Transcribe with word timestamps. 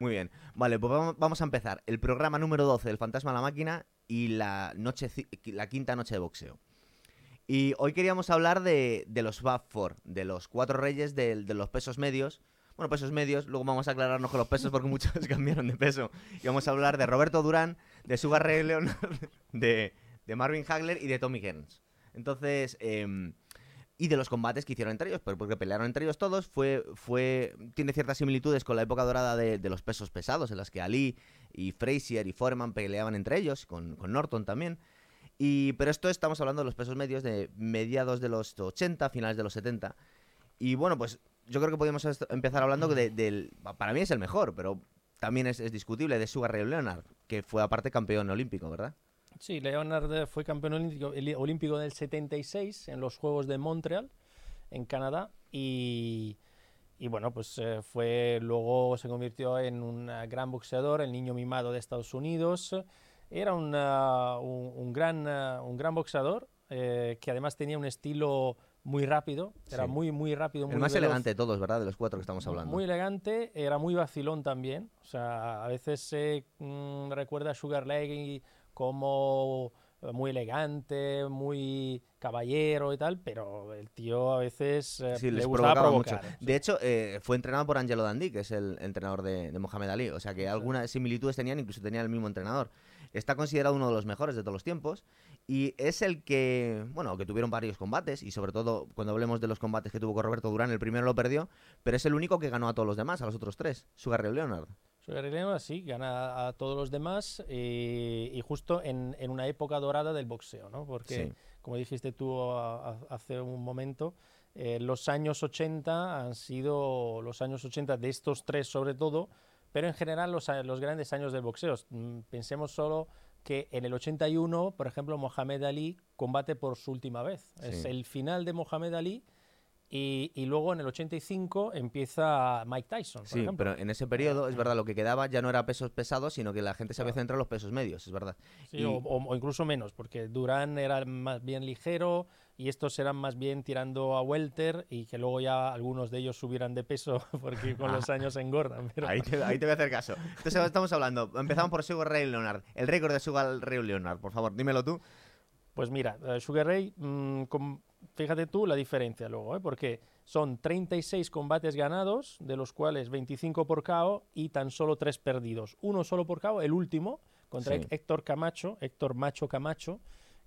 Muy 0.00 0.12
bien. 0.12 0.30
Vale, 0.54 0.78
pues 0.78 0.90
vamos- 1.18 1.40
a 1.40 1.44
empezar. 1.44 1.82
El 1.86 1.98
programa 1.98 2.38
número 2.38 2.64
12 2.64 2.88
del 2.88 2.98
Fantasma 2.98 3.30
a 3.32 3.34
la 3.34 3.40
Máquina 3.40 3.86
y 4.06 4.28
la, 4.28 4.72
noche, 4.76 5.10
la 5.46 5.68
quinta 5.68 5.96
noche 5.96 6.14
de 6.14 6.20
boxeo. 6.20 6.58
Y 7.46 7.74
hoy 7.78 7.92
queríamos 7.94 8.30
hablar 8.30 8.62
de, 8.62 9.04
de 9.08 9.22
los 9.22 9.40
Fab 9.40 9.66
Four, 9.68 9.96
de 10.04 10.24
los 10.24 10.48
cuatro 10.48 10.78
reyes 10.78 11.14
del- 11.14 11.46
de, 11.46 11.54
los 11.54 11.68
pesos 11.70 11.98
medios. 11.98 12.40
Bueno, 12.76 12.90
pesos 12.90 13.10
medios, 13.10 13.46
luego 13.46 13.64
vamos 13.64 13.88
a 13.88 13.92
aclararnos 13.92 14.30
con 14.30 14.38
los 14.38 14.46
pesos 14.48 14.70
porque 14.70 14.86
muchos 14.88 15.12
cambiaron 15.26 15.66
de 15.66 15.76
peso. 15.76 16.10
Y 16.42 16.46
vamos 16.46 16.68
a 16.68 16.70
hablar 16.70 16.96
de 16.98 17.06
Roberto 17.06 17.42
Durán, 17.42 17.76
de 18.04 18.16
Sugar 18.18 18.44
Ray 18.44 18.62
Leonard, 18.62 18.96
de, 19.52 19.94
de 20.26 20.36
Marvin 20.36 20.64
Hagler 20.68 21.02
y 21.02 21.06
de 21.08 21.18
Tommy 21.18 21.40
Hearns. 21.40 21.82
Entonces, 22.14 22.76
em, 22.80 23.32
y 24.00 24.06
de 24.08 24.16
los 24.16 24.28
combates 24.28 24.64
que 24.64 24.72
hicieron 24.74 24.92
entre 24.92 25.10
ellos, 25.10 25.20
porque 25.20 25.56
pelearon 25.56 25.84
entre 25.86 26.04
ellos 26.04 26.18
todos, 26.18 26.46
fue, 26.46 26.84
fue 26.94 27.54
tiene 27.74 27.92
ciertas 27.92 28.18
similitudes 28.18 28.62
con 28.64 28.76
la 28.76 28.82
época 28.82 29.02
dorada 29.04 29.36
de, 29.36 29.58
de 29.58 29.68
los 29.68 29.82
pesos 29.82 30.10
pesados, 30.10 30.50
en 30.52 30.56
las 30.56 30.70
que 30.70 30.80
Ali 30.80 31.18
y 31.52 31.72
Frazier 31.72 32.26
y 32.28 32.32
Foreman 32.32 32.72
peleaban 32.74 33.14
entre 33.16 33.38
ellos, 33.38 33.66
con, 33.66 33.96
con 33.96 34.12
Norton 34.12 34.44
también. 34.44 34.78
Y, 35.36 35.72
pero 35.74 35.90
esto 35.90 36.08
estamos 36.08 36.40
hablando 36.40 36.60
de 36.62 36.66
los 36.66 36.74
pesos 36.74 36.96
medios 36.96 37.22
de 37.22 37.50
mediados 37.56 38.20
de 38.20 38.28
los 38.28 38.58
80, 38.58 39.10
finales 39.10 39.36
de 39.36 39.42
los 39.42 39.52
70. 39.52 39.96
Y 40.58 40.74
bueno, 40.76 40.96
pues 40.98 41.18
yo 41.46 41.60
creo 41.60 41.70
que 41.72 41.76
podríamos 41.78 42.04
est- 42.04 42.22
empezar 42.30 42.62
hablando 42.62 42.88
de- 42.88 43.10
del... 43.10 43.52
Para 43.78 43.92
mí 43.92 44.00
es 44.00 44.10
el 44.10 44.18
mejor, 44.18 44.54
pero 44.54 44.80
también 45.18 45.46
es, 45.48 45.58
es 45.60 45.72
discutible, 45.72 46.18
de 46.18 46.26
Sugar 46.26 46.52
Ray 46.52 46.64
Leonard, 46.64 47.04
que 47.26 47.42
fue 47.42 47.62
aparte 47.62 47.90
campeón 47.90 48.30
olímpico, 48.30 48.68
¿verdad? 48.70 48.94
Sí, 49.38 49.60
Leonard 49.60 50.26
fue 50.26 50.44
campeón 50.44 50.74
olímpico, 50.74 51.12
el- 51.12 51.34
olímpico 51.36 51.78
del 51.78 51.92
76 51.92 52.88
en 52.88 53.00
los 53.00 53.16
Juegos 53.16 53.46
de 53.46 53.58
Montreal, 53.58 54.10
en 54.70 54.84
Canadá, 54.84 55.30
y, 55.52 56.36
y 56.98 57.08
bueno, 57.08 57.30
pues 57.32 57.56
eh, 57.58 57.80
fue 57.82 58.38
luego 58.42 58.96
se 58.96 59.08
convirtió 59.08 59.58
en 59.58 59.82
un 59.82 60.10
gran 60.28 60.50
boxeador, 60.50 61.00
el 61.00 61.12
niño 61.12 61.34
mimado 61.34 61.72
de 61.72 61.78
Estados 61.78 62.14
Unidos. 62.14 62.74
Era 63.30 63.54
un, 63.54 63.74
un, 63.74 64.72
un 64.74 64.92
gran, 64.92 65.26
un 65.62 65.76
gran 65.76 65.94
boxeador 65.94 66.48
eh, 66.70 67.18
que 67.20 67.30
además 67.30 67.56
tenía 67.56 67.78
un 67.78 67.84
estilo 67.84 68.56
muy 68.84 69.04
rápido, 69.06 69.52
era 69.70 69.84
Sí. 69.84 69.90
muy, 69.90 70.10
muy 70.12 70.34
rápido, 70.34 70.66
muy 70.66 70.74
El 70.74 70.80
más 70.80 70.92
veloz. 70.92 71.04
elegante 71.06 71.30
de 71.30 71.34
todos, 71.34 71.60
¿verdad? 71.60 71.78
De 71.80 71.84
los 71.86 71.96
cuatro 71.96 72.18
que 72.18 72.22
estamos 72.22 72.46
hablando. 72.46 72.70
Muy 72.70 72.84
elegante, 72.84 73.52
era 73.54 73.76
muy 73.78 73.94
vacilón 73.94 74.42
también. 74.42 74.90
O 75.02 75.04
sea, 75.04 75.64
a 75.64 75.68
veces 75.68 76.00
se 76.00 76.44
mm, 76.58 77.10
recuerda 77.12 77.50
a 77.50 77.54
Sugar 77.54 77.86
Ray 77.86 78.42
como 78.78 79.72
eh, 80.02 80.12
muy 80.12 80.30
elegante, 80.30 81.26
muy 81.28 82.00
caballero 82.20 82.92
y 82.92 82.96
tal, 82.96 83.18
pero 83.18 83.74
el 83.74 83.90
tío 83.90 84.32
a 84.32 84.38
veces 84.38 85.00
eh, 85.00 85.16
Sí, 85.16 85.32
le 85.32 85.38
les 85.38 85.46
gustaba 85.46 85.72
provocaba 85.74 85.88
provocar. 85.90 86.22
mucho. 86.24 86.36
sí. 86.38 86.46
De 86.46 86.54
hecho, 86.56 86.78
eh, 86.80 87.18
fue 87.22 87.34
entrenado 87.34 87.66
por 87.66 87.76
Angelo 87.76 88.04
Dandy, 88.04 88.30
que 88.30 88.40
es 88.40 88.52
el 88.52 88.78
entrenador 88.80 89.22
de, 89.22 89.50
de 89.50 89.58
Mohamed 89.58 89.88
Ali. 89.90 90.10
O 90.10 90.20
sea 90.20 90.32
que 90.34 90.48
algunas 90.48 90.88
similitudes 90.90 91.34
tenían, 91.34 91.58
incluso 91.58 91.80
tenían 91.80 92.04
el 92.04 92.08
mismo 92.08 92.28
entrenador. 92.28 92.70
Está 93.12 93.34
considerado 93.34 93.74
uno 93.74 93.88
de 93.88 93.94
los 93.94 94.06
mejores 94.06 94.36
de 94.36 94.42
todos 94.42 94.52
los 94.52 94.62
tiempos. 94.64 95.02
Y 95.48 95.74
es 95.78 96.02
el 96.02 96.22
que, 96.22 96.84
bueno, 96.90 97.16
que 97.16 97.26
tuvieron 97.26 97.50
varios 97.50 97.78
combates. 97.78 98.22
Y 98.22 98.30
sobre 98.30 98.52
todo, 98.52 98.86
cuando 98.94 99.12
hablemos 99.12 99.40
de 99.40 99.48
los 99.48 99.58
combates 99.58 99.90
que 99.90 99.98
tuvo 99.98 100.14
con 100.14 100.22
Roberto 100.24 100.50
Durán, 100.50 100.70
el 100.70 100.78
primero 100.78 101.04
lo 101.04 101.14
perdió. 101.16 101.48
Pero 101.82 101.96
es 101.96 102.06
el 102.06 102.14
único 102.14 102.38
que 102.38 102.50
ganó 102.50 102.68
a 102.68 102.74
todos 102.74 102.86
los 102.86 102.96
demás, 102.96 103.22
a 103.22 103.26
los 103.26 103.34
otros 103.34 103.56
tres. 103.56 103.86
Sugar 103.96 104.22
Ray 104.22 104.32
Leonard. 104.34 104.68
Leonard 105.08 105.58
sí, 105.60 105.82
gana 105.82 106.46
a 106.48 106.52
todos 106.52 106.76
los 106.76 106.90
demás 106.90 107.42
eh, 107.48 108.30
y 108.32 108.40
justo 108.42 108.82
en, 108.82 109.16
en 109.18 109.30
una 109.30 109.46
época 109.46 109.80
dorada 109.80 110.12
del 110.12 110.26
boxeo, 110.26 110.70
¿no? 110.70 110.84
Porque, 110.86 111.26
Sí. 111.28 111.32
como 111.62 111.76
dijiste 111.76 112.12
tú 112.12 112.40
a- 112.40 112.90
a- 112.90 112.98
hace 113.10 113.40
un 113.40 113.62
momento, 113.62 114.14
eh, 114.54 114.78
los 114.80 115.08
años 115.08 115.42
80 115.42 116.20
han 116.20 116.34
sido 116.34 117.22
los 117.22 117.42
años 117.42 117.64
80 117.64 117.96
de 117.96 118.08
estos 118.08 118.44
tres 118.44 118.68
sobre 118.68 118.94
todo, 118.94 119.28
pero 119.72 119.86
en 119.86 119.94
general 119.94 120.32
los, 120.32 120.48
los 120.64 120.80
grandes 120.80 121.12
años 121.12 121.32
del 121.32 121.42
boxeo. 121.42 121.74
Mm, 121.90 122.20
Pensemos 122.30 122.72
solo 122.72 123.08
que 123.44 123.68
en 123.70 123.84
el 123.84 123.94
81, 123.94 124.72
por 124.76 124.86
ejemplo, 124.86 125.16
Mohamed 125.16 125.62
Ali 125.62 125.96
combate 126.16 126.56
por 126.56 126.76
su 126.76 126.90
última 126.92 127.22
vez. 127.22 127.54
Es 127.62 127.82
Sí. 127.82 127.88
el 127.88 128.04
final 128.04 128.44
de 128.44 128.52
Mohamed 128.52 128.94
Ali 128.94 129.24
y, 129.90 130.32
y 130.34 130.46
luego 130.46 130.72
en 130.74 130.80
el 130.80 130.86
85 130.86 131.72
empieza 131.74 132.62
Mike 132.66 132.88
Tyson, 132.88 133.22
por 133.22 133.28
Sí, 133.28 133.40
ejemplo. 133.40 133.56
pero 133.72 133.80
en 133.80 133.88
ese 133.90 134.06
periodo, 134.06 134.48
es 134.48 134.56
verdad, 134.56 134.76
lo 134.76 134.84
que 134.84 134.94
quedaba 134.94 135.26
ya 135.26 135.40
no 135.42 135.48
era 135.48 135.64
pesos 135.66 135.90
pesados, 135.90 136.34
sino 136.34 136.52
que 136.52 136.60
la 136.62 136.74
gente 136.74 136.92
se 136.94 137.02
había 137.02 137.14
centrado 137.14 137.36
en 137.36 137.40
los 137.40 137.48
pesos 137.48 137.72
medios, 137.72 138.06
es 138.06 138.12
verdad. 138.12 138.36
Sí, 138.70 138.78
Y- 138.78 138.84
o, 138.84 139.34
incluso 139.34 139.64
menos, 139.64 139.92
porque 139.92 140.28
Durán 140.28 140.78
era 140.78 141.04
más 141.04 141.42
bien 141.44 141.64
ligero 141.64 142.26
y 142.56 142.68
estos 142.68 142.98
eran 142.98 143.14
más 143.16 143.38
bien 143.38 143.62
tirando 143.62 144.16
a 144.16 144.22
welter 144.22 144.86
y 144.90 145.06
que 145.06 145.16
luego 145.16 145.40
ya 145.40 145.72
algunos 145.72 146.10
de 146.10 146.18
ellos 146.18 146.36
subieran 146.36 146.74
de 146.74 146.82
peso 146.84 147.24
porque 147.40 147.76
con 147.76 147.92
los 147.92 148.10
años 148.10 148.34
engordan. 148.36 148.90
Pero 148.94 149.08
Ahí 149.08 149.20
te, 149.22 149.42
ahí 149.42 149.58
te 149.58 149.64
voy 149.66 149.70
a 149.70 149.74
hacer 149.74 149.90
caso. 149.90 150.14
Entonces 150.38 150.56
estamos 150.66 150.92
hablando, 150.92 151.30
empezamos 151.36 151.70
por 151.70 151.82
Sugar 151.84 152.08
Ray 152.10 152.26
Leonard. 152.26 152.62
El 152.74 152.88
récord 152.88 153.12
de 153.12 153.20
Sugar 153.20 153.58
Ray 153.60 153.82
Leonard, 153.82 154.18
por 154.18 154.32
favor, 154.32 154.54
dímelo 154.54 154.84
tú. 154.84 155.00
Pues 155.74 155.90
mira, 155.90 156.18
eh, 156.26 156.40
Sugar 156.40 156.66
Ray, 156.66 156.92
mm, 156.96 157.44
com- 157.44 157.80
fíjate 158.18 158.48
tú 158.48 158.66
la 158.66 158.74
diferencia 158.74 159.28
luego, 159.28 159.56
¿eh? 159.56 159.60
porque 159.60 160.00
son 160.24 160.58
36 160.58 161.30
combates 161.30 161.76
ganados, 161.76 162.36
de 162.40 162.56
los 162.56 162.72
cuales 162.72 163.10
25 163.10 163.64
por 163.64 163.84
KO 163.84 164.24
y 164.34 164.48
tan 164.48 164.72
solo 164.72 164.96
3 164.96 165.18
perdidos. 165.18 165.76
Uno 165.82 166.02
solo 166.02 166.26
por 166.26 166.40
KO, 166.40 166.60
el 166.60 166.72
último, 166.72 167.20
contra 167.48 167.76
Sí. 167.78 167.86
Héctor 167.88 168.24
Camacho, 168.24 168.76
Héctor 168.80 169.14
Macho 169.14 169.46
Camacho, 169.46 170.00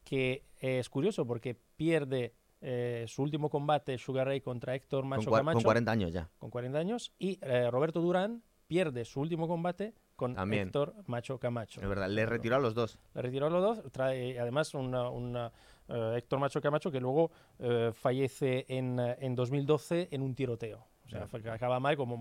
que 0.03 0.43
eh, 0.59 0.79
es 0.79 0.89
curioso 0.89 1.25
porque 1.25 1.55
pierde 1.77 2.33
eh, 2.59 3.05
su 3.07 3.23
último 3.23 3.49
combate 3.49 3.97
Sugar 3.97 4.27
Ray 4.27 4.41
contra 4.41 4.75
Héctor 4.75 5.05
Macho 5.05 5.31
Camacho 5.31 5.55
con 5.55 5.63
40 5.63 5.91
años 5.91 6.11
ya. 6.11 6.29
con 6.37 6.49
40 6.49 6.77
años 6.77 7.13
y 7.17 7.39
eh, 7.41 7.71
Roberto 7.71 8.01
Durán 8.01 8.43
pierde 8.67 9.05
su 9.05 9.21
último 9.21 9.47
combate 9.47 9.93
con 10.21 10.35
También. 10.35 10.67
Héctor 10.67 10.93
Macho 11.07 11.39
Camacho. 11.39 11.81
Es 11.81 11.89
verdad, 11.89 12.07
le 12.07 12.27
retiró 12.27 12.55
a 12.57 12.59
los 12.59 12.75
dos. 12.75 12.99
Le 13.15 13.23
retiró 13.23 13.47
a 13.47 13.49
los 13.49 13.61
dos, 13.63 13.91
trae 13.91 14.39
además 14.39 14.71
una, 14.75 15.09
una, 15.09 15.51
eh, 15.87 16.13
Héctor 16.17 16.37
Macho 16.39 16.61
Camacho 16.61 16.91
que 16.91 16.99
luego 16.99 17.31
eh, 17.57 17.89
fallece 17.91 18.65
en, 18.69 18.99
eh, 18.99 19.17
en 19.19 19.33
2012 19.33 20.09
en 20.11 20.21
un 20.21 20.35
tiroteo. 20.35 20.85
O 21.05 21.09
sea, 21.09 21.27
acaba 21.51 21.79
mal 21.79 21.97
como 21.97 22.13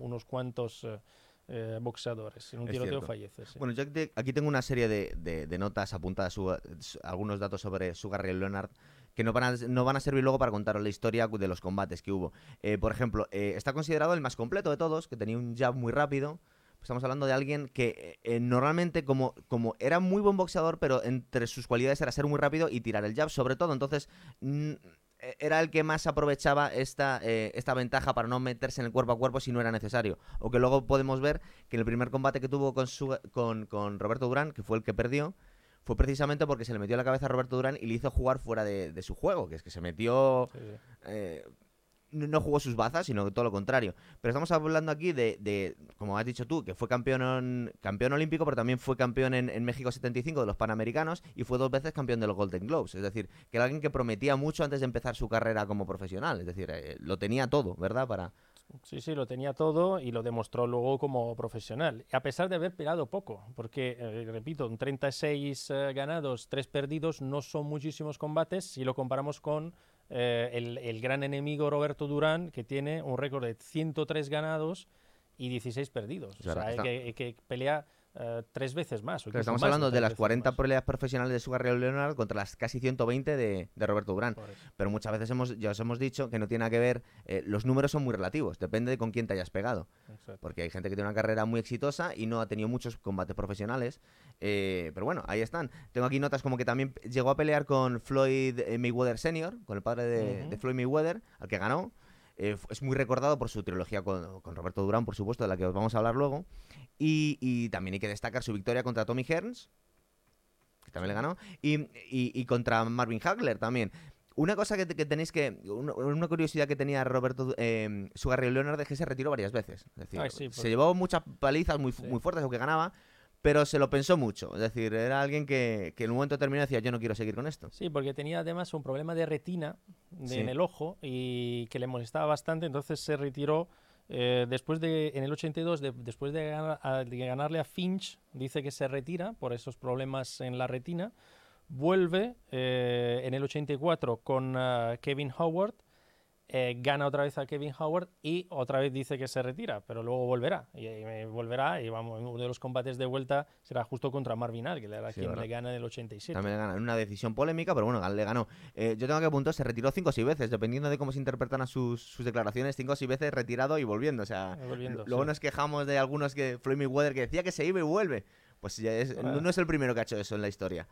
unos 0.00 0.24
cuantos 0.24 0.82
eh, 0.82 0.98
eh, 1.46 1.78
boxeadores. 1.80 2.52
En 2.54 2.60
un 2.60 2.68
Es 2.68 2.72
tiroteo 2.72 3.00
fallece. 3.02 3.46
sí. 3.46 3.56
Bueno, 3.58 3.72
yo 3.72 3.84
aquí 4.16 4.32
tengo 4.32 4.48
una 4.48 4.60
serie 4.60 4.88
de, 4.88 5.14
de- 5.16 5.46
de 5.46 5.58
notas 5.58 5.94
apuntadas, 5.94 6.32
su- 6.32 6.54
su- 6.80 6.98
algunos 7.04 7.38
datos 7.38 7.60
sobre 7.60 7.94
Sugar 7.94 8.20
Ray 8.22 8.34
Leonard 8.34 8.70
que 9.14 9.22
no 9.24 9.32
van, 9.32 9.44
a, 9.44 9.52
no 9.68 9.84
van 9.84 9.96
a 9.96 10.00
servir 10.00 10.22
luego 10.24 10.38
para 10.38 10.50
contaros 10.52 10.82
la 10.82 10.88
historia 10.88 11.26
de 11.28 11.48
los 11.48 11.60
combates 11.60 12.02
que 12.02 12.12
hubo. 12.12 12.32
Eh, 12.62 12.78
por 12.78 12.92
ejemplo, 12.92 13.26
eh, 13.30 13.54
está 13.56 13.72
considerado 13.72 14.12
el 14.14 14.20
más 14.20 14.36
completo 14.36 14.70
de 14.70 14.76
todos, 14.76 15.08
que 15.08 15.16
tenía 15.16 15.36
un 15.38 15.56
jab 15.56 15.74
muy 15.74 15.90
rápido. 15.92 16.38
Estamos 16.80 17.02
hablando 17.04 17.26
de 17.26 17.32
alguien 17.32 17.68
que 17.68 18.18
eh, 18.22 18.40
normalmente 18.40 19.04
como, 19.04 19.34
como 19.48 19.74
era 19.78 20.00
muy 20.00 20.22
buen 20.22 20.36
boxeador, 20.36 20.78
pero 20.78 21.02
entre 21.04 21.46
sus 21.46 21.66
cualidades 21.66 22.00
era 22.00 22.12
ser 22.12 22.26
muy 22.26 22.38
rápido 22.38 22.68
y 22.70 22.80
tirar 22.80 23.04
el 23.04 23.14
jab 23.14 23.28
sobre 23.30 23.56
todo. 23.56 23.72
Entonces 23.72 24.08
eh, 24.40 24.78
era 25.38 25.60
el 25.60 25.70
que 25.70 25.82
más 25.82 26.06
aprovechaba 26.06 26.68
esta, 26.72 27.20
eh, 27.22 27.50
esta 27.54 27.74
ventaja 27.74 28.14
para 28.14 28.28
no 28.28 28.38
meterse 28.40 28.80
en 28.80 28.86
el 28.86 28.92
cuerpo 28.92 29.12
a 29.12 29.18
cuerpo 29.18 29.40
si 29.40 29.52
no 29.52 29.60
era 29.60 29.72
necesario. 29.72 30.18
O 30.38 30.50
que 30.50 30.58
luego 30.58 30.86
podemos 30.86 31.20
ver 31.20 31.40
que 31.68 31.76
en 31.76 31.80
el 31.80 31.86
primer 31.86 32.10
combate 32.10 32.40
que 32.40 32.48
tuvo 32.48 32.72
con, 32.72 32.86
su- 32.86 33.18
con, 33.32 33.66
con 33.66 33.98
Roberto 33.98 34.26
Durán, 34.28 34.52
que 34.52 34.62
fue 34.62 34.78
el 34.78 34.84
que 34.84 34.94
perdió, 34.94 35.34
fue 35.84 35.96
precisamente 35.96 36.46
porque 36.46 36.64
se 36.64 36.72
le 36.72 36.78
metió 36.78 36.96
la 36.96 37.04
cabeza 37.04 37.26
a 37.26 37.28
Roberto 37.28 37.56
Durán 37.56 37.76
y 37.80 37.86
le 37.86 37.94
hizo 37.94 38.10
jugar 38.10 38.38
fuera 38.38 38.62
de, 38.64 38.92
de 38.92 39.02
su 39.02 39.14
juego, 39.14 39.48
que 39.48 39.56
es 39.56 39.62
que 39.62 39.70
se 39.70 39.80
metió... 39.80 40.48
Sí, 40.52 40.58
sí. 40.58 40.76
eh, 41.06 41.44
no 42.10 42.40
jugó 42.40 42.60
sus 42.60 42.76
bazas, 42.76 43.06
sino 43.06 43.30
todo 43.32 43.44
lo 43.44 43.52
contrario. 43.52 43.94
Pero 44.20 44.30
estamos 44.30 44.50
hablando 44.50 44.92
aquí 44.92 45.12
de, 45.12 45.76
como 45.96 46.18
has 46.18 46.24
dicho 46.24 46.46
tú, 46.46 46.64
que 46.64 46.74
fue 46.74 46.88
campeón, 46.88 47.72
campeón 47.80 48.12
olímpico, 48.12 48.44
pero 48.44 48.56
también 48.56 48.78
fue 48.78 48.96
campeón 48.96 49.34
en, 49.34 49.48
en 49.48 49.64
México 49.64 49.92
75 49.92 50.40
de 50.40 50.46
los 50.46 50.56
Panamericanos 50.56 51.22
y 51.34 51.44
fue 51.44 51.58
dos 51.58 51.70
veces 51.70 51.92
campeón 51.92 52.20
de 52.20 52.26
los 52.26 52.36
Golden 52.36 52.66
Globes. 52.66 52.94
Es 52.94 53.02
decir, 53.02 53.28
que 53.50 53.56
era 53.56 53.64
alguien 53.64 53.80
que 53.80 53.90
prometía 53.90 54.36
mucho 54.36 54.64
antes 54.64 54.80
de 54.80 54.84
empezar 54.84 55.16
su 55.16 55.28
carrera 55.28 55.66
como 55.66 55.86
profesional. 55.86 56.40
Es 56.40 56.46
decir, 56.46 56.70
eh, 56.70 56.96
lo 57.00 57.18
tenía 57.18 57.48
todo, 57.48 57.74
¿verdad? 57.76 58.06
Para... 58.06 58.32
Sí, 58.82 59.00
sí, 59.00 59.14
lo 59.14 59.26
tenía 59.26 59.54
todo 59.54 59.98
y 59.98 60.12
lo 60.12 60.22
demostró 60.22 60.66
luego 60.66 60.98
como 60.98 61.34
profesional. 61.36 62.04
A 62.12 62.20
pesar 62.20 62.48
de 62.48 62.56
haber 62.56 62.74
pegado 62.74 63.06
poco, 63.06 63.42
porque, 63.54 63.96
eh, 63.98 64.24
repito, 64.30 64.66
en 64.66 64.76
36 64.76 65.70
eh, 65.70 65.92
ganados, 65.94 66.48
3 66.48 66.66
perdidos, 66.66 67.22
no 67.22 67.40
son 67.40 67.66
muchísimos 67.66 68.18
combates 68.18 68.64
si 68.66 68.84
lo 68.84 68.94
comparamos 68.94 69.40
con 69.40 69.74
eh, 70.10 70.50
el, 70.52 70.78
el 70.78 71.00
gran 71.00 71.22
enemigo 71.22 71.70
Roberto 71.70 72.06
Durán, 72.06 72.50
que 72.50 72.64
tiene 72.64 73.02
un 73.02 73.18
récord 73.18 73.44
de 73.44 73.54
103 73.54 74.28
ganados 74.28 74.88
y 75.36 75.48
16 75.48 75.90
perdidos. 75.90 76.38
O 76.40 76.42
sea, 76.42 76.52
o 76.52 76.54
sea, 76.56 76.70
está- 76.70 76.82
que, 76.82 77.12
que 77.14 77.36
pelea 77.46 77.86
eh, 78.20 78.42
tres 78.52 78.74
veces 78.74 79.02
más. 79.02 79.22
o 79.26 79.30
Claro, 79.30 79.30
incluso 79.30 79.40
estamos 79.40 79.60
más 79.60 79.68
hablando 79.68 79.90
de 79.90 80.00
las 80.00 80.10
veces 80.10 80.18
40 80.18 80.50
más. 80.50 80.56
peleas 80.58 80.82
profesionales 80.82 81.32
de 81.32 81.40
Sugar 81.40 81.62
Ray 81.62 81.78
Leonard 81.78 82.14
contra 82.16 82.36
las 82.36 82.56
casi 82.56 82.80
120 82.80 83.36
de, 83.36 83.68
de 83.74 83.86
Roberto 83.86 84.12
Durán. 84.12 84.36
Pero 84.76 84.90
muchas 84.90 85.12
veces 85.12 85.30
hemos, 85.30 85.58
ya 85.58 85.70
os 85.70 85.80
hemos 85.80 85.98
dicho 85.98 86.28
que 86.28 86.38
no 86.38 86.48
tiene 86.48 86.60
nada 86.60 86.70
que 86.70 86.78
ver, 86.80 87.02
eh, 87.26 87.42
los 87.46 87.64
números 87.64 87.92
son 87.92 88.02
muy 88.02 88.12
relativos, 88.12 88.58
depende 88.58 88.90
de 88.90 88.98
con 88.98 89.12
quién 89.12 89.26
te 89.26 89.34
hayas 89.34 89.50
pegado. 89.50 89.88
Exacto. 90.08 90.38
Porque 90.40 90.62
hay 90.62 90.70
gente 90.70 90.88
que 90.90 90.96
tiene 90.96 91.08
una 91.08 91.14
carrera 91.14 91.44
muy 91.44 91.60
exitosa 91.60 92.14
y 92.14 92.26
no 92.26 92.40
ha 92.40 92.48
tenido 92.48 92.68
muchos 92.68 92.98
combates 92.98 93.36
profesionales. 93.36 94.00
eh, 94.40 94.90
pero 94.94 95.06
bueno, 95.06 95.22
ahí 95.28 95.40
están. 95.40 95.70
Tengo 95.92 96.06
aquí 96.06 96.18
notas 96.18 96.42
como 96.42 96.56
que 96.56 96.64
también 96.64 96.92
llegó 97.08 97.30
a 97.30 97.36
pelear 97.36 97.66
con 97.66 98.00
Floyd 98.00 98.58
eh, 98.58 98.78
Mayweather 98.78 99.18
Sr., 99.18 99.58
con 99.64 99.76
el 99.76 99.82
padre 99.82 100.04
de 100.48 100.58
Floyd 100.58 100.74
Mayweather, 100.74 101.22
al 101.38 101.48
que 101.48 101.58
ganó. 101.58 101.92
Eh, 102.38 102.56
es 102.70 102.82
muy 102.82 102.96
recordado 102.96 103.38
por 103.38 103.48
su 103.50 103.62
trilogía 103.62 104.02
con, 104.02 104.40
con, 104.40 104.54
Roberto 104.54 104.82
Durán, 104.82 105.04
por 105.04 105.16
supuesto, 105.16 105.44
de 105.44 105.48
la 105.48 105.56
que 105.56 105.66
os 105.66 105.74
vamos 105.74 105.94
a 105.94 105.98
hablar 105.98 106.14
luego. 106.14 106.44
Y, 106.98 107.36
y 107.40 107.68
también 107.68 107.94
hay 107.94 108.00
que 108.00 108.08
destacar 108.08 108.42
su 108.42 108.52
victoria 108.52 108.82
contra 108.82 109.04
Tommy 109.04 109.24
Hearns, 109.28 109.68
que 110.84 110.92
también 110.92 111.08
le 111.08 111.14
ganó, 111.14 111.36
y, 111.60 111.80
y, 111.80 112.32
y 112.34 112.44
contra 112.46 112.84
Marvin 112.84 113.20
Hagler 113.22 113.58
también. 113.58 113.92
Una 114.36 114.54
cosa 114.54 114.76
que, 114.76 114.86
que 114.86 115.04
tenéis 115.04 115.32
que. 115.32 115.60
Una, 115.64 115.92
una, 115.94 116.28
curiosidad 116.28 116.68
que 116.68 116.76
tenía 116.76 117.02
Roberto 117.02 117.54
eh, 117.58 118.08
Sugarry 118.14 118.52
Leonard 118.52 118.80
es 118.80 118.86
que 118.86 118.94
se 118.94 119.04
retiró 119.04 119.30
varias 119.30 119.50
veces. 119.50 119.86
Es 119.96 119.96
decir, 119.96 120.20
Ay, 120.20 120.30
sí, 120.30 120.48
se 120.52 120.68
llevó 120.68 120.94
muchas 120.94 121.22
palizas 121.40 121.76
muy, 121.80 121.90
Sí. 121.90 122.04
muy 122.04 122.20
fuertes, 122.20 122.42
aunque 122.42 122.56
ganaba, 122.58 122.92
pero 123.42 123.64
se 123.66 123.78
lo 123.78 123.88
pensó 123.88 124.16
mucho. 124.16 124.54
Es 124.54 124.60
decir, 124.60 124.92
era 124.94 125.20
alguien 125.22 125.46
que, 125.46 125.94
que 125.96 126.04
en 126.04 126.10
un 126.10 126.16
momento 126.16 126.34
determinado 126.36 126.66
decía: 126.66 126.80
Yo 126.80 126.90
no 126.92 126.98
quiero 126.98 127.14
seguir 127.14 127.34
con 127.34 127.46
esto. 127.46 127.68
Sí, 127.70 127.88
porque 127.88 128.14
tenía 128.14 128.40
además 128.40 128.74
un 128.74 128.82
problema 128.82 129.14
de 129.14 129.26
retina 129.26 129.76
de- 130.10 130.28
Sí. 130.28 130.40
en 130.40 130.48
el 130.48 130.60
ojo 130.60 130.98
y 131.02 131.66
que 131.68 131.78
le 131.78 131.86
molestaba 131.86 132.26
bastante, 132.26 132.66
entonces 132.66 132.98
se 133.00 133.16
retiró 133.16 133.68
eh, 134.10 134.46
después 134.48 134.80
de, 134.80 135.12
en 135.14 135.22
el 135.24 135.32
82, 135.32 135.80
de- 135.82 135.92
después 135.94 136.32
de, 136.32 136.48
ganar- 136.50 136.80
a- 136.82 137.04
de 137.04 137.18
ganarle 137.18 137.58
a 137.58 137.64
Finch, 137.64 138.18
dice 138.32 138.62
que 138.62 138.70
se 138.70 138.88
retira 138.88 139.34
por 139.34 139.52
esos 139.52 139.76
problemas 139.76 140.40
en 140.40 140.56
la 140.56 140.66
retina, 140.66 141.12
vuelve 141.68 142.34
eh, 142.50 143.20
en 143.24 143.34
el 143.34 143.42
84 143.44 144.16
con 144.18 144.54
ah, 144.56 144.96
Kevin 145.02 145.30
Howard, 145.36 145.74
eh, 146.50 146.76
gana 146.78 147.06
otra 147.06 147.24
vez 147.24 147.36
a 147.36 147.44
Kevin 147.44 147.74
Howard 147.78 148.08
y 148.22 148.46
otra 148.48 148.80
vez 148.80 148.90
dice 148.90 149.18
que 149.18 149.28
se 149.28 149.42
retira, 149.42 149.82
pero 149.86 150.02
luego 150.02 150.24
volverá. 150.24 150.66
Y, 150.74 150.86
volverá 151.26 151.82
y 151.82 151.90
vamos, 151.90 152.20
uno 152.20 152.40
de 152.40 152.48
los 152.48 152.58
combates 152.58 152.96
de 152.96 153.04
vuelta 153.04 153.46
será 153.62 153.84
justo 153.84 154.10
contra 154.10 154.34
Marvin 154.34 154.66
Al, 154.66 154.80
que 154.80 154.88
Sí, 155.12 155.20
quien 155.20 155.36
le 155.38 155.46
gana 155.46 155.68
en 155.70 155.76
el 155.76 155.84
87. 155.84 156.32
También 156.32 156.56
le 156.56 156.62
ganó 156.62 156.76
en 156.76 156.82
una 156.82 156.96
decisión 156.96 157.34
polémica, 157.34 157.74
pero 157.74 157.84
bueno, 157.86 158.06
le 158.08 158.24
ganó. 158.24 158.48
Eh, 158.74 158.96
yo 158.98 159.06
tengo 159.06 159.20
que 159.20 159.26
apuntar, 159.26 159.52
se 159.52 159.62
retiró 159.62 159.90
cinco 159.90 160.08
o 160.08 160.12
seis 160.12 160.26
veces, 160.26 160.48
dependiendo 160.50 160.88
de 160.88 160.96
cómo 160.96 161.12
se 161.12 161.18
interpretan 161.18 161.60
a 161.60 161.66
sus, 161.66 162.02
sus 162.02 162.24
declaraciones, 162.24 162.76
cinco 162.76 162.92
o 162.92 162.96
seis 162.96 163.08
veces 163.08 163.30
retirado 163.30 163.78
y 163.78 163.84
volviendo. 163.84 164.22
O 164.22 164.26
sea, 164.26 164.58
volviendo, 164.66 165.04
luego 165.06 165.24
sí. 165.24 165.28
nos 165.28 165.40
quejamos 165.40 165.86
de 165.86 165.98
algunos 165.98 166.34
que 166.34 166.58
Floyd 166.62 166.78
Mayweather 166.78 167.12
que 167.12 167.20
decía 167.20 167.42
que 167.42 167.52
se 167.52 167.66
iba 167.66 167.78
y 167.78 167.82
vuelve. 167.82 168.24
Pues 168.60 168.76
ya 168.78 168.92
es- 168.92 169.22
no, 169.22 169.40
no 169.40 169.50
es 169.50 169.58
el 169.58 169.66
primero 169.66 169.92
que 169.94 170.00
ha 170.00 170.02
hecho 170.04 170.16
eso 170.16 170.34
en 170.34 170.40
la 170.42 170.48
historia. 170.48 170.88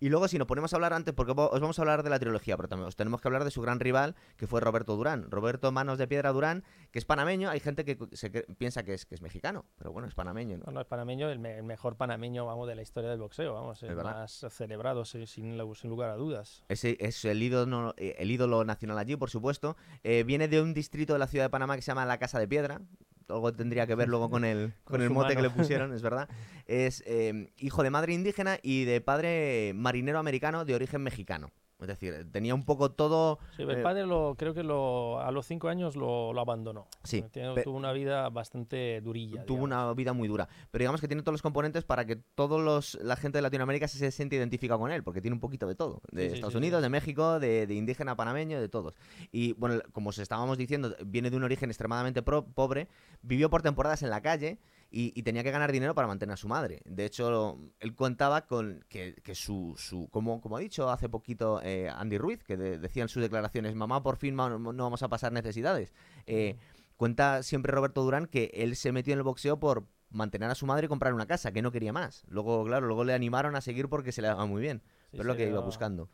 Y 0.00 0.10
luego, 0.10 0.28
si 0.28 0.38
nos 0.38 0.46
ponemos 0.46 0.72
a 0.72 0.76
hablar 0.76 0.92
antes, 0.92 1.12
porque 1.12 1.32
os 1.32 1.60
vamos 1.60 1.78
a 1.78 1.82
hablar 1.82 2.02
de 2.04 2.10
la 2.10 2.18
trilogía, 2.20 2.56
pero 2.56 2.68
también 2.68 2.86
os 2.86 2.94
tenemos 2.96 3.20
que 3.20 3.26
hablar 3.28 3.42
de 3.44 3.50
su 3.50 3.60
gran 3.60 3.80
rival, 3.80 4.14
que 4.36 4.46
fue 4.46 4.60
Roberto 4.60 4.94
Durán. 4.96 5.30
Roberto 5.30 5.72
Manos 5.72 5.98
de 5.98 6.06
Piedra 6.06 6.32
Durán, 6.32 6.62
que 6.92 6.98
es 7.00 7.04
panameño. 7.04 7.50
Hay 7.50 7.58
gente 7.60 7.84
que 7.84 7.98
se 8.12 8.30
piensa 8.30 8.84
que 8.84 8.94
es, 8.94 9.06
que 9.06 9.14
es 9.16 9.22
mexicano, 9.22 9.64
pero 9.76 9.90
bueno, 9.92 10.06
es 10.06 10.14
panameño. 10.14 10.58
¿no? 10.58 10.64
No, 10.66 10.72
no, 10.72 10.80
es 10.82 10.86
panameño, 10.86 11.28
el, 11.30 11.38
me- 11.40 11.56
el 11.58 11.64
mejor 11.64 11.96
panameño, 11.96 12.46
vamos, 12.46 12.68
de 12.68 12.74
la 12.76 12.82
historia 12.82 13.10
del 13.10 13.18
boxeo, 13.18 13.52
vamos, 13.54 13.82
el 13.82 13.96
más 13.96 14.44
celebrado, 14.50 15.04
sin 15.04 15.56
lugar 15.56 16.10
a 16.10 16.14
dudas. 16.16 16.62
Ese 16.68 16.96
es 17.00 17.24
el 17.24 17.42
ídolo, 17.42 17.94
eh, 17.96 18.14
el 18.18 18.30
ídolo 18.30 18.64
nacional 18.64 18.98
allí, 18.98 19.16
por 19.16 19.30
supuesto. 19.30 19.76
Eh, 20.04 20.22
viene 20.24 20.46
de 20.48 20.62
un 20.62 20.74
distrito 20.74 21.12
de 21.14 21.18
la 21.18 21.26
ciudad 21.26 21.46
de 21.46 21.50
Panamá 21.50 21.74
que 21.76 21.82
se 21.82 21.90
llama 21.90 22.06
La 22.06 22.18
Casa 22.18 22.38
de 22.38 22.46
Piedra. 22.46 22.80
Algo 23.28 23.52
tendría 23.52 23.86
que 23.86 23.94
ver 23.94 24.08
luego 24.08 24.30
con 24.30 24.44
el, 24.44 24.72
con 24.84 24.94
Con 24.96 25.02
el 25.02 25.10
mote 25.10 25.36
que 25.36 25.42
le 25.42 25.50
pusieron, 25.50 25.92
es 25.92 26.02
verdad. 26.02 26.28
Es 26.66 27.02
eh, 27.06 27.50
hijo 27.56 27.82
de 27.82 27.88
madre 27.88 28.12
indígena 28.12 28.58
y 28.62 28.84
de 28.84 29.00
padre 29.00 29.72
marinero 29.74 30.18
americano 30.18 30.66
de 30.66 30.74
origen 30.74 31.02
mexicano. 31.02 31.50
Es 31.80 31.86
decir, 31.86 32.26
tenía 32.32 32.56
un 32.56 32.64
poco 32.64 32.90
todo... 32.90 33.38
Sí, 33.56 33.62
el 33.62 33.70
Eh, 33.70 33.82
padre 33.82 34.04
lo, 34.04 34.34
creo 34.36 34.52
que 34.52 34.64
lo, 34.64 35.20
a 35.20 35.30
los 35.30 35.46
cinco 35.46 35.68
años 35.68 35.94
lo, 35.94 36.32
lo 36.32 36.40
abandonó. 36.40 36.88
Sí, 37.04 37.18
Eh, 37.18 37.28
tiene- 37.30 37.62
tuvo 37.62 37.76
una 37.76 37.92
vida 37.92 38.28
bastante 38.30 39.00
durilla. 39.00 39.44
Tuvo 39.46 39.58
digamos. 39.64 39.84
una 39.86 39.94
vida 39.94 40.12
muy 40.12 40.26
dura. 40.26 40.48
Pero 40.72 40.82
digamos 40.82 41.00
que 41.00 41.06
tiene 41.06 41.22
todos 41.22 41.34
los 41.34 41.42
componentes 41.42 41.84
para 41.84 42.04
que 42.04 42.18
los, 42.36 42.98
la 43.00 43.14
gente 43.14 43.38
de 43.38 43.42
Latinoamérica 43.42 43.86
se, 43.86 43.96
se 43.98 44.10
siente 44.10 44.34
identificada 44.34 44.78
con 44.80 44.90
él, 44.90 45.04
porque 45.04 45.20
tiene 45.20 45.34
un 45.34 45.40
poquito 45.40 45.68
de 45.68 45.76
todo. 45.76 46.00
De 46.10 46.28
Sí, 46.30 46.34
Estados 46.34 46.54
sí, 46.54 46.58
Unidos, 46.58 46.82
de 46.82 46.88
México, 46.88 47.38
de, 47.38 47.68
de 47.68 47.74
indígena 47.74 48.16
panameño, 48.16 48.60
de 48.60 48.68
todos. 48.68 48.94
Y 49.30 49.52
bueno, 49.52 49.80
como 49.92 50.10
os 50.10 50.18
estábamos 50.18 50.58
diciendo, 50.58 50.96
viene 51.06 51.30
de 51.30 51.36
un 51.36 51.44
origen 51.44 51.70
extremadamente 51.70 52.22
pro- 52.22 52.44
pobre, 52.44 52.88
vivió 53.22 53.50
por 53.50 53.62
temporadas 53.62 54.02
en 54.02 54.10
la 54.10 54.20
calle 54.20 54.58
y, 54.90 55.12
y 55.18 55.22
tenía 55.22 55.42
que 55.44 55.50
ganar 55.50 55.70
dinero 55.72 55.94
para 55.94 56.08
mantener 56.08 56.34
a 56.34 56.36
su 56.36 56.48
madre. 56.48 56.80
De 56.86 57.04
hecho, 57.04 57.58
él 57.80 57.94
contaba 57.94 58.46
con 58.46 58.84
que, 58.88 59.14
que 59.22 59.34
su, 59.34 59.74
su 59.76 60.08
como, 60.10 60.40
como 60.40 60.56
ha 60.56 60.60
dicho 60.60 60.88
hace 60.90 61.08
poquito 61.08 61.60
eh, 61.62 61.88
Andy 61.90 62.18
Ruiz, 62.18 62.42
que 62.42 62.56
de- 62.56 62.78
decía 62.78 63.02
en 63.02 63.08
sus 63.08 63.22
declaraciones, 63.22 63.74
mamá, 63.74 64.02
por 64.02 64.16
fin 64.16 64.34
ma- 64.34 64.48
no 64.50 64.72
vamos 64.72 65.02
a 65.02 65.08
pasar 65.08 65.32
necesidades. 65.32 65.92
Eh, 66.26 66.56
Cuenta 66.96 67.44
siempre 67.44 67.70
Roberto 67.70 68.02
Durán 68.02 68.26
que 68.26 68.50
él 68.54 68.74
se 68.74 68.90
metió 68.90 69.12
en 69.12 69.20
el 69.20 69.22
boxeo 69.22 69.60
por 69.60 69.86
mantener 70.10 70.50
a 70.50 70.56
su 70.56 70.66
madre 70.66 70.86
y 70.86 70.88
comprar 70.88 71.14
una 71.14 71.26
casa, 71.26 71.52
que 71.52 71.62
no 71.62 71.70
quería 71.70 71.92
más. 71.92 72.24
Luego, 72.26 72.64
claro, 72.64 72.88
luego 72.88 73.04
le 73.04 73.14
animaron 73.14 73.54
a 73.54 73.60
seguir 73.60 73.88
porque 73.88 74.10
se 74.10 74.20
le 74.20 74.26
daba 74.26 74.46
muy 74.46 74.60
bien. 74.60 74.82
Sí, 75.10 75.10
pero 75.12 75.22
es 75.22 75.26
lo 75.26 75.36
que 75.36 75.48
iba 75.48 75.60
buscando. 75.60 76.08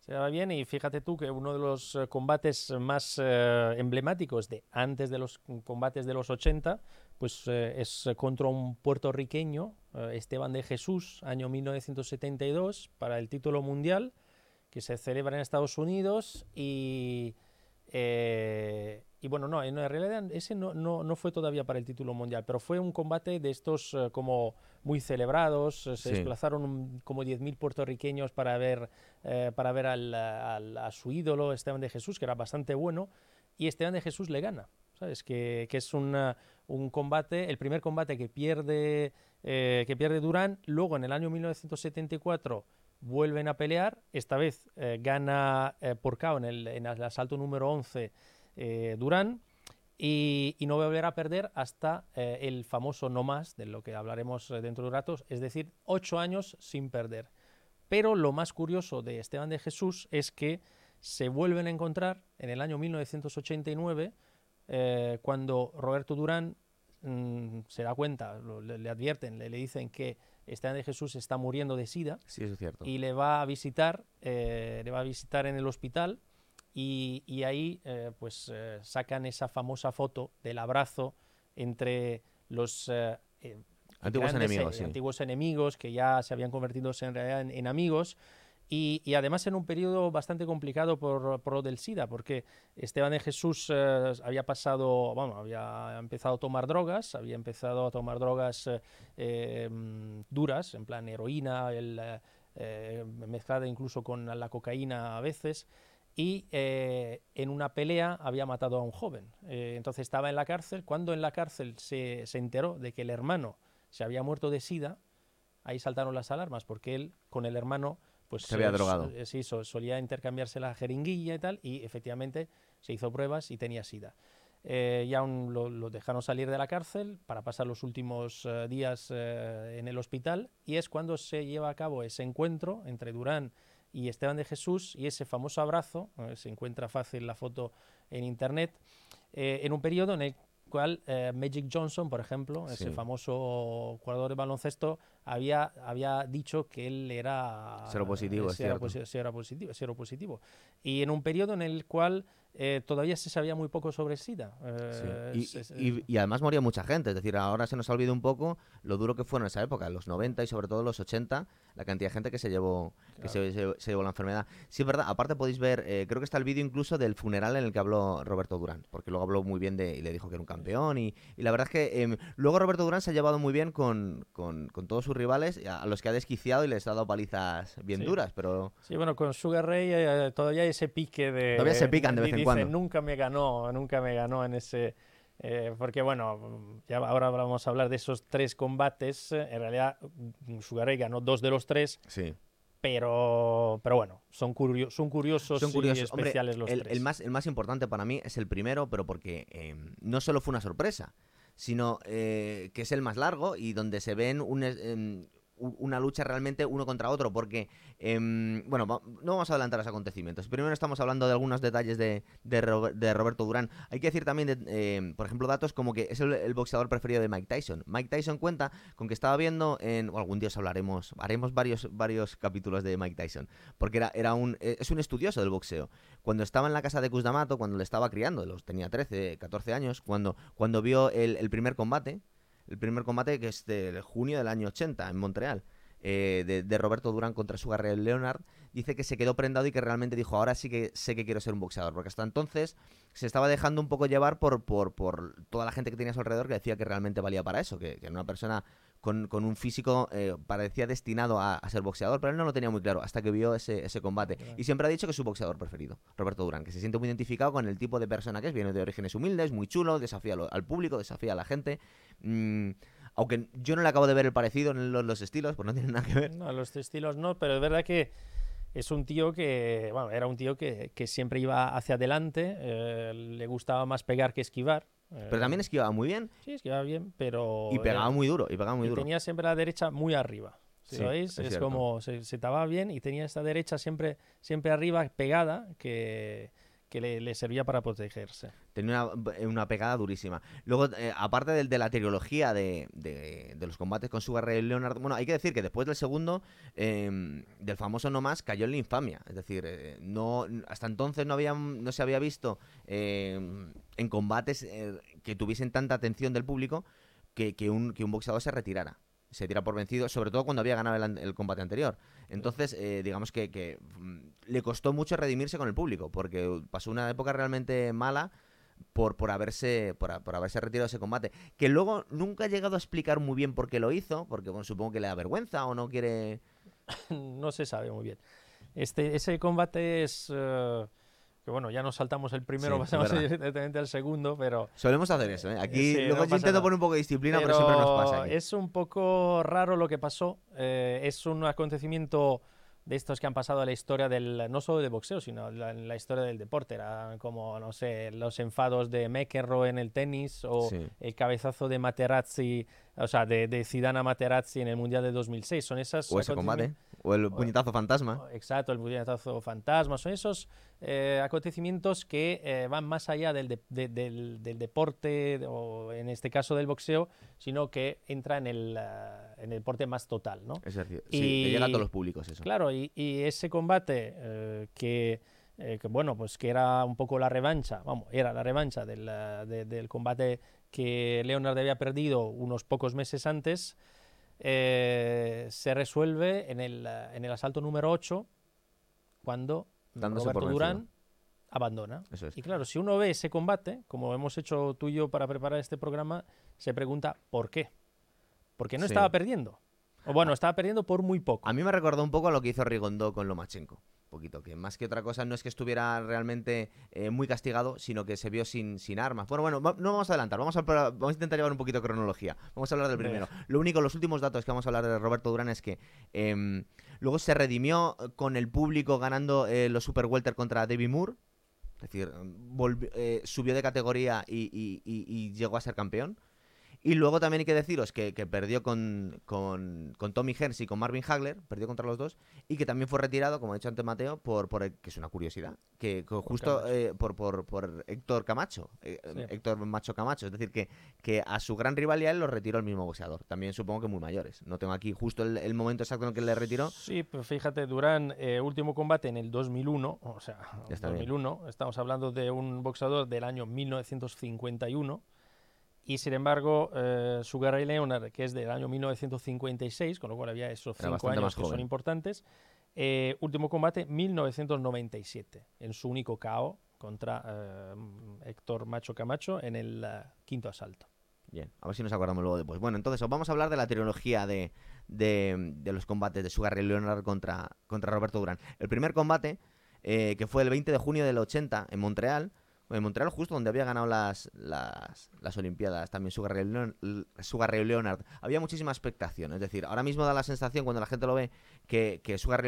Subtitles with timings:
[0.00, 0.50] Se daba bien.
[0.50, 5.18] Y fíjate tú que uno de los eh, combates más eh, emblemáticos de antes de
[5.18, 6.80] los combates de los 80
[7.18, 9.74] pues eh, es contra un puertorriqueño,
[10.12, 14.14] Esteban de Jesús, año 1972, para el título mundial
[14.70, 17.34] que se celebra en Estados Unidos y,
[19.20, 22.44] y bueno, no, en realidad ese no, no, no fue todavía para el título mundial,
[22.46, 26.14] pero fue un combate de estos eh, como muy celebrados, eh, se Sí.
[26.16, 28.88] desplazaron un- como 10.000 puertorriqueños para ver,
[29.24, 33.08] eh, para ver al- al- a su ídolo Esteban de Jesús, que era bastante bueno,
[33.58, 34.68] y Esteban de Jesús le gana.
[34.98, 35.22] ¿Sabes?
[35.24, 39.12] Que, que es una- un combate, el primer combate que pierde,
[39.42, 40.58] eh, que pierde Durán.
[40.66, 42.64] Luego, en el año 1974,
[43.00, 43.98] vuelven a pelear.
[44.12, 48.12] Esta vez eh, gana eh, por KO en el, en el asalto número 11
[48.60, 49.40] eh, Durán.
[50.02, 53.94] Y, y no volverá a perder hasta eh, el famoso no más, de lo que
[53.94, 57.30] hablaremos eh, dentro de ratos, es decir, ocho años sin perder.
[57.90, 60.60] Pero lo más curioso de Esteban de Jesús es que
[61.00, 64.12] se vuelven a encontrar en el año 1989,
[64.68, 66.56] eh, cuando Roberto Durán
[67.02, 71.14] mm, se da cuenta, lo- le, le advierten, le, le dicen que Esteban de Jesús
[71.14, 72.84] está muriendo de sida Sí, eso es cierto.
[72.86, 76.20] y le va a visitar, eh, le va a visitar en el hospital
[76.74, 81.14] y, y ahí eh, pues eh, sacan esa famosa foto del abrazo
[81.56, 83.58] entre los eh, eh,
[84.00, 84.84] Antiguos grandes, enemigos, eh, sí.
[84.84, 88.16] antiguos enemigos que ya se habían convertido en en, en amigos
[88.72, 92.44] y, y además en un periodo bastante complicado por, por lo del SIDA, porque
[92.76, 97.90] Esteban de Jesús eh, había pasado, bueno, había empezado a tomar drogas, había empezado a
[97.90, 98.70] tomar drogas
[99.16, 102.20] eh, mm, duras, en plan heroína, el, eh,
[102.54, 105.66] eh, mezclada incluso con la cocaína a veces,
[106.20, 109.24] y eh, en una pelea había matado a un joven.
[109.48, 110.84] Eh, entonces estaba en la cárcel.
[110.84, 113.56] Cuando en la cárcel se, se enteró de que el hermano
[113.88, 114.98] se había muerto de sida,
[115.64, 117.98] ahí saltaron las alarmas, porque él con el hermano
[118.28, 119.10] pues Se había drogado.
[119.14, 122.48] eh, sí, so- solía intercambiarse la jeringuilla y tal, y efectivamente
[122.80, 124.14] se hizo pruebas y tenía sida.
[124.62, 129.10] Eh, ya un- lo, lo dejaron salir de la cárcel para pasar los últimos días
[129.10, 133.50] en el hospital y es cuando se lleva a cabo ese encuentro entre Durán y
[133.92, 137.72] Esteban de Jesús y ese famoso abrazo, eh, se encuentra fácil la foto
[138.10, 138.72] en internet,
[139.32, 140.34] eh, en un periodo en el
[140.68, 142.90] cual eh, Magic Johnson, por ejemplo, ese Sí.
[142.90, 148.86] famoso jugador de baloncesto, había, había dicho que él era Seropositivo, es sí era cierto.
[149.00, 150.40] posi- sí era positivo, positivo.
[150.84, 154.58] Y en un periodo en el cual eh, todavía se sabía muy poco sobre SIDA.
[154.64, 157.10] Eh, y, y- y además moría mucha gente.
[157.10, 159.62] Es decir, ahora se nos ha olvidado un poco lo duro que fue en esa
[159.62, 162.50] época, en los 90 y sobre todo los 80, la cantidad de gente que se
[162.50, 164.46] llevó, que se, se- se llevó la enfermedad.
[164.68, 165.06] Sí, es verdad.
[165.08, 167.78] Aparte podéis ver, eh, creo que está el vídeo incluso del funeral en el que
[167.78, 170.46] habló Roberto Durán, porque luego habló muy bien de y le dijo que era un
[170.46, 170.98] campeón.
[170.98, 173.72] Y, y la verdad es que em, luego Roberto Durán se ha llevado muy bien
[173.72, 177.06] con, con- con todos sus rivales, a los que ha desquiciado y les ha dado
[177.06, 178.06] palizas bien Sí.
[178.06, 181.56] duras, pero Sí, bueno, con Sugar Ray eh, todavía hay ese pique de...
[181.56, 182.66] Todavía se pican de vez en dice, cuando.
[182.66, 184.94] Nunca me ganó, nunca me ganó en ese...
[185.40, 189.32] eh, porque bueno, ya ahora vamos a hablar de esos tres combates.
[189.32, 189.96] eh, En realidad,
[190.46, 192.34] mm, Sugar Ray ganó dos de los tres, sí.
[192.80, 196.08] pero, pero bueno, son, curio- son curiosos, Son curiosos.
[196.08, 196.92] y Hombre, especiales los el, tres.
[196.96, 200.40] el más, el más importante para mí es el primero, pero porque eh, no solo
[200.40, 201.14] fue una sorpresa,
[201.56, 205.26] sino eh, que es el más largo y donde se ven un, em,
[205.60, 210.48] una lucha realmente uno contra otro, porque, em, bueno, no vamos a adelantar los acontecimientos.
[210.48, 213.70] Primero estamos hablando de algunos detalles de, de, de Roberto Durán.
[213.90, 217.20] Hay que decir también, de, em, por ejemplo, datos como que es el, boxeador preferido
[217.20, 217.82] de Mike Tyson.
[217.86, 221.88] Mike Tyson cuenta con que estaba viendo en, o algún día os hablaremos, haremos varios,
[221.92, 223.48] varios capítulos de Mike Tyson,
[223.78, 225.90] porque era, era un, eh, es un estudioso del boxeo.
[226.22, 229.74] Cuando estaba en la casa de D'Amato, cuando le estaba criando, los tenía 13, 14
[229.74, 232.20] años, cuando, cuando vio el primer combate,
[232.70, 235.62] el primer combate que es de junio del año 80 en Montreal,
[236.02, 238.40] eh, de, de Roberto Durán contra Sugar Ray Leonard,
[238.72, 241.40] dice que se quedó prendado y que realmente dijo, ahora sí que sé que quiero
[241.40, 242.74] ser un boxeador, porque hasta entonces
[243.12, 246.14] se estaba dejando un poco llevar por, por, por toda la gente que tenía a
[246.14, 248.64] su alrededor que decía que realmente valía para eso, que, que era una persona
[249.00, 252.52] con, con un físico eh, parecía destinado a, a ser boxeador, pero él no lo
[252.52, 254.36] tenía muy claro hasta que vio ese, ese combate.
[254.36, 254.54] Claro.
[254.56, 257.08] Y siempre ha dicho que es su boxeador preferido, Roberto Durán, que se siente muy
[257.08, 260.36] identificado con el tipo de persona que es, viene de orígenes humildes, muy chulo, desafía
[260.50, 261.80] al público, desafía a la gente.
[262.20, 262.70] Mm,
[263.14, 265.74] aunque yo no le acabo de ver el parecido en los, los estilos, pues no
[265.74, 266.34] tiene nada que ver.
[266.34, 268.12] No, los estilos no, pero es verdad que
[268.74, 273.12] es un tío que, bueno, era un tío que, que siempre iba hacia adelante, eh,
[273.14, 274.86] le gustaba más pegar que esquivar.
[275.12, 277.68] Eh, Pero también esquivaba muy bien Sí, esquivaba bien, pero...
[277.72, 279.02] y pegaba era- muy duro, y pegaba muy y duro.
[279.02, 280.58] tenía siempre la derecha muy arriba.
[280.84, 284.16] Si Sí, lo veis, es como se, se estaba bien y tenía esta derecha siempre,
[284.40, 286.50] siempre arriba pegada que,
[286.90, 288.50] que le, servía para protegerse.
[288.74, 290.42] Tenía una, una pegada durísima.
[290.64, 294.60] Luego, eh, aparte del- de, la trilogía de, de- de los combates con Sugar Ray
[294.60, 296.42] Leonard, bueno, hay que decir que después del segundo,
[296.74, 299.20] eh, del famoso No Más, cayó en la infamia.
[299.28, 303.38] Es decir, eh, no hasta entonces no, había, no se había visto eh,
[303.96, 306.84] en combates eh, que tuviesen tanta atención del público
[307.34, 308.98] que, que un, que un boxeador se retirara.
[309.30, 311.96] Se tira por vencido, sobre todo cuando había ganado el, el combate anterior.
[312.28, 316.90] Entonces, eh, digamos que, que, mm, le costó mucho redimirse con el público, porque pasó
[316.90, 318.30] una época realmente mala
[318.92, 321.32] por, por, haberse, por, haberse retirado ese combate.
[321.56, 324.64] Que luego nunca ha llegado a explicar muy bien por qué lo hizo, porque bueno,
[324.64, 326.40] supongo que le da vergüenza o no quiere...
[327.10, 328.18] no se sabe muy bien.
[328.74, 330.30] Este, ese combate es...
[330.34, 330.86] eh,
[331.44, 334.68] que bueno, ya nos saltamos el primero, Sí, pasamos directamente al segundo, pero...
[334.74, 335.58] Solemos hacer eso, ¿eh?
[335.58, 338.22] Aquí Sí, luego no yo intento poner un poco de disciplina, pero, siempre nos pasa.
[338.24, 338.34] aquí.
[338.34, 340.38] es un poco raro lo que pasó.
[340.56, 342.42] eh, es un acontecimiento
[342.90, 345.72] de estos que han pasado a la historia del, no solo del boxeo, sino la,
[345.72, 346.74] la historia del deporte.
[346.74, 350.88] Era como, no sé, los enfados de McEnroe en el tenis o Sí.
[350.98, 352.66] el cabezazo de Materazzi,
[352.96, 355.64] o sea, de, de Zidane a Materazzi en el Mundial de 2006.
[355.64, 358.28] Son esas O ese combate, o el puñetazo fantasma.
[358.32, 359.96] Exacto, el puñetazo fantasma.
[359.98, 360.48] Son esos
[360.82, 366.08] eh, acontecimientos que eh, van más allá del, de- de- del, del deporte, o en
[366.08, 370.46] este caso del boxeo, sino que entra en el, ah, en el deporte más total,
[370.46, 370.54] ¿no?
[370.64, 372.42] Es decir, Y- llega a todos los públicos eso.
[372.42, 375.20] Claro, y, y ese combate eh, que,
[375.58, 379.06] eh, que, bueno, pues que era un poco la revancha, vamos, era la revancha del,
[379.06, 380.40] de- del combate
[380.70, 383.76] que Leonard había perdido unos pocos meses antes,
[384.38, 388.26] eh, se resuelve en el, ah, en el asalto número 8,
[389.22, 390.50] cuando Dándose Roberto.
[390.50, 390.88] Durán
[391.50, 392.04] abandona.
[392.12, 392.24] Es.
[392.36, 395.58] Y claro, si uno ve ese combate, como hemos hecho tú y yo para preparar
[395.58, 396.24] este programa,
[396.56, 397.70] se pregunta ¿por qué?
[398.56, 398.92] Porque no Sí.
[398.92, 399.58] estaba perdiendo.
[400.06, 401.46] O bueno, estaba perdiendo por muy poco.
[401.48, 403.82] A mí me recordó un poco a lo que hizo Rigondo con Lomachenko.
[404.10, 408.04] Poquito, que más que otra cosa no es que estuviera realmente eh, muy castigado, sino
[408.04, 409.28] que se vio sin, sin armas.
[409.28, 411.78] Bueno, bueno, va- no vamos a adelantar, vamos a, vamos a intentar llevar un poquito
[411.80, 412.36] de cronología.
[412.56, 413.28] Vamos a hablar del primero.
[413.46, 415.78] Lo único, los últimos datos que vamos a hablar de Roberto Durán es que
[416.12, 416.64] em,
[416.98, 421.12] luego se redimió con el público ganando eh, los Super Welter contra David Moore.
[421.76, 426.18] Es decir, volvi- eh, subió de categoría y, y- y- y llegó a ser campeón.
[426.82, 430.66] Y luego también hay que deciros que, que perdió con, con, con Tommy Hearns y
[430.66, 432.16] con Marvin Hagler, perdió contra los dos,
[432.48, 434.96] y que también fue retirado, como ha dicho antes Mateo, por, por el- que es
[434.96, 439.20] una curiosidad, que, que justo eh, por, por, por Héctor Camacho, eh, Sí.
[439.28, 440.68] Héctor Macho Camacho, es decir, que,
[441.02, 443.88] que a su gran rival ya él lo retiró el mismo boxeador, también supongo que
[443.88, 444.40] muy mayores.
[444.46, 446.70] No tengo aquí justo el, el momento exacto en el que le retiró.
[446.70, 450.38] Sí, pues fíjate, Durán, eh, último combate en el 2001, o sea,
[450.70, 451.00] está bien.
[451.00, 455.02] 2001, estamos hablando de un boxeador del año 1951,
[455.90, 460.28] y sin embargo, eh, Sugar Ray Leonard, que es del año 1956, con lo cual
[460.28, 462.22] había esos Era cinco años que son importantes,
[462.76, 467.74] eh, último combate 1997, en su único KO contra eh,
[468.24, 470.86] Héctor Macho Camacho en el eh, quinto asalto.
[471.26, 472.60] Bien, a ver si nos acordamos luego después.
[472.60, 474.52] Bueno, entonces os vamos a hablar de la trilogía de,
[474.86, 478.38] de, de los combates de Sugar Ray Leonard contra, contra Roberto Durán.
[478.60, 479.40] El primer combate,
[479.82, 482.30] eh, que fue el 20 de junio del 80 en Montreal,
[482.70, 488.40] en Montreal justo donde había ganado las, las, las Olimpiadas también Sugar Ray, Leonard, había
[488.40, 489.32] muchísima expectación.
[489.32, 491.30] Es decir, ahora mismo da la sensación cuando la gente lo ve
[491.66, 492.44] que, que Sugar,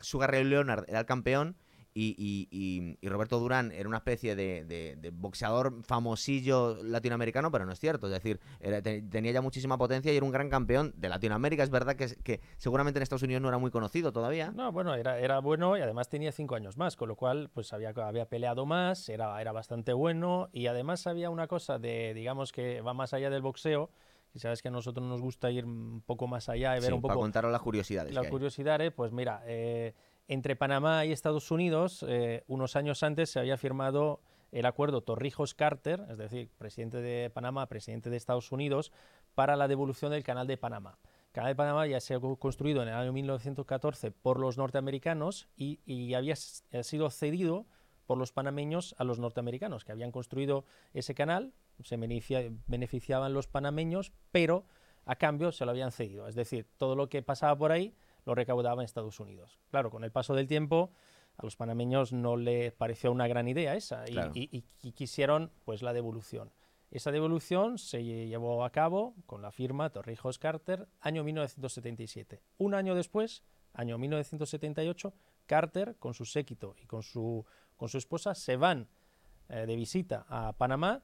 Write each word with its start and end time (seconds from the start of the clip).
Sugar 0.00 0.30
Ray 0.30 0.44
Leonard 0.44 0.84
era 0.88 1.00
el 1.00 1.06
campeón 1.06 1.56
y, 1.92 2.14
y- 2.16 2.48
y- 2.50 2.98
y 3.00 3.08
Roberto 3.08 3.38
Durán 3.40 3.72
era 3.72 3.88
una 3.88 3.98
especie 3.98 4.36
de, 4.36 4.64
de- 4.64 4.96
de 4.96 5.10
boxeador 5.10 5.82
famosillo 5.84 6.82
latinoamericano, 6.82 7.50
pero 7.50 7.66
no 7.66 7.72
es 7.72 7.80
cierto. 7.80 8.06
Es 8.06 8.12
decir, 8.12 8.40
era- 8.60 8.80
te- 8.82 9.02
tenía 9.02 9.32
ya 9.32 9.40
muchísima 9.42 9.76
potencia 9.78 10.12
y 10.12 10.16
era 10.16 10.24
un 10.24 10.32
gran 10.32 10.48
campeón 10.50 10.92
de 10.96 11.08
Latinoamérica. 11.08 11.62
Es 11.62 11.70
verdad 11.70 11.96
que, 11.96 12.06
que 12.22 12.40
seguramente 12.58 12.98
en 12.98 13.02
Estados 13.02 13.22
Unidos 13.22 13.42
no 13.42 13.48
era 13.48 13.58
muy 13.58 13.70
conocido 13.70 14.12
todavía. 14.12 14.50
No, 14.52 14.70
bueno, 14.72 14.94
era, 14.94 15.18
era 15.18 15.40
bueno 15.40 15.76
y 15.76 15.80
además 15.80 16.08
tenía 16.08 16.32
cinco 16.32 16.54
años 16.54 16.76
más, 16.76 16.96
con 16.96 17.08
lo 17.08 17.16
cual 17.16 17.50
pues 17.52 17.72
había, 17.72 17.90
había 17.90 18.26
peleado 18.28 18.66
más, 18.66 19.08
era, 19.08 19.40
era 19.40 19.52
bastante 19.52 19.92
bueno 19.92 20.48
y 20.52 20.66
además 20.68 21.06
había 21.06 21.30
una 21.30 21.46
cosa 21.46 21.78
de, 21.78 22.14
digamos 22.14 22.52
que 22.52 22.80
va 22.82 22.94
más 22.94 23.14
allá 23.14 23.30
del 23.30 23.42
boxeo, 23.42 23.90
y 24.32 24.38
sabes 24.38 24.62
que 24.62 24.68
a 24.68 24.70
nosotros 24.70 25.04
nos 25.04 25.20
gusta 25.20 25.50
ir 25.50 25.64
un 25.64 26.02
poco 26.06 26.28
más 26.28 26.48
allá 26.48 26.76
y 26.76 26.80
ver 26.80 26.90
Sí, 26.90 26.92
un 26.92 27.00
para 27.02 27.14
poco 27.14 27.24
contaros 27.24 27.50
las 27.50 27.60
curiosidades. 27.62 28.14
la 28.14 28.20
que 28.20 28.26
hay. 28.28 28.30
curiosidad, 28.30 28.80
eh, 28.80 28.92
pues 28.92 29.10
mira, 29.10 29.42
eh, 29.44 29.92
entre 30.30 30.54
Panamá 30.54 31.04
y 31.04 31.10
Estados 31.12 31.50
Unidos, 31.50 32.04
eh, 32.08 32.44
unos 32.46 32.76
años 32.76 33.02
antes 33.02 33.30
se 33.30 33.40
había 33.40 33.56
firmado 33.56 34.20
el 34.52 34.64
acuerdo 34.64 35.00
Torrijos-Carter, 35.02 36.06
es 36.08 36.18
decir, 36.18 36.50
presidente 36.56 37.00
de 37.00 37.30
Panamá, 37.30 37.66
presidente 37.66 38.10
de 38.10 38.16
Estados 38.16 38.52
Unidos, 38.52 38.92
para 39.34 39.56
la 39.56 39.66
devolución 39.66 40.12
del 40.12 40.22
Canal 40.22 40.46
de 40.46 40.56
Panamá. 40.56 40.98
El 41.26 41.32
Canal 41.32 41.50
de 41.50 41.56
Panamá 41.56 41.86
ya 41.88 41.98
se 42.00 42.14
ha 42.14 42.20
co- 42.20 42.36
construido 42.36 42.80
en 42.82 42.88
el 42.88 42.94
año 42.94 43.12
1914 43.12 44.12
por 44.12 44.38
los 44.38 44.56
norteamericanos 44.56 45.48
y, 45.56 45.80
y 45.84 46.14
había 46.14 46.36
sido 46.36 47.10
cedido 47.10 47.66
por 48.06 48.16
los 48.16 48.30
panameños 48.32 48.94
a 48.98 49.04
los 49.04 49.18
norteamericanos, 49.18 49.84
que 49.84 49.90
habían 49.92 50.12
construido 50.12 50.64
ese 50.94 51.12
canal, 51.14 51.52
se 51.82 51.96
beneficia- 51.96 52.52
beneficiaban 52.68 53.32
los 53.34 53.48
panameños, 53.48 54.12
pero 54.30 54.64
a 55.06 55.16
cambio 55.16 55.50
se 55.50 55.64
lo 55.64 55.72
habían 55.72 55.90
cedido. 55.90 56.28
Es 56.28 56.36
decir, 56.36 56.66
todo 56.76 56.94
lo 56.94 57.08
que 57.08 57.20
pasaba 57.22 57.56
por 57.56 57.72
ahí 57.72 57.94
lo 58.24 58.34
recaudaba 58.34 58.82
en 58.82 58.84
Estados 58.84 59.20
Unidos. 59.20 59.58
Claro, 59.70 59.90
con 59.90 60.04
el 60.04 60.12
paso 60.12 60.34
del 60.34 60.46
tiempo 60.46 60.90
a 61.36 61.44
los 61.44 61.56
panameños 61.56 62.12
no 62.12 62.36
les 62.36 62.72
pareció 62.72 63.10
una 63.12 63.26
gran 63.28 63.48
idea 63.48 63.74
esa 63.74 64.04
y, 64.08 64.12
Claro. 64.12 64.32
y- 64.34 64.48
y- 64.56 64.64
y 64.82 64.92
quisieron 64.92 65.50
pues 65.64 65.82
la 65.82 65.92
devolución. 65.92 66.52
Esa 66.90 67.12
devolución 67.12 67.78
se 67.78 68.00
lle- 68.02 68.26
llevó 68.28 68.64
a 68.64 68.70
cabo 68.70 69.14
con 69.26 69.42
la 69.42 69.52
firma 69.52 69.90
Torrijos 69.90 70.38
Carter 70.38 70.88
año 71.00 71.22
1977. 71.24 72.42
Un 72.58 72.74
año 72.74 72.94
después, 72.94 73.42
año 73.74 73.96
1978, 73.98 75.14
Carter 75.46 75.96
con 75.98 76.14
su 76.14 76.24
séquito 76.24 76.74
y 76.82 76.86
con 76.86 77.02
su, 77.02 77.44
con 77.76 77.88
su 77.88 77.98
esposa 77.98 78.34
se 78.34 78.56
van 78.56 78.88
eh, 79.48 79.66
de 79.66 79.76
visita 79.76 80.26
a 80.28 80.52
Panamá 80.52 81.02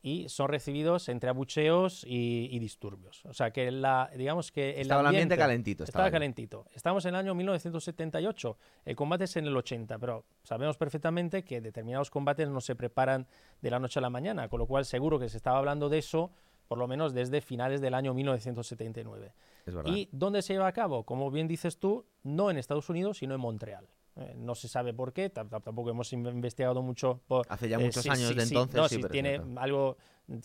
y 0.00 0.28
son 0.28 0.48
recibidos 0.48 1.08
entre 1.08 1.28
abucheos 1.30 2.04
y, 2.04 2.48
y 2.50 2.58
disturbios. 2.58 3.24
O 3.24 3.32
sea 3.34 3.50
que 3.50 3.70
la, 3.70 4.10
digamos 4.16 4.52
que 4.52 4.74
el 4.76 4.82
Estaba 4.82 5.00
el 5.00 5.06
ambiente 5.08 5.34
ambiente- 5.34 5.42
calentito. 5.42 5.84
estaba 5.84 6.04
allí. 6.04 6.12
calentito. 6.12 6.66
Estamos 6.74 7.04
en 7.04 7.10
el 7.10 7.16
año 7.16 7.34
1978. 7.34 8.56
El 8.84 8.96
combate 8.96 9.24
es 9.24 9.36
en 9.36 9.46
el 9.46 9.56
80, 9.56 9.98
pero 9.98 10.24
sabemos 10.42 10.76
perfectamente 10.76 11.44
que 11.44 11.60
determinados 11.60 12.10
combates 12.10 12.48
no 12.48 12.60
se 12.60 12.76
preparan 12.76 13.26
de 13.60 13.70
la 13.70 13.78
noche 13.78 13.98
a 13.98 14.02
la 14.02 14.10
mañana, 14.10 14.48
con 14.48 14.58
lo 14.60 14.66
cual 14.66 14.84
seguro 14.84 15.18
que 15.18 15.28
se 15.28 15.36
estaba 15.36 15.58
hablando 15.58 15.88
de 15.88 15.98
eso 15.98 16.30
por 16.68 16.76
lo 16.76 16.86
menos 16.86 17.14
desde 17.14 17.40
finales 17.40 17.80
del 17.80 17.94
año 17.94 18.12
1979. 18.12 19.32
Es 19.64 19.74
verdad. 19.74 19.90
¿Y 19.90 20.08
dónde 20.12 20.42
se 20.42 20.52
lleva 20.52 20.66
a 20.66 20.72
cabo? 20.72 21.04
Como 21.04 21.30
bien 21.30 21.48
dices 21.48 21.78
tú, 21.78 22.04
no 22.22 22.50
en 22.50 22.58
Estados 22.58 22.88
Unidos, 22.90 23.18
sino 23.18 23.34
en 23.34 23.40
Montreal. 23.40 23.88
Eh, 24.20 24.34
no 24.36 24.54
se 24.56 24.66
sabe 24.68 24.92
por 24.92 25.12
qué, 25.12 25.32
tam- 25.32 25.48
tam- 25.48 25.62
tampoco 25.62 25.90
hemos 25.90 26.12
in- 26.12 26.26
investigado 26.26 26.82
mucho 26.82 27.20
por, 27.28 27.46
Hace 27.48 27.68
ya 27.68 27.76
eh, 27.78 27.84
muchos 27.84 28.04
años 28.06 28.28
sí, 28.28 28.34
de 28.34 28.46
sí. 28.46 28.54
entonces. 28.54 28.76
No, 28.76 28.88
sí, 28.88 28.96
si 29.02 29.08
tiene 29.08 29.40
algo 29.56 29.96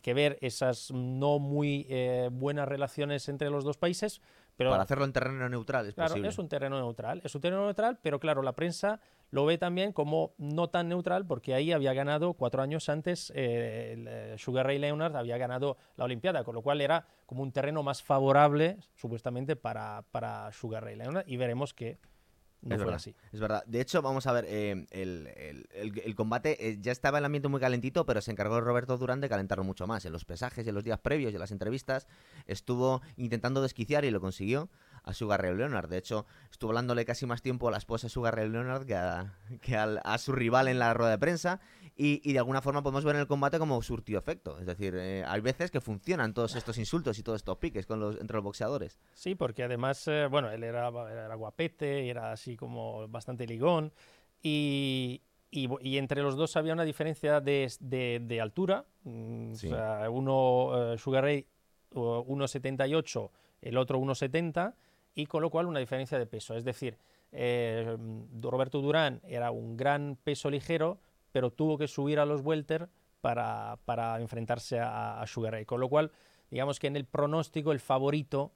que 0.01 0.13
ver 0.13 0.37
esas 0.41 0.91
no 0.91 1.39
muy 1.39 1.85
eh, 1.89 2.29
buenas 2.31 2.67
relaciones 2.67 3.27
entre 3.29 3.49
los 3.49 3.63
dos 3.63 3.77
países, 3.77 4.21
pero 4.55 4.69
Para 4.69 4.83
hacerlo 4.83 5.05
en 5.05 5.11
terreno 5.13 5.49
neutral 5.49 5.87
es 5.87 5.95
claro, 5.95 6.11
posible. 6.11 6.29
es 6.29 6.37
un 6.37 6.47
terreno 6.47 6.77
neutral. 6.77 7.19
Es 7.23 7.33
un 7.33 7.41
terreno 7.41 7.65
neutral, 7.65 7.97
pero 8.03 8.19
claro, 8.19 8.43
la 8.43 8.53
prensa 8.53 8.99
lo 9.31 9.45
ve 9.45 9.57
también 9.57 9.91
como 9.91 10.35
no 10.37 10.69
tan 10.69 10.87
neutral 10.89 11.25
porque 11.25 11.55
ahí 11.55 11.71
había 11.71 11.93
ganado 11.93 12.33
cuatro 12.33 12.61
años 12.61 12.87
antes 12.89 13.33
eh, 13.35 14.35
Sugar 14.37 14.67
Ray 14.67 14.77
Leonard 14.77 15.15
había 15.15 15.37
ganado 15.37 15.77
la 15.97 16.05
Olimpiada, 16.05 16.43
con 16.43 16.53
lo 16.53 16.61
cual 16.61 16.81
era 16.81 17.07
como 17.25 17.41
un 17.41 17.51
terreno 17.51 17.81
más 17.81 18.03
favorable 18.03 18.77
supuestamente 18.95 19.55
para, 19.55 20.03
para 20.11 20.51
Sugar 20.51 20.83
Ray 20.83 20.95
Leonard 20.97 21.27
y 21.27 21.37
veremos 21.37 21.73
que 21.73 21.97
no 22.63 22.75
Es 22.75 22.79
verdad. 22.79 22.95
así. 22.95 23.13
Es 23.31 23.39
verdad. 23.39 23.63
De 23.67 23.81
hecho, 23.81 24.01
vamos 24.01 24.25
a 24.25 24.31
ver, 24.31 24.45
eh, 24.47 24.85
el, 24.91 25.27
el- 25.35 25.67
el- 25.73 25.99
el 26.03 26.15
combate 26.15 26.69
eh, 26.69 26.77
ya 26.81 26.91
estaba 26.91 27.17
el 27.19 27.25
ambiente 27.25 27.47
muy 27.49 27.59
calentito, 27.59 28.05
pero 28.05 28.21
se 28.21 28.31
encargó 28.31 28.59
Roberto 28.61 28.97
Durán 28.97 29.21
de 29.21 29.29
calentarlo 29.29 29.63
mucho 29.63 29.85
más. 29.85 30.05
En 30.05 30.13
los 30.13 30.25
pesajes, 30.25 30.65
en 30.67 30.73
los 30.75 30.83
días 30.83 30.99
previos 30.99 31.31
y 31.31 31.35
en 31.35 31.39
las 31.39 31.51
entrevistas, 31.51 32.07
estuvo 32.47 33.01
intentando 33.17 33.61
desquiciar 33.61 34.05
y 34.05 34.11
lo 34.11 34.21
consiguió 34.21 34.69
a 35.03 35.13
Sugar 35.13 35.41
Ray 35.41 35.55
Leonard. 35.55 35.89
De 35.89 35.97
hecho, 35.97 36.25
estuvo 36.51 36.71
hablándole 36.71 37.03
casi 37.05 37.25
más 37.25 37.41
tiempo 37.41 37.67
a 37.67 37.71
la 37.71 37.77
esposa 37.77 38.07
de 38.07 38.11
Sugar 38.11 38.35
Ray 38.35 38.49
Leonard 38.49 38.85
que, 38.85 38.95
a, 38.95 39.37
que 39.61 39.75
al- 39.75 39.99
a 40.03 40.17
su 40.17 40.31
rival 40.31 40.67
en 40.69 40.79
la 40.79 40.93
rueda 40.93 41.11
de 41.11 41.17
prensa. 41.17 41.59
Y, 41.95 42.21
y 42.27 42.33
de 42.33 42.39
alguna 42.39 42.61
forma 42.61 42.81
podemos 42.81 43.03
ver 43.05 43.13
en 43.15 43.21
el 43.21 43.27
combate 43.27 43.59
como 43.59 43.79
surtió 43.83 44.17
efecto. 44.17 44.57
Es 44.59 44.65
decir, 44.65 44.95
eh, 44.97 45.23
hay 45.27 45.41
veces 45.41 45.69
que 45.69 45.79
funcionan 45.79 46.33
todos 46.33 46.55
estos 46.55 46.77
insultos 46.79 47.19
y 47.19 47.23
todos 47.23 47.37
estos 47.37 47.57
piques 47.59 47.85
con 47.85 47.99
los, 47.99 48.19
entre 48.19 48.35
los 48.37 48.43
boxeadores. 48.43 48.99
Sí, 49.13 49.35
porque 49.35 49.63
además, 49.63 50.07
eh, 50.07 50.25
bueno, 50.29 50.49
él 50.49 50.63
era, 50.63 50.87
era 51.11 51.35
guapete, 51.35 52.09
era 52.09 52.31
así 52.31 52.55
como 52.57 53.07
bastante 53.07 53.45
ligón, 53.45 53.93
y, 54.41 55.21
y, 55.51 55.69
y 55.81 55.97
entre 55.97 56.21
los 56.23 56.35
dos 56.35 56.55
había 56.57 56.73
una 56.73 56.83
diferencia 56.83 57.39
de, 57.41 57.71
de- 57.79 58.21
de 58.23 58.41
altura. 58.41 58.85
mm, 59.03 59.53
Sí. 59.53 59.67
O 59.67 59.69
sea, 59.75 60.09
uno, 60.09 60.93
eh, 60.93 60.97
Sugar 60.97 61.23
Ray, 61.23 61.45
o 61.93 62.25
1,78, 62.25 63.29
el 63.61 63.77
otro 63.77 63.99
1,70, 63.99 64.73
y 65.13 65.27
con 65.27 65.43
lo 65.43 65.51
cual 65.51 65.67
una 65.67 65.79
diferencia 65.79 66.17
de 66.17 66.25
peso. 66.25 66.55
Es 66.55 66.63
decir, 66.65 66.97
eh, 67.31 67.95
Roberto 68.41 68.81
Durán 68.81 69.21
era 69.27 69.51
un 69.51 69.77
gran 69.77 70.17
peso 70.23 70.49
ligero, 70.49 70.99
pero 71.33 71.51
tuvo 71.51 71.77
que 71.77 71.89
subir 71.89 72.19
a 72.19 72.25
los 72.25 72.39
welter 72.39 72.87
para, 73.19 73.79
para 73.83 74.21
enfrentarse 74.21 74.79
a, 74.79 75.21
a 75.21 75.27
Sugar 75.27 75.51
Ray. 75.51 75.65
Con 75.65 75.81
lo 75.81 75.89
cual, 75.89 76.11
digamos 76.49 76.79
que 76.79 76.87
en 76.87 76.95
el 76.95 77.05
pronóstico 77.05 77.73
el 77.73 77.81
favorito 77.81 78.53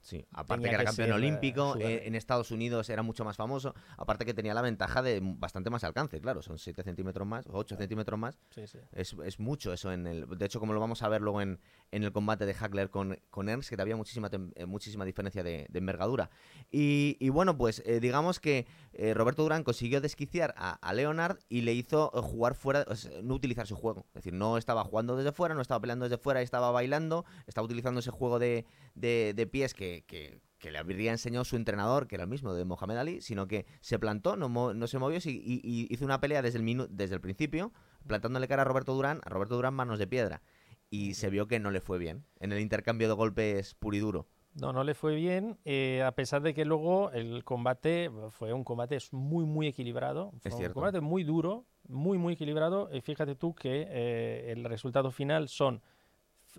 Sí, 0.00 0.24
aparte 0.30 0.62
Tenía 0.62 0.78
que 0.78 0.82
era 0.82 0.84
campeón 0.84 1.06
ser, 1.06 1.12
eh, 1.12 1.16
olímpico, 1.16 1.76
eh, 1.76 2.06
en 2.06 2.14
Estados 2.14 2.50
Unidos 2.50 2.88
era 2.88 3.02
mucho 3.02 3.24
más 3.24 3.36
famoso, 3.36 3.74
aparte 3.96 4.24
que 4.24 4.32
tenía 4.32 4.54
la 4.54 4.62
ventaja 4.62 5.02
de 5.02 5.20
bastante 5.22 5.70
más 5.70 5.84
alcance, 5.84 6.20
claro, 6.20 6.40
son 6.40 6.58
7 6.58 6.82
centímetros 6.82 7.26
más, 7.26 7.46
o 7.48 7.58
8 7.58 7.76
centímetros 7.76 8.18
más, 8.18 8.38
Sí, 8.50 8.66
sí. 8.66 8.78
es, 8.92 9.14
es 9.24 9.38
mucho 9.38 9.72
eso 9.72 9.92
en 9.92 10.06
el... 10.06 10.26
De 10.38 10.46
hecho, 10.46 10.60
como 10.60 10.72
lo 10.72 10.80
vamos 10.80 11.02
a 11.02 11.08
ver 11.08 11.20
luego 11.20 11.42
en, 11.42 11.60
en 11.90 12.04
el 12.04 12.12
combate 12.12 12.46
de 12.46 12.54
Hagler 12.58 12.90
con, 12.90 13.18
con 13.30 13.48
Ernst, 13.48 13.70
que 13.70 13.80
había 13.80 13.96
muchísima, 13.96 14.30
eh, 14.54 14.66
muchísima 14.66 15.04
diferencia 15.04 15.42
de, 15.42 15.66
de 15.68 15.78
envergadura. 15.78 16.30
Y, 16.70 17.16
y 17.20 17.28
bueno, 17.28 17.56
pues 17.58 17.82
eh, 17.84 18.00
digamos 18.00 18.40
que 18.40 18.66
Roberto 19.14 19.42
Durán 19.42 19.62
consiguió 19.62 20.00
desquiciar 20.00 20.54
a, 20.56 20.72
a 20.74 20.92
Leonard 20.92 21.38
y 21.48 21.60
le 21.60 21.72
hizo 21.72 22.10
jugar 22.22 22.54
fuera, 22.54 22.84
o 22.88 22.96
sea, 22.96 23.22
no 23.22 23.34
utilizar 23.34 23.66
su 23.66 23.76
juego. 23.76 24.06
Es 24.08 24.14
decir, 24.24 24.32
no 24.32 24.58
estaba 24.58 24.82
jugando 24.84 25.16
desde 25.16 25.32
fuera, 25.32 25.54
no 25.54 25.60
estaba 25.60 25.80
peleando 25.80 26.04
desde 26.08 26.18
fuera, 26.18 26.40
estaba 26.42 26.70
bailando, 26.72 27.24
estaba 27.46 27.64
utilizando 27.64 28.00
ese 28.00 28.10
juego 28.10 28.38
de, 28.38 28.64
de, 29.00 29.32
de 29.34 29.46
pies 29.46 29.74
que, 29.74 30.04
que- 30.06 30.40
que 30.58 30.72
le 30.72 30.78
habría 30.78 31.12
enseñado 31.12 31.44
su 31.44 31.54
entrenador, 31.54 32.08
que 32.08 32.16
era 32.16 32.24
el 32.24 32.30
mismo 32.30 32.52
de 32.52 32.64
Mohamed 32.64 32.96
Ali, 32.96 33.20
sino 33.20 33.46
que 33.46 33.64
se 33.80 34.00
plantó, 34.00 34.34
no, 34.34 34.48
no 34.74 34.86
se 34.88 34.98
movió 34.98 35.18
y, 35.24 35.60
y 35.62 35.86
hizo 35.88 36.04
una 36.04 36.20
pelea 36.20 36.42
desde 36.42 36.58
el, 36.58 36.64
minu- 36.64 36.88
desde 36.90 37.14
el 37.14 37.20
principio, 37.20 37.72
plantándole 38.08 38.48
cara 38.48 38.62
a 38.62 38.64
Roberto 38.64 38.92
Durán, 38.94 39.20
a 39.24 39.28
Roberto 39.30 39.54
Durán 39.54 39.74
manos 39.74 40.00
de 40.00 40.08
piedra. 40.08 40.42
y 40.90 41.14
se 41.14 41.30
vio 41.30 41.46
que 41.46 41.60
no 41.60 41.70
le 41.70 41.80
fue 41.80 41.98
bien 41.98 42.24
en 42.40 42.50
el 42.50 42.58
intercambio 42.60 43.06
de 43.08 43.14
golpes 43.14 43.74
puro 43.76 43.96
y 43.96 44.00
duro. 44.00 44.26
No, 44.54 44.72
no 44.72 44.82
le 44.82 44.94
fue 44.94 45.14
bien, 45.14 45.58
eh, 45.64 46.02
a 46.02 46.10
pesar 46.12 46.42
de 46.42 46.52
que 46.54 46.64
luego 46.64 47.12
el 47.12 47.44
combate 47.44 48.10
fue 48.30 48.52
un 48.52 48.64
combate 48.64 48.98
muy, 49.12 49.44
muy 49.44 49.68
equilibrado. 49.68 50.32
Fue 50.40 50.48
Es 50.48 50.54
un 50.54 50.58
cierto. 50.58 50.74
combate 50.74 51.00
muy 51.00 51.22
duro, 51.22 51.66
muy, 51.86 52.18
muy 52.18 52.32
equilibrado. 52.34 52.88
Y 52.92 53.00
fíjate 53.00 53.36
tú 53.36 53.54
que 53.54 53.86
eh, 53.88 54.50
el 54.50 54.64
resultado 54.64 55.12
final 55.12 55.48
son 55.48 55.82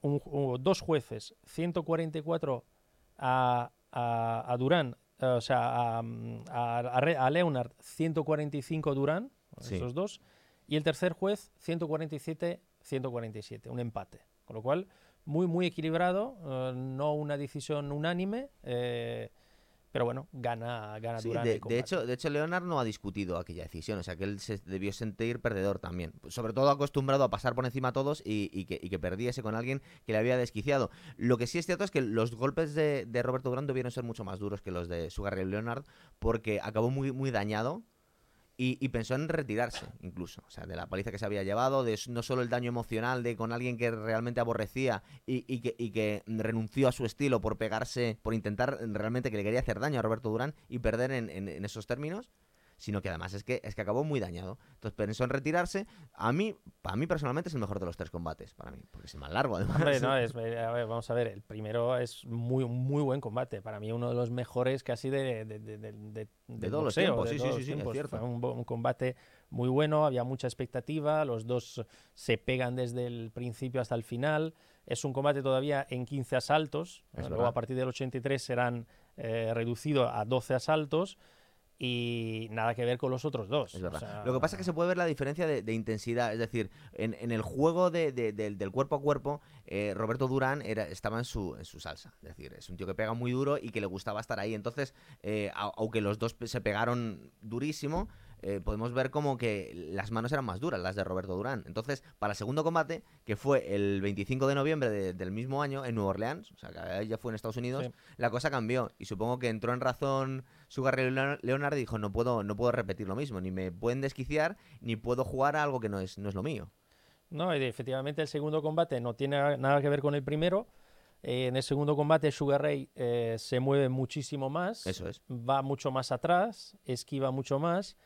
un- 0.01 0.21
un- 0.25 0.63
dos 0.63 0.81
jueces, 0.81 1.35
144 1.45 2.63
a, 3.17 3.71
a, 3.91 4.45
a 4.53 4.57
Durán, 4.57 4.95
eh, 5.19 5.25
o 5.25 5.41
sea, 5.41 5.99
a, 5.99 5.99
a, 5.99 7.29
Leonard, 7.29 7.71
145 7.79 8.95
Durán, 8.95 9.31
Sí. 9.59 9.75
esos 9.75 9.93
dos, 9.93 10.21
y 10.67 10.75
el 10.77 10.83
tercer 10.83 11.13
juez, 11.13 11.51
147-147, 12.83 13.69
un 13.69 13.79
empate. 13.79 14.19
Con 14.45 14.55
lo 14.55 14.61
cual, 14.61 14.87
muy, 15.25 15.47
muy 15.47 15.65
equilibrado, 15.67 16.37
eh, 16.45 16.73
no 16.75 17.13
una 17.13 17.37
decisión 17.37 17.91
unánime, 17.91 18.49
eh, 18.63 19.31
pero 19.91 20.05
bueno, 20.05 20.27
gana, 20.31 20.99
gana 20.99 21.19
Sí, 21.19 21.29
Durán 21.29 21.43
de, 21.43 21.79
hecho, 21.79 22.05
de 22.05 22.13
hecho, 22.13 22.29
Leonard 22.29 22.63
no 22.63 22.79
ha 22.79 22.83
discutido 22.83 23.37
aquella 23.37 23.63
decisión, 23.63 23.99
o 23.99 24.03
sea 24.03 24.15
que 24.15 24.23
él 24.23 24.39
se 24.39 24.57
debió 24.57 24.93
sentir 24.93 25.39
perdedor 25.39 25.79
también. 25.79 26.13
Sobre 26.27 26.53
todo 26.53 26.69
acostumbrado 26.69 27.23
a 27.23 27.29
pasar 27.29 27.55
por 27.55 27.65
encima 27.65 27.89
a 27.89 27.93
todos 27.93 28.21
y, 28.25 28.49
y 28.53 28.65
que, 28.65 28.79
y 28.81 28.89
que 28.89 28.99
perdiese 28.99 29.41
con 29.41 29.55
alguien 29.55 29.81
que 30.05 30.13
le 30.13 30.19
había 30.19 30.37
desquiciado. 30.37 30.91
Lo 31.17 31.37
que 31.37 31.47
sí 31.47 31.57
es 31.57 31.65
cierto 31.65 31.83
es 31.83 31.91
que 31.91 32.01
los 32.01 32.35
golpes 32.35 32.75
de, 32.75 33.05
de 33.05 33.23
Roberto 33.23 33.49
Durán 33.49 33.67
debieron 33.67 33.91
ser 33.91 34.03
mucho 34.03 34.23
más 34.23 34.39
duros 34.39 34.61
que 34.61 34.71
los 34.71 34.87
de 34.87 35.09
Sugar 35.09 35.37
Leonard 35.37 35.85
porque 36.19 36.59
acabó 36.61 36.89
muy, 36.89 37.11
muy 37.11 37.31
dañado. 37.31 37.83
Y, 38.61 38.77
y 38.81 38.89
pensó 38.89 39.15
en 39.15 39.29
retirarse, 39.29 39.85
incluso. 40.01 40.43
O 40.45 40.49
sea, 40.49 40.65
de 40.65 40.75
la 40.75 40.87
paliza 40.89 41.11
que 41.11 41.17
se 41.17 41.25
había 41.25 41.43
llevado, 41.43 41.85
de 41.85 41.97
no 42.09 42.21
solo 42.23 42.41
el 42.41 42.49
daño 42.49 42.67
emocional 42.67 43.23
de 43.23 43.37
con 43.37 43.53
alguien 43.53 43.77
que 43.77 43.89
realmente 43.89 44.41
aborrecía 44.41 45.01
y, 45.25 45.45
y 45.47 45.61
que, 45.61 45.75
y 45.77 45.91
que 45.91 46.23
renunció 46.27 46.89
a 46.89 46.91
su 46.91 47.05
estilo 47.05 47.39
por 47.39 47.57
pegarse, 47.57 48.19
por 48.21 48.33
intentar 48.33 48.77
realmente 48.81 49.31
que 49.31 49.37
le 49.37 49.43
quería 49.45 49.61
hacer 49.61 49.79
daño 49.79 49.99
a 49.99 50.01
Roberto 50.01 50.27
Durán 50.29 50.55
y 50.67 50.79
perder 50.79 51.11
en- 51.13 51.29
en 51.29 51.63
esos 51.63 51.87
términos, 51.87 52.31
sino 52.79 53.01
que 53.03 53.09
además 53.09 53.33
es 53.35 53.43
que, 53.43 53.61
es 53.63 53.75
que 53.75 53.81
acabó 53.81 54.03
muy 54.03 54.19
dañado. 54.19 54.57
Entonces 54.73 54.93
pensó 54.95 55.23
en 55.25 55.29
retirarse. 55.29 55.85
A 56.13 56.31
mí, 56.33 56.55
para 56.81 56.95
mí 56.95 57.05
personalmente 57.05 57.49
es 57.49 57.53
el 57.53 57.59
mejor 57.61 57.79
de 57.79 57.85
los 57.85 57.95
tres 57.95 58.09
combates, 58.09 58.55
para 58.55 58.71
mí, 58.71 58.79
porque 58.89 59.05
es 59.05 59.13
el 59.13 59.19
más 59.19 59.31
largo 59.31 59.57
además. 59.57 59.75
Hombre, 59.77 59.99
no, 59.99 60.17
es, 60.17 60.33
eh, 60.35 60.57
a 60.57 60.71
ver, 60.71 60.87
vamos 60.87 61.07
a 61.11 61.13
ver, 61.13 61.27
el 61.27 61.43
primero 61.43 61.97
es 61.97 62.25
muy, 62.25 62.65
muy 62.65 63.03
buen 63.03 63.21
combate. 63.21 63.61
Para 63.61 63.79
mí, 63.79 63.91
uno 63.91 64.09
de 64.09 64.15
los 64.15 64.31
mejores 64.31 64.83
casi 64.83 65.09
de, 65.11 65.45
de, 65.45 65.59
de, 65.59 65.77
de- 65.77 65.91
de- 66.47 66.69
todos 66.69 66.83
los 66.83 66.95
boxeo, 66.95 67.03
tiempos, 67.03 67.29
de 67.29 67.29
sí, 67.31 67.37
sí, 67.37 67.43
todos 67.43 67.51
sí, 67.53 67.59
los 67.59 67.65
sí, 67.65 67.71
es 67.71 67.75
tiempos. 67.75 67.93
cierto. 67.93 68.17
Fue 68.17 68.27
un, 68.27 68.43
un 68.43 68.63
combate 68.63 69.15
muy 69.51 69.69
bueno, 69.69 70.05
había 70.05 70.23
mucha 70.23 70.47
expectativa, 70.47 71.23
los 71.25 71.45
dos 71.45 71.85
se 72.15 72.37
pegan 72.39 72.75
desde 72.75 73.05
el 73.05 73.29
principio 73.31 73.81
hasta 73.81 73.93
el 73.95 74.03
final. 74.03 74.53
Es 74.85 75.05
un 75.05 75.13
combate 75.13 75.43
todavía 75.43 75.85
en 75.91 76.05
15 76.05 76.35
asaltos, 76.37 77.03
Es 77.13 77.19
luego 77.19 77.35
verdad. 77.35 77.47
a 77.49 77.53
partir 77.53 77.75
del 77.75 77.89
83 77.89 78.41
serán 78.41 78.87
eh, 79.17 79.51
reducidos 79.53 80.09
a 80.11 80.25
12 80.25 80.55
asaltos 80.55 81.17
y 81.81 82.47
nada 82.51 82.75
que 82.75 82.83
ver 82.83 82.97
con 82.97 83.09
los 83.09 83.23
otros 83.23 83.47
dos. 83.47 83.73
Es 83.73 83.79
o 83.79 83.83
verdad. 83.83 83.99
sea, 83.99 84.25
Lo 84.25 84.33
que 84.33 84.39
pasa 84.41 84.55
es 84.55 84.59
que 84.59 84.63
se 84.65 84.73
puede 84.73 84.89
ver 84.89 84.97
la 84.97 85.05
diferencia 85.05 85.47
de, 85.47 85.61
de 85.61 85.73
intensidad. 85.73 86.33
Es 86.33 86.37
decir, 86.39 86.69
en, 86.91 87.15
en 87.19 87.31
el 87.31 87.41
juego 87.41 87.89
de- 87.89 88.11
de- 88.11 88.33
del- 88.33 88.57
del 88.57 88.69
cuerpo 88.71 88.95
a 88.97 89.01
cuerpo, 89.01 89.39
eh, 89.65 89.93
Roberto 89.95 90.27
Durán 90.27 90.61
era, 90.61 90.83
estaba 90.89 91.17
en 91.17 91.25
su, 91.25 91.55
en 91.55 91.63
su 91.63 91.79
salsa. 91.79 92.13
Es 92.21 92.27
decir, 92.35 92.53
es 92.53 92.69
un 92.69 92.75
tío 92.75 92.85
que 92.85 92.93
pega 92.95 93.13
muy 93.13 93.31
duro 93.31 93.57
y 93.57 93.69
que 93.69 93.79
le 93.79 93.87
gustaba 93.87 94.19
estar 94.19 94.39
ahí. 94.41 94.53
Entonces, 94.53 94.93
eh, 95.23 95.51
au- 95.55 95.71
aunque 95.77 96.01
los 96.01 96.19
dos 96.19 96.35
se 96.43 96.59
pegaron 96.61 97.31
durísimo, 97.41 98.09
eh, 98.41 98.59
podemos 98.63 98.93
ver 98.93 99.09
como 99.11 99.37
que 99.37 99.71
las 99.91 100.11
manos 100.11 100.31
eran 100.31 100.45
más 100.45 100.59
duras, 100.59 100.79
las 100.79 100.95
de 100.95 101.03
Roberto 101.03 101.35
Durán. 101.35 101.63
Entonces, 101.67 102.03
para 102.19 102.33
el 102.33 102.37
segundo 102.37 102.63
combate, 102.63 103.03
que 103.25 103.35
fue 103.35 103.75
el 103.75 104.01
25 104.01 104.47
de 104.47 104.55
noviembre 104.55 104.89
de- 104.89 105.13
del 105.13 105.31
mismo 105.31 105.61
año 105.61 105.85
en 105.85 105.95
Nueva 105.95 106.11
Orleans, 106.11 106.51
o 106.51 106.57
sea, 106.57 106.69
que 106.99 107.07
ya 107.07 107.17
fue 107.17 107.31
en 107.31 107.35
Estados 107.35 107.57
Unidos, 107.57 107.85
Sí. 107.85 107.91
la 108.17 108.29
cosa 108.29 108.49
cambió. 108.51 108.91
Y 108.97 109.05
supongo 109.05 109.39
que 109.39 109.49
entró 109.49 109.73
en 109.73 109.81
razón 109.81 110.45
Sugar 110.67 110.95
Ray 110.95 111.11
Leonard 111.41 111.75
y 111.75 111.79
dijo, 111.79 111.97
no 111.97 112.11
puedo, 112.11 112.43
no 112.43 112.55
puedo 112.55 112.71
repetir 112.71 113.07
lo 113.07 113.15
mismo, 113.15 113.41
ni 113.41 113.51
me 113.51 113.71
pueden 113.71 114.01
desquiciar, 114.01 114.57
ni 114.81 114.95
puedo 114.95 115.23
jugar 115.25 115.55
a 115.55 115.63
algo 115.63 115.79
que 115.79 115.89
no 115.89 115.99
es, 115.99 116.17
no 116.17 116.29
es 116.29 116.35
lo 116.35 116.43
mío. 116.43 116.71
No, 117.29 117.53
efectivamente 117.53 118.21
el 118.23 118.27
segundo 118.27 118.61
combate 118.61 118.99
no 118.99 119.13
tiene 119.15 119.57
nada 119.57 119.81
que 119.81 119.89
ver 119.89 120.01
con 120.01 120.15
el 120.15 120.23
primero. 120.23 120.67
Eh, 121.21 121.47
en 121.47 121.57
el 121.57 121.63
segundo 121.63 121.95
combate 121.97 122.31
Sugar 122.31 122.61
Ray 122.61 122.89
eh, 122.95 123.35
se 123.37 123.59
mueve 123.59 123.89
muchísimo 123.89 124.49
más, 124.49 124.87
Eso 124.87 125.09
es. 125.09 125.21
va 125.29 125.61
mucho 125.61 125.91
más 125.91 126.11
atrás, 126.13 126.77
esquiva 126.85 127.29
mucho 127.29 127.59
más 127.59 127.97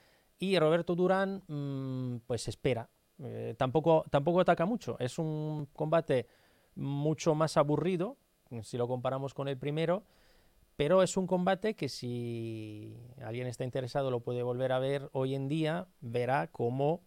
y 0.52 0.60
Roberto 0.60 0.96
Durán 0.96 1.44
mm, 1.48 2.18
pues 2.28 2.48
espera. 2.48 2.90
Eh, 3.20 3.56
tampoco, 3.58 4.04
tampoco 4.10 4.42
ataca 4.42 4.66
mucho. 4.66 4.98
Es 5.00 5.18
un 5.20 5.68
combate 5.74 6.28
mucho 6.76 7.36
más 7.36 7.56
aburrido 7.58 8.18
si 8.62 8.78
lo 8.78 8.88
comparamos 8.88 9.34
con 9.34 9.48
el 9.48 9.58
primero, 9.58 10.04
pero 10.76 11.02
es 11.02 11.18
un 11.18 11.26
combate 11.28 11.76
que 11.76 11.90
si 11.90 12.96
alguien 13.24 13.48
está 13.48 13.64
interesado 13.64 14.12
lo 14.12 14.20
puede 14.20 14.44
volver 14.44 14.72
a 14.72 14.80
ver 14.80 15.10
hoy 15.14 15.34
en 15.34 15.48
día, 15.48 15.88
verá 16.02 16.48
cómo 16.52 17.02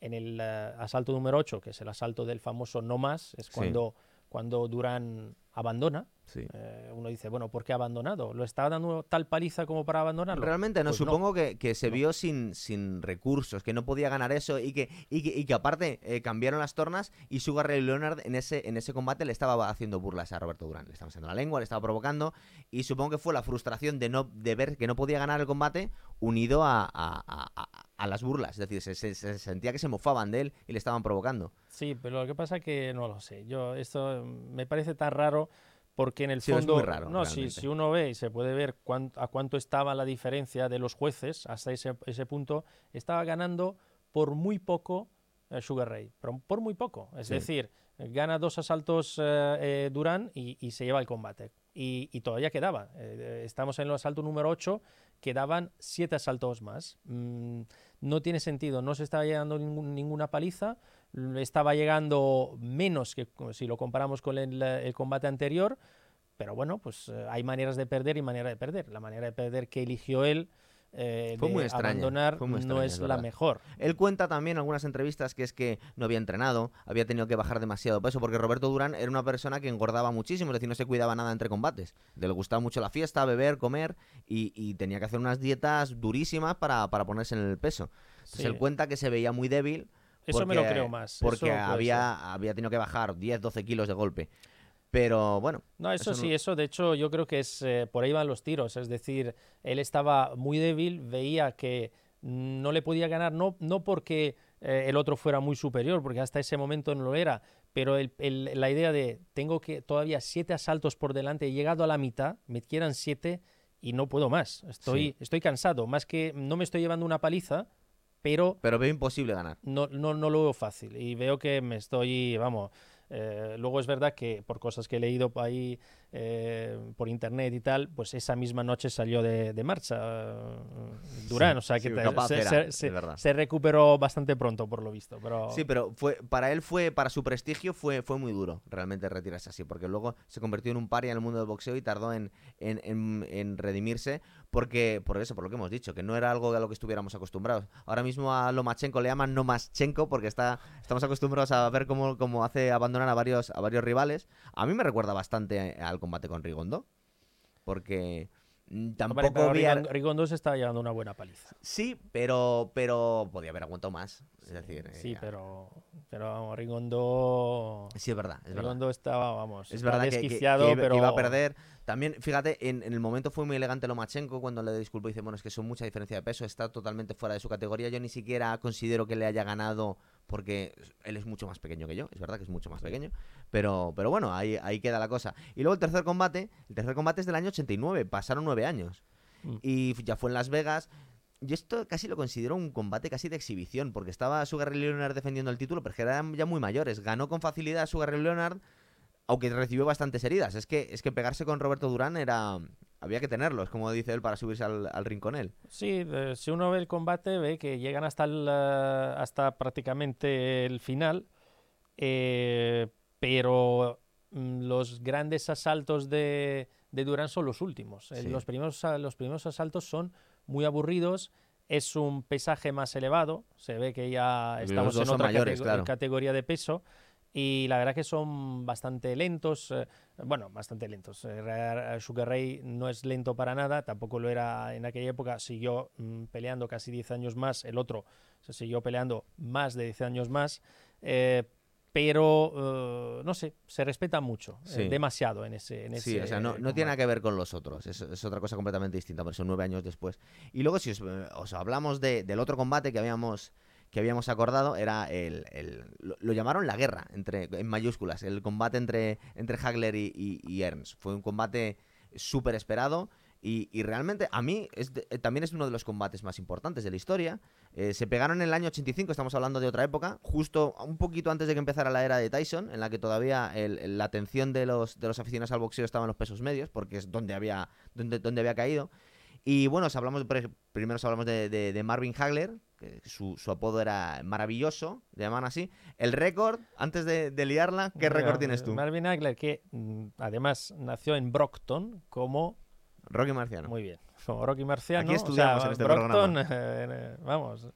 en 0.00 0.14
el 0.14 0.38
eh, 0.40 0.44
asalto 0.78 1.12
número 1.12 1.38
8, 1.38 1.60
que 1.60 1.70
es 1.70 1.80
el 1.80 1.88
asalto 1.88 2.24
del 2.24 2.40
famoso 2.40 2.82
no 2.82 2.98
más, 2.98 3.34
es 3.36 3.46
Sí. 3.46 3.52
cuando, 3.54 3.94
cuando 4.28 4.68
Durán 4.68 5.34
abandona. 5.52 6.06
Sí. 6.26 6.46
Eh, 6.52 6.90
uno 6.92 7.08
dice, 7.08 7.28
bueno, 7.28 7.48
¿por 7.50 7.62
qué 7.64 7.72
ha 7.72 7.76
abandonado? 7.76 8.34
¿Lo 8.34 8.42
estaba 8.44 8.68
dando 8.68 9.04
tal 9.04 9.26
paliza 9.28 9.64
como 9.64 9.84
para 9.84 10.00
abandonarlo? 10.00 10.44
Realmente 10.44 10.82
no, 10.82 10.90
Pues 10.90 11.00
no. 11.00 11.06
supongo 11.06 11.32
que, 11.32 11.56
que 11.56 11.74
se 11.76 11.88
No. 11.88 11.94
vio 11.94 12.12
sin, 12.12 12.54
sin 12.54 13.00
recursos, 13.00 13.62
que 13.62 13.72
no 13.72 13.84
podía 13.84 14.08
ganar 14.08 14.32
eso 14.32 14.58
y 14.58 14.72
que, 14.72 14.88
y 15.08 15.22
que, 15.22 15.38
y 15.38 15.44
que 15.44 15.54
aparte 15.54 16.00
eh, 16.02 16.22
cambiaron 16.22 16.58
las 16.58 16.74
tornas 16.74 17.12
y 17.28 17.40
Sugar 17.40 17.68
Ray 17.68 17.80
Leonard 17.80 18.20
en 18.26 18.34
ese, 18.34 18.68
en 18.68 18.76
ese 18.76 18.92
combate 18.92 19.24
le 19.24 19.30
estaba 19.32 19.70
haciendo 19.70 20.00
burlas 20.00 20.32
a 20.32 20.38
Roberto 20.40 20.66
Durán. 20.66 20.86
Le 20.86 20.92
estaba 20.94 21.08
haciendo 21.10 21.28
la 21.28 21.34
lengua, 21.34 21.60
le 21.60 21.64
estaba 21.64 21.80
provocando 21.80 22.34
y 22.72 22.82
supongo 22.82 23.10
que 23.10 23.18
fue 23.18 23.32
la 23.32 23.42
frustración 23.42 23.98
de, 24.00 24.08
no, 24.08 24.24
de 24.24 24.54
ver 24.56 24.76
que 24.76 24.88
no 24.88 24.96
podía 24.96 25.20
ganar 25.20 25.40
el 25.40 25.46
combate 25.46 25.90
unido 26.18 26.64
a, 26.64 26.82
a- 26.84 27.22
a- 27.26 27.52
a- 27.54 27.68
a 27.98 28.06
las 28.08 28.22
burlas. 28.24 28.50
Es 28.52 28.68
decir, 28.68 28.82
se, 28.82 28.94
se- 28.96 29.14
se 29.14 29.38
sentía 29.38 29.70
que 29.70 29.78
se 29.78 29.86
mofaban 29.88 30.30
de 30.32 30.40
él 30.40 30.52
y 30.66 30.72
le 30.72 30.78
estaban 30.78 31.02
provocando. 31.04 31.52
Sí, 31.68 31.94
pero 31.94 32.20
lo 32.20 32.26
que 32.26 32.34
pasa 32.34 32.58
que 32.58 32.92
no 32.94 33.06
lo 33.06 33.20
sé. 33.20 33.46
Yo 33.46 33.76
esto 33.76 34.24
mm, 34.24 34.54
me 34.54 34.66
parece 34.66 34.94
tan 34.96 35.12
raro 35.12 35.48
porque 35.96 36.22
en 36.24 36.30
el 36.30 36.40
Sí, 36.42 36.52
es 36.52 36.58
fondo 36.58 36.74
muy 36.74 36.82
raro, 36.84 37.08
no, 37.10 37.24
si, 37.24 37.50
si 37.50 37.66
uno 37.66 37.90
ve 37.90 38.10
y 38.10 38.14
se 38.14 38.30
puede 38.30 38.54
ver 38.54 38.76
cuán- 38.84 39.12
a 39.16 39.26
cuánto 39.26 39.56
estaba 39.56 39.94
la 39.96 40.04
diferencia 40.04 40.68
de 40.68 40.78
los 40.78 40.94
jueces 40.94 41.46
hasta 41.46 41.72
ese, 41.72 41.96
ese 42.06 42.26
punto, 42.26 42.64
estaba 42.92 43.24
ganando 43.24 43.76
por 44.12 44.34
muy 44.36 44.58
poco 44.60 45.08
eh, 45.50 45.60
Sugar 45.62 45.88
Ray, 45.88 46.12
pero 46.20 46.40
por 46.46 46.60
muy 46.60 46.74
poco. 46.74 47.10
Es 47.16 47.28
Sí. 47.28 47.34
decir, 47.34 47.70
gana 47.98 48.38
dos 48.38 48.58
asaltos 48.58 49.16
eh, 49.18 49.56
eh, 49.60 49.90
Durán 49.92 50.30
y, 50.34 50.58
y 50.60 50.70
se 50.72 50.84
lleva 50.84 51.00
el 51.00 51.06
combate. 51.06 51.50
Y, 51.72 52.08
y 52.12 52.20
todavía 52.22 52.50
quedaba. 52.50 52.90
eh, 52.96 53.42
estamos 53.44 53.78
en 53.78 53.86
el 53.88 53.94
asalto 53.94 54.22
número 54.22 54.48
8, 54.48 54.82
quedaban 55.20 55.70
siete 55.78 56.16
asaltos 56.16 56.62
más. 56.62 56.98
Mm, 57.04 57.62
no 58.00 58.22
tiene 58.22 58.40
sentido, 58.40 58.82
no 58.82 58.94
se 58.94 59.04
estaba 59.04 59.24
llegando 59.24 59.58
ningún- 59.58 59.94
ninguna 59.94 60.30
paliza, 60.30 60.78
estaba 61.36 61.74
llegando 61.74 62.56
menos 62.60 63.14
que 63.14 63.26
si 63.52 63.66
lo 63.66 63.76
comparamos 63.76 64.22
con 64.22 64.38
el, 64.38 64.62
el 64.62 64.92
combate 64.94 65.26
anterior, 65.26 65.78
pero 66.36 66.54
bueno, 66.54 66.78
pues 66.78 67.08
eh, 67.08 67.26
hay 67.30 67.42
maneras 67.42 67.76
de 67.76 67.86
perder 67.86 68.16
y 68.16 68.22
manera 68.22 68.48
de 68.48 68.56
perder. 68.56 68.88
La 68.90 69.00
manera 69.00 69.26
de 69.26 69.32
perder 69.32 69.68
que 69.68 69.82
eligió 69.82 70.24
él 70.24 70.48
eh, 70.92 71.36
Fue 71.38 71.48
de 71.48 71.54
muy 71.54 71.64
extraña, 71.64 71.88
abandonar 71.90 72.38
fue 72.38 72.46
muy 72.46 72.64
no 72.64 72.82
es 72.82 72.98
la 73.00 73.18
mejor. 73.18 73.60
Él 73.78 73.96
cuenta 73.96 74.28
también 74.28 74.56
en 74.56 74.58
algunas 74.58 74.84
entrevistas 74.84 75.34
que 75.34 75.42
es 75.42 75.52
que 75.52 75.78
no 75.96 76.04
había 76.04 76.16
entrenado, 76.16 76.72
había 76.86 77.04
tenido 77.04 77.26
que 77.26 77.36
bajar 77.36 77.60
demasiado 77.60 78.00
peso, 78.00 78.20
porque 78.20 78.38
Roberto 78.38 78.68
Durán 78.68 78.94
era 78.94 79.10
una 79.10 79.22
persona 79.22 79.60
que 79.60 79.68
engordaba 79.68 80.10
muchísimo, 80.10 80.52
es 80.52 80.54
decir, 80.54 80.68
no 80.68 80.74
se 80.74 80.86
cuidaba 80.86 81.14
nada 81.14 81.32
entre 81.32 81.48
combates. 81.48 81.94
Le 82.14 82.28
gustaba 82.28 82.60
mucho 82.60 82.80
la 82.80 82.88
fiesta, 82.90 83.24
beber, 83.24 83.58
comer, 83.58 83.96
y, 84.26 84.52
y 84.54 84.74
tenía 84.74 84.98
que 84.98 85.06
hacer 85.06 85.18
unas 85.18 85.40
dietas 85.40 86.00
durísimas 86.00 86.54
para, 86.56 86.88
para 86.88 87.04
ponerse 87.04 87.34
en 87.34 87.42
el 87.42 87.58
peso. 87.58 87.90
Entonces 88.18 88.40
Sí. 88.40 88.46
él 88.46 88.56
cuenta 88.56 88.86
que 88.86 88.96
se 88.96 89.10
veía 89.10 89.32
muy 89.32 89.48
débil. 89.48 89.88
Eso 90.26 90.44
me 90.46 90.54
lo 90.54 90.62
porque- 90.62 90.72
creo 90.72 90.88
más. 90.88 91.18
Porque 91.20 91.38
ser. 91.46 91.52
había, 91.52 92.32
había 92.32 92.54
tenido 92.54 92.70
que 92.70 92.76
bajar 92.78 93.16
10, 93.16 93.40
12 93.40 93.64
kilos 93.64 93.88
de 93.88 93.94
golpe. 93.94 94.28
Pero 94.90 95.40
bueno, 95.40 95.62
No, 95.78 95.92
eso, 95.92 96.12
Eso 96.12 96.20
sí, 96.22 96.28
no- 96.28 96.34
eso 96.34 96.56
de 96.56 96.64
hecho 96.64 96.94
yo 96.94 97.10
creo 97.10 97.26
que 97.26 97.40
es 97.40 97.60
eh, 97.62 97.88
por 97.90 98.04
ahí 98.04 98.12
van 98.12 98.26
los 98.26 98.42
tiros. 98.42 98.76
Es 98.76 98.88
decir, 98.88 99.34
él 99.62 99.78
estaba 99.78 100.34
muy 100.36 100.58
débil, 100.58 101.00
veía 101.00 101.52
que 101.52 101.92
no 102.22 102.72
le 102.72 102.82
podía 102.82 103.08
ganar, 103.08 103.32
no, 103.32 103.56
no 103.60 103.84
porque 103.84 104.36
eh, 104.62 104.86
el 104.88 104.96
otro 104.96 105.16
fuera 105.16 105.38
muy 105.40 105.54
superior, 105.54 106.02
porque 106.02 106.20
hasta 106.20 106.40
ese 106.40 106.56
momento 106.56 106.94
no 106.94 107.04
lo 107.04 107.14
era, 107.14 107.42
pero 107.74 107.98
el- 107.98 108.12
el- 108.18 108.50
la 108.58 108.70
idea 108.70 108.90
de 108.90 109.20
tengo 109.34 109.60
que 109.60 109.82
todavía 109.82 110.20
siete 110.20 110.54
asaltos 110.54 110.96
por 110.96 111.12
delante, 111.12 111.46
he 111.46 111.52
llegado 111.52 111.84
a 111.84 111.86
la 111.86 111.98
mitad, 111.98 112.36
me 112.46 112.62
quedan 112.62 112.94
siete 112.94 113.42
y 113.82 113.92
no 113.92 114.08
puedo 114.08 114.30
más. 114.30 114.64
Estoy, 114.64 115.08
Sí. 115.10 115.16
estoy 115.20 115.40
cansado, 115.40 115.86
más 115.86 116.06
que 116.06 116.32
no 116.34 116.56
me 116.56 116.64
estoy 116.64 116.80
llevando 116.80 117.04
una 117.04 117.20
paliza, 117.20 117.68
pero 118.22 118.58
pero 118.60 118.78
veo 118.78 118.90
imposible 118.90 119.34
ganar. 119.34 119.56
no, 119.62 119.86
no, 119.88 120.14
no 120.14 120.30
lo 120.30 120.42
veo 120.44 120.52
fácil 120.52 120.96
y 120.96 121.14
veo 121.14 121.38
que 121.38 121.60
me 121.60 121.76
estoy, 121.76 122.36
vamos, 122.38 122.70
eh, 123.08 123.54
luego 123.58 123.78
es 123.78 123.86
verdad 123.86 124.14
que 124.14 124.42
por 124.44 124.58
cosas 124.58 124.88
que 124.88 124.96
he 124.96 125.00
leído 125.00 125.30
por 125.30 125.44
ahí 125.44 125.78
eh, 126.10 126.76
por 126.96 127.08
internet 127.08 127.52
y 127.54 127.60
tal, 127.60 127.88
pues 127.88 128.14
esa 128.14 128.34
misma 128.34 128.64
noche 128.64 128.90
salió 128.90 129.22
de, 129.22 129.52
de 129.52 129.64
marcha 129.64 129.96
eh, 130.00 131.28
Durán, 131.28 131.56
o 131.56 131.60
sea 131.60 131.76
que 131.76 131.88
sí, 131.88 131.94
te- 131.94 132.00
se, 132.28 132.40
era, 132.40 132.72
se- 132.72 132.90
se 133.16 133.32
recuperó 133.32 133.96
bastante 133.98 134.34
pronto 134.36 134.66
por 134.68 134.82
lo 134.82 134.90
visto, 134.90 135.18
pero 135.22 135.50
Sí, 135.50 135.64
pero 135.64 135.92
fue 135.94 136.18
para 136.28 136.50
él 136.52 136.62
fue 136.62 136.90
para 136.90 137.10
su 137.10 137.22
prestigio 137.22 137.74
fue, 137.74 138.02
fue 138.02 138.18
muy 138.18 138.32
duro 138.32 138.62
realmente 138.66 139.08
retirarse 139.08 139.50
así, 139.50 139.62
porque 139.64 139.86
luego 139.88 140.16
se 140.26 140.40
convirtió 140.40 140.70
en 140.72 140.76
un 140.78 140.88
paria 140.88 141.12
en 141.12 141.18
el 141.18 141.22
mundo 141.22 141.38
del 141.38 141.46
boxeo 141.46 141.76
y 141.76 141.82
tardó 141.82 142.12
en, 142.12 142.32
en, 142.58 142.80
en- 142.82 143.26
en 143.30 143.58
redimirse 143.58 144.20
porque 144.50 145.02
por 145.04 145.18
eso, 145.18 145.34
por 145.34 145.44
lo 145.44 145.50
que 145.50 145.56
hemos 145.56 145.70
dicho, 145.70 145.94
que 145.94 146.02
no 146.02 146.16
era 146.16 146.30
algo 146.30 146.54
a 146.54 146.60
lo 146.60 146.68
que 146.68 146.74
estuviéramos 146.74 147.14
acostumbrados. 147.14 147.66
Ahora 147.84 148.02
mismo 148.02 148.34
a 148.34 148.50
Lomachenko 148.52 149.00
le 149.00 149.08
llaman 149.08 149.34
Nomaschenko 149.34 150.08
porque 150.08 150.26
está 150.28 150.58
estamos 150.80 151.02
acostumbrados 151.04 151.52
a 151.52 151.68
ver 151.70 151.86
cómo, 151.86 152.16
cómo 152.16 152.44
hace 152.44 152.72
abandonar 152.72 153.08
a 153.08 153.14
varios 153.14 153.50
a 153.50 153.60
varios 153.60 153.84
rivales. 153.84 154.28
A 154.54 154.64
mí 154.66 154.74
me 154.74 154.82
recuerda 154.84 155.12
bastante 155.12 155.72
al 155.80 155.98
combate 156.00 156.28
con 156.28 156.42
Rigondo, 156.42 156.86
porque 157.64 158.30
mm, 158.68 158.92
tampoco 158.94 159.32
pero 159.34 159.52
vi 159.52 159.64
a- 159.66 159.74
Rigon- 159.74 159.88
Rigondo 159.90 160.26
se 160.26 160.34
estaba 160.34 160.56
llevando 160.56 160.80
una 160.80 160.90
buena 160.92 161.14
paliza. 161.14 161.56
Sí, 161.60 162.00
pero 162.12 162.70
pero 162.74 163.28
podía 163.32 163.50
haber 163.50 163.64
aguantado 163.64 163.90
más, 163.90 164.24
es 164.42 164.52
decir, 164.52 164.88
Sí, 164.94 165.12
eh, 165.12 165.18
pero, 165.20 165.70
pero 166.08 166.32
vamos, 166.32 166.56
Rigondo, 166.56 167.88
sí 167.96 168.10
es 168.10 168.16
verdad, 168.16 168.38
es 168.38 168.44
verdad. 168.54 168.62
Rigondo 168.62 168.90
estaba, 168.90 169.32
vamos, 169.34 169.70
Es 169.72 169.82
verdad 169.82 170.02
que, 170.04 170.10
que- 170.10 170.16
desquiciado, 170.20 170.66
que 170.66 170.72
iba, 170.72 170.88
que 170.88 170.96
iba 170.96 171.08
a 171.08 171.14
perder. 171.14 171.56
También, 171.86 172.16
fíjate, 172.18 172.68
en, 172.68 172.82
en 172.82 172.92
el 172.92 172.98
momento 172.98 173.30
fue 173.30 173.46
muy 173.46 173.54
elegante 173.54 173.86
Lomachenko 173.86 174.40
cuando 174.40 174.60
le 174.60 174.76
disculpó 174.76 175.08
y 175.08 175.12
dice, 175.12 175.20
bueno, 175.20 175.36
es 175.36 175.42
que 175.44 175.50
son 175.50 175.68
mucha 175.68 175.84
diferencia 175.84 176.16
de 176.16 176.22
peso, 176.22 176.44
está 176.44 176.68
totalmente 176.68 177.14
fuera 177.14 177.34
de 177.34 177.40
su 177.40 177.48
categoría. 177.48 177.88
Yo 177.88 178.00
ni 178.00 178.08
siquiera 178.08 178.58
considero 178.58 179.06
que 179.06 179.14
le 179.14 179.24
haya 179.24 179.44
ganado 179.44 179.96
porque 180.26 180.74
él 181.04 181.16
es 181.16 181.26
mucho 181.26 181.46
más 181.46 181.60
pequeño 181.60 181.86
que 181.86 181.94
yo, 181.94 182.08
es 182.10 182.18
verdad 182.18 182.38
que 182.38 182.42
es 182.42 182.48
mucho 182.48 182.70
más 182.70 182.82
pequeño, 182.82 183.12
pero, 183.52 183.92
pero 183.94 184.10
bueno, 184.10 184.34
ahí, 184.34 184.58
ahí 184.64 184.80
queda 184.80 184.98
la 184.98 185.08
cosa. 185.08 185.36
Y 185.54 185.62
luego 185.62 185.74
el 185.74 185.78
tercer 185.78 186.02
combate, 186.02 186.50
el 186.68 186.74
tercer 186.74 186.96
combate 186.96 187.20
es 187.20 187.26
del 187.26 187.36
año 187.36 187.50
89, 187.50 188.04
pasaron 188.04 188.44
nueve 188.44 188.66
años. 188.66 189.04
Mm. 189.44 189.56
Y 189.62 190.02
ya 190.02 190.16
fue 190.16 190.30
en 190.30 190.34
Las 190.34 190.48
Vegas. 190.48 190.88
Yo 191.40 191.54
esto 191.54 191.86
casi 191.86 192.08
lo 192.08 192.16
considero 192.16 192.56
un 192.56 192.72
combate 192.72 193.10
casi 193.10 193.28
de 193.28 193.36
exhibición, 193.36 193.92
porque 193.92 194.10
estaba 194.10 194.44
Sugar 194.44 194.70
Ray 194.70 194.80
Leonard 194.80 195.14
defendiendo 195.14 195.52
el 195.52 195.58
título, 195.58 195.84
pero 195.84 195.94
que 195.94 196.02
eran 196.02 196.34
ya 196.34 196.46
muy 196.46 196.58
mayores. 196.58 196.98
Ganó 196.98 197.28
con 197.28 197.40
facilidad 197.40 197.84
a 197.84 197.86
Sugar 197.86 198.10
Ray 198.10 198.22
Leonard, 198.22 198.58
aunque 199.28 199.50
recibió 199.50 199.84
bastantes 199.84 200.22
heridas. 200.24 200.54
Es 200.54 200.66
que, 200.66 200.88
es 200.90 201.02
que 201.02 201.12
pegarse 201.12 201.44
con 201.44 201.60
Roberto 201.60 201.88
Durán 201.88 202.16
era. 202.16 202.58
Había 203.00 203.20
que 203.20 203.28
tenerlo, 203.28 203.62
es 203.62 203.68
como 203.68 203.90
dice 203.92 204.12
él, 204.14 204.22
para 204.22 204.36
subirse 204.36 204.64
al, 204.64 204.88
al 204.90 205.04
rinconel. 205.04 205.52
Sí, 205.68 206.02
de- 206.04 206.34
si 206.34 206.50
uno 206.50 206.70
ve 206.70 206.78
el 206.78 206.86
combate, 206.88 207.38
ve 207.38 207.58
que 207.58 207.78
llegan 207.78 208.04
hasta, 208.04 208.24
el, 208.24 208.46
eh, 208.48 209.14
hasta 209.18 209.58
prácticamente 209.58 210.64
el 210.64 210.80
final, 210.80 211.26
eh, 211.96 212.88
pero 213.18 214.00
mm, 214.30 214.62
los 214.62 215.00
grandes 215.02 215.48
asaltos 215.50 216.08
de, 216.08 216.68
de 216.90 217.04
Durán 217.04 217.28
son 217.28 217.44
los 217.44 217.60
últimos. 217.60 218.10
Eh, 218.12 218.22
Sí. 218.22 218.28
Los, 218.28 218.44
primeros, 218.44 218.82
los 218.98 219.16
primeros 219.16 219.46
asaltos 219.46 219.88
son 219.88 220.12
muy 220.46 220.64
aburridos, 220.64 221.32
es 221.68 221.96
un 221.96 222.22
pesaje 222.22 222.72
más 222.72 222.94
elevado, 222.96 223.44
se 223.56 223.74
ve 223.78 223.92
que 223.92 224.08
ya 224.10 224.62
estamos 224.62 224.96
en 224.96 225.08
otra 225.08 225.26
mayores, 225.26 225.60
catego- 225.60 225.64
claro. 225.64 225.84
categoría 225.84 226.32
de 226.32 226.42
peso. 226.42 226.82
Y 227.38 227.66
la 227.68 227.76
verdad 227.76 227.94
que 227.94 228.02
son 228.02 228.64
bastante 228.64 229.14
lentos, 229.14 229.70
eh, 229.70 229.86
bueno, 230.24 230.48
bastante 230.48 230.88
lentos. 230.88 231.22
Eh, 231.28 231.98
Sugar 232.00 232.26
Ray 232.30 232.62
no 232.64 232.88
es 232.88 233.04
lento 233.04 233.36
para 233.36 233.54
nada, 233.54 233.82
tampoco 233.82 234.18
lo 234.18 234.30
era 234.30 234.74
en 234.74 234.86
aquella 234.86 235.10
época, 235.10 235.38
siguió 235.38 235.90
mm, 235.98 236.24
peleando 236.32 236.66
casi 236.66 236.90
10 236.90 237.10
años 237.10 237.36
más, 237.36 237.66
el 237.66 237.76
otro 237.76 238.06
se 238.40 238.54
siguió 238.54 238.80
peleando 238.80 239.26
más 239.36 239.74
de 239.74 239.84
10 239.84 240.00
años 240.00 240.30
más, 240.30 240.62
eh, 241.02 241.42
pero 241.92 243.18
eh, 243.20 243.22
no 243.22 243.34
sé, 243.34 243.54
se 243.66 243.84
respeta 243.84 244.22
mucho, 244.22 244.58
eh, 244.64 244.68
Sí. 244.68 244.88
demasiado 244.88 245.44
en 245.44 245.52
ese, 245.52 245.84
en 245.84 245.92
ese 245.92 246.10
Sí, 246.12 246.18
o 246.18 246.26
sea, 246.26 246.40
no, 246.40 246.56
no 246.58 246.72
tiene 246.72 246.86
nada 246.86 246.96
que 246.96 247.04
ver 247.04 247.20
con 247.20 247.36
los 247.36 247.52
otros. 247.52 247.86
Es, 247.86 248.00
es 248.00 248.24
otra 248.24 248.40
cosa 248.40 248.56
completamente 248.56 248.96
distinta, 248.96 249.22
por 249.24 249.32
eso 249.32 249.44
nueve 249.44 249.64
años 249.64 249.84
después. 249.84 250.18
Y 250.54 250.62
luego, 250.62 250.78
si 250.78 250.90
os, 250.92 251.02
os 251.02 251.52
hablamos 251.52 252.00
de- 252.00 252.22
del 252.24 252.38
otro 252.38 252.56
combate 252.56 252.94
que 252.94 252.98
habíamos 252.98 253.52
que 253.96 254.00
habíamos 254.00 254.28
acordado 254.28 254.76
era 254.76 255.06
el, 255.06 255.46
el- 255.52 255.86
lo, 256.20 256.32
llamaron 256.34 256.66
la 256.66 256.76
guerra 256.76 257.06
entre 257.14 257.44
en 257.50 257.66
mayúsculas 257.66 258.22
el 258.24 258.42
combate 258.42 258.76
entre 258.76 259.18
entre 259.36 259.56
Hagler 259.56 259.94
y, 259.94 260.62
Ernst. 260.62 260.96
Fue 260.98 261.14
un 261.14 261.22
combate 261.22 261.78
súper 262.14 262.54
esperado 262.54 263.08
y, 263.40 263.70
y 263.72 263.84
realmente 263.84 264.28
a 264.32 264.42
mí 264.42 264.68
es 264.74 264.92
de- 264.92 265.06
eh, 265.08 265.16
también 265.16 265.44
es 265.44 265.52
uno 265.54 265.64
de 265.64 265.70
los 265.70 265.82
combates 265.82 266.22
más 266.24 266.38
importantes 266.38 266.84
de 266.84 266.90
la 266.90 266.96
historia. 266.96 267.40
Eh, 267.72 267.94
se 267.94 268.06
pegaron 268.06 268.42
en 268.42 268.48
el 268.48 268.52
año 268.52 268.66
85 268.68 269.12
estamos 269.12 269.34
hablando 269.34 269.60
de 269.60 269.66
otra 269.68 269.82
época 269.84 270.18
justo 270.20 270.74
un 270.84 270.98
poquito 270.98 271.30
antes 271.30 271.48
de 271.48 271.54
que 271.54 271.58
empezara 271.58 271.88
la 271.88 272.04
era 272.04 272.18
de 272.18 272.28
Tyson 272.28 272.70
en 272.70 272.80
la 272.80 272.90
que 272.90 272.98
todavía 272.98 273.50
el- 273.54 273.96
la 273.96 274.04
atención 274.04 274.52
de 274.52 274.66
los 274.66 275.00
de 275.00 275.08
los 275.08 275.18
aficionados 275.20 275.52
al 275.52 275.60
boxeo 275.60 275.86
estaba 275.86 276.04
en 276.04 276.08
los 276.08 276.16
pesos 276.16 276.42
medios 276.42 276.68
porque 276.68 276.98
es 276.98 277.10
donde 277.10 277.32
había 277.32 277.70
donde, 277.94 278.18
donde 278.18 278.42
había 278.42 278.54
caído 278.54 278.90
y 279.46 279.68
bueno, 279.68 279.86
os 279.86 279.96
hablamos, 279.96 280.26
primero 280.72 280.96
os 280.96 281.04
hablamos 281.04 281.24
de, 281.24 281.48
de- 281.48 281.72
de 281.72 281.82
Marvin 281.84 282.12
Hagler, 282.18 282.58
que 282.76 283.00
su, 283.04 283.36
su 283.38 283.50
apodo 283.50 283.80
era 283.80 284.20
maravilloso, 284.24 285.02
le 285.14 285.24
llamaban 285.24 285.44
así. 285.44 285.70
El 285.96 286.12
récord, 286.12 286.60
antes 286.76 287.06
de, 287.06 287.30
de 287.30 287.46
liarla, 287.46 287.90
¿qué 287.92 288.08
Bueno, 288.10 288.16
récord 288.16 288.38
tienes 288.38 288.62
tú? 288.64 288.74
Marvin 288.74 289.06
Hagler, 289.06 289.36
que 289.36 289.62
mm, 289.70 290.08
además 290.18 290.74
nació 290.76 291.16
en 291.16 291.32
Brockton 291.32 292.02
como 292.10 292.58
Rocky 293.04 293.32
Marciano. 293.32 293.68
Muy 293.68 293.82
bien. 293.82 293.98
Como 294.26 294.44
Rocky 294.44 294.64
Marciano. 294.64 295.04
Aquí 295.08 295.14
estudiamos 295.14 295.58
o 295.58 295.60
sea, 295.60 295.66
en 295.68 295.72
este 295.72 295.84
Brockton, 295.84 296.34
programa. 296.34 296.46
eh, 296.50 297.16
vamos, 297.22 297.68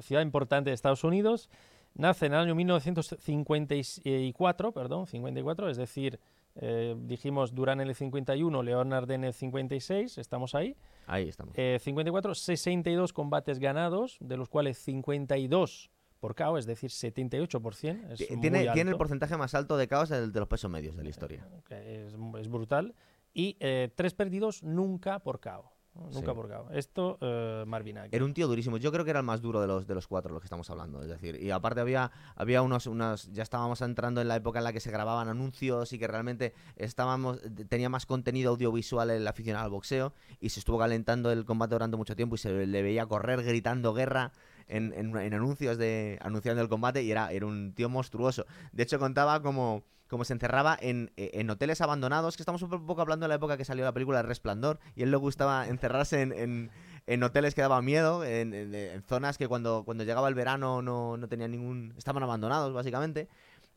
ciudad 0.00 0.22
importante 0.22 0.70
de 0.70 0.74
Estados 0.74 1.02
Unidos. 1.04 1.50
Nace 1.94 2.26
en 2.26 2.34
el 2.34 2.38
año 2.38 2.54
1954, 2.54 4.72
perdón, 4.72 5.06
54, 5.06 5.68
es 5.70 5.76
decir, 5.76 6.20
eh, 6.56 6.94
dijimos 6.98 7.54
Durán 7.54 7.80
en 7.80 7.88
el 7.88 7.94
51, 7.94 8.62
Leonard 8.62 9.10
en 9.10 9.24
el 9.24 9.32
56, 9.32 10.18
estamos 10.18 10.54
ahí. 10.54 10.76
Ahí 11.06 11.28
estamos. 11.28 11.54
Eh, 11.56 11.78
54, 11.80 12.34
62 12.34 13.12
combates 13.12 13.58
ganados, 13.58 14.16
de 14.20 14.36
los 14.36 14.48
cuales 14.48 14.78
52 14.78 15.90
por 16.20 16.34
KO, 16.34 16.58
es 16.58 16.66
decir, 16.66 16.90
78%. 16.90 18.10
Es 18.12 18.18
Ti- 18.18 18.26
muy 18.30 18.40
tiene, 18.40 18.58
tiene 18.60 18.80
el 18.82 18.88
alto. 18.88 18.98
porcentaje 18.98 19.36
más 19.36 19.54
alto 19.54 19.76
de 19.76 19.88
caos 19.88 20.08
del- 20.10 20.32
de 20.32 20.40
los 20.40 20.48
pesos 20.48 20.70
medios 20.70 20.96
de 20.96 21.02
la 21.04 21.08
historia. 21.08 21.46
que 21.66 22.06
es, 22.06 22.14
es 22.40 22.48
brutal. 22.48 22.94
Y 23.32 23.56
eh, 23.60 23.90
tres 23.94 24.12
perdidos 24.14 24.62
nunca 24.62 25.20
por 25.20 25.40
KO. 25.40 25.72
Nunca 25.94 26.30
Sí. 26.30 26.34
por. 26.34 26.50
Esto, 26.72 27.18
eh, 27.20 27.64
Marvin. 27.66 27.98
Era 28.10 28.24
un 28.24 28.32
tío 28.32 28.46
durísimo. 28.48 28.76
Yo 28.76 28.92
creo 28.92 29.04
que 29.04 29.10
era 29.10 29.20
el 29.20 29.26
más 29.26 29.42
duro 29.42 29.60
de 29.60 29.66
los, 29.66 29.86
de 29.86 29.94
los 29.94 30.06
cuatro, 30.06 30.32
los 30.32 30.40
que 30.40 30.46
estamos 30.46 30.70
hablando. 30.70 31.02
Es 31.02 31.08
decir, 31.08 31.36
y 31.42 31.50
aparte 31.50 31.80
había, 31.80 32.10
había 32.36 32.62
unos, 32.62 32.86
unos. 32.86 33.30
Ya 33.32 33.42
estábamos 33.42 33.80
entrando 33.82 34.20
en 34.20 34.28
la 34.28 34.36
época 34.36 34.58
en 34.58 34.64
la 34.64 34.72
que 34.72 34.80
se 34.80 34.90
grababan 34.90 35.28
anuncios 35.28 35.92
y 35.92 35.98
que 35.98 36.06
realmente 36.06 36.54
estábamos. 36.76 37.40
Tenía 37.68 37.88
más 37.88 38.06
contenido 38.06 38.50
audiovisual 38.52 39.10
el 39.10 39.26
aficionado 39.26 39.64
al 39.64 39.70
boxeo. 39.70 40.12
Y 40.40 40.50
se 40.50 40.60
estuvo 40.60 40.78
calentando 40.78 41.30
el 41.32 41.44
combate 41.44 41.74
durante 41.74 41.96
mucho 41.96 42.14
tiempo 42.16 42.36
y 42.36 42.38
se 42.38 42.66
le 42.66 42.82
veía 42.82 43.06
correr 43.06 43.42
gritando 43.42 43.92
guerra. 43.92 44.32
En, 44.68 44.92
en- 44.92 45.16
en 45.16 45.34
anuncios 45.34 45.78
de 45.78 46.16
anunciando 46.22 46.62
el 46.62 46.68
combate 46.68 47.02
y 47.02 47.10
era, 47.10 47.32
era 47.32 47.44
un 47.44 47.72
tío 47.74 47.88
monstruoso. 47.88 48.46
De 48.70 48.84
hecho, 48.84 49.00
contaba 49.00 49.42
como, 49.42 49.82
como 50.10 50.24
se 50.24 50.32
encerraba 50.34 50.76
en, 50.80 51.12
en 51.16 51.48
hoteles 51.48 51.80
abandonados, 51.80 52.36
que 52.36 52.42
estamos 52.42 52.60
un 52.62 52.86
poco 52.86 53.00
hablando 53.00 53.24
de 53.24 53.28
la 53.28 53.36
época 53.36 53.56
que 53.56 53.64
salió 53.64 53.84
la 53.84 53.92
película 53.92 54.20
El 54.20 54.26
Resplandor, 54.26 54.80
y 54.96 55.04
él 55.04 55.10
le 55.10 55.16
gustaba 55.16 55.68
encerrarse 55.68 56.20
en, 56.20 56.32
en, 56.32 56.70
en 57.06 57.22
hoteles 57.22 57.54
que 57.54 57.62
daba 57.62 57.80
miedo, 57.80 58.24
en 58.24 59.02
zonas 59.08 59.38
que 59.38 59.48
cuando, 59.48 59.84
cuando 59.84 60.04
llegaba 60.04 60.28
el 60.28 60.34
verano 60.34 60.82
no, 60.82 61.16
no 61.16 61.28
tenían 61.28 61.52
ningún... 61.52 61.94
estaban 61.96 62.22
abandonados, 62.22 62.72
básicamente. 62.74 63.28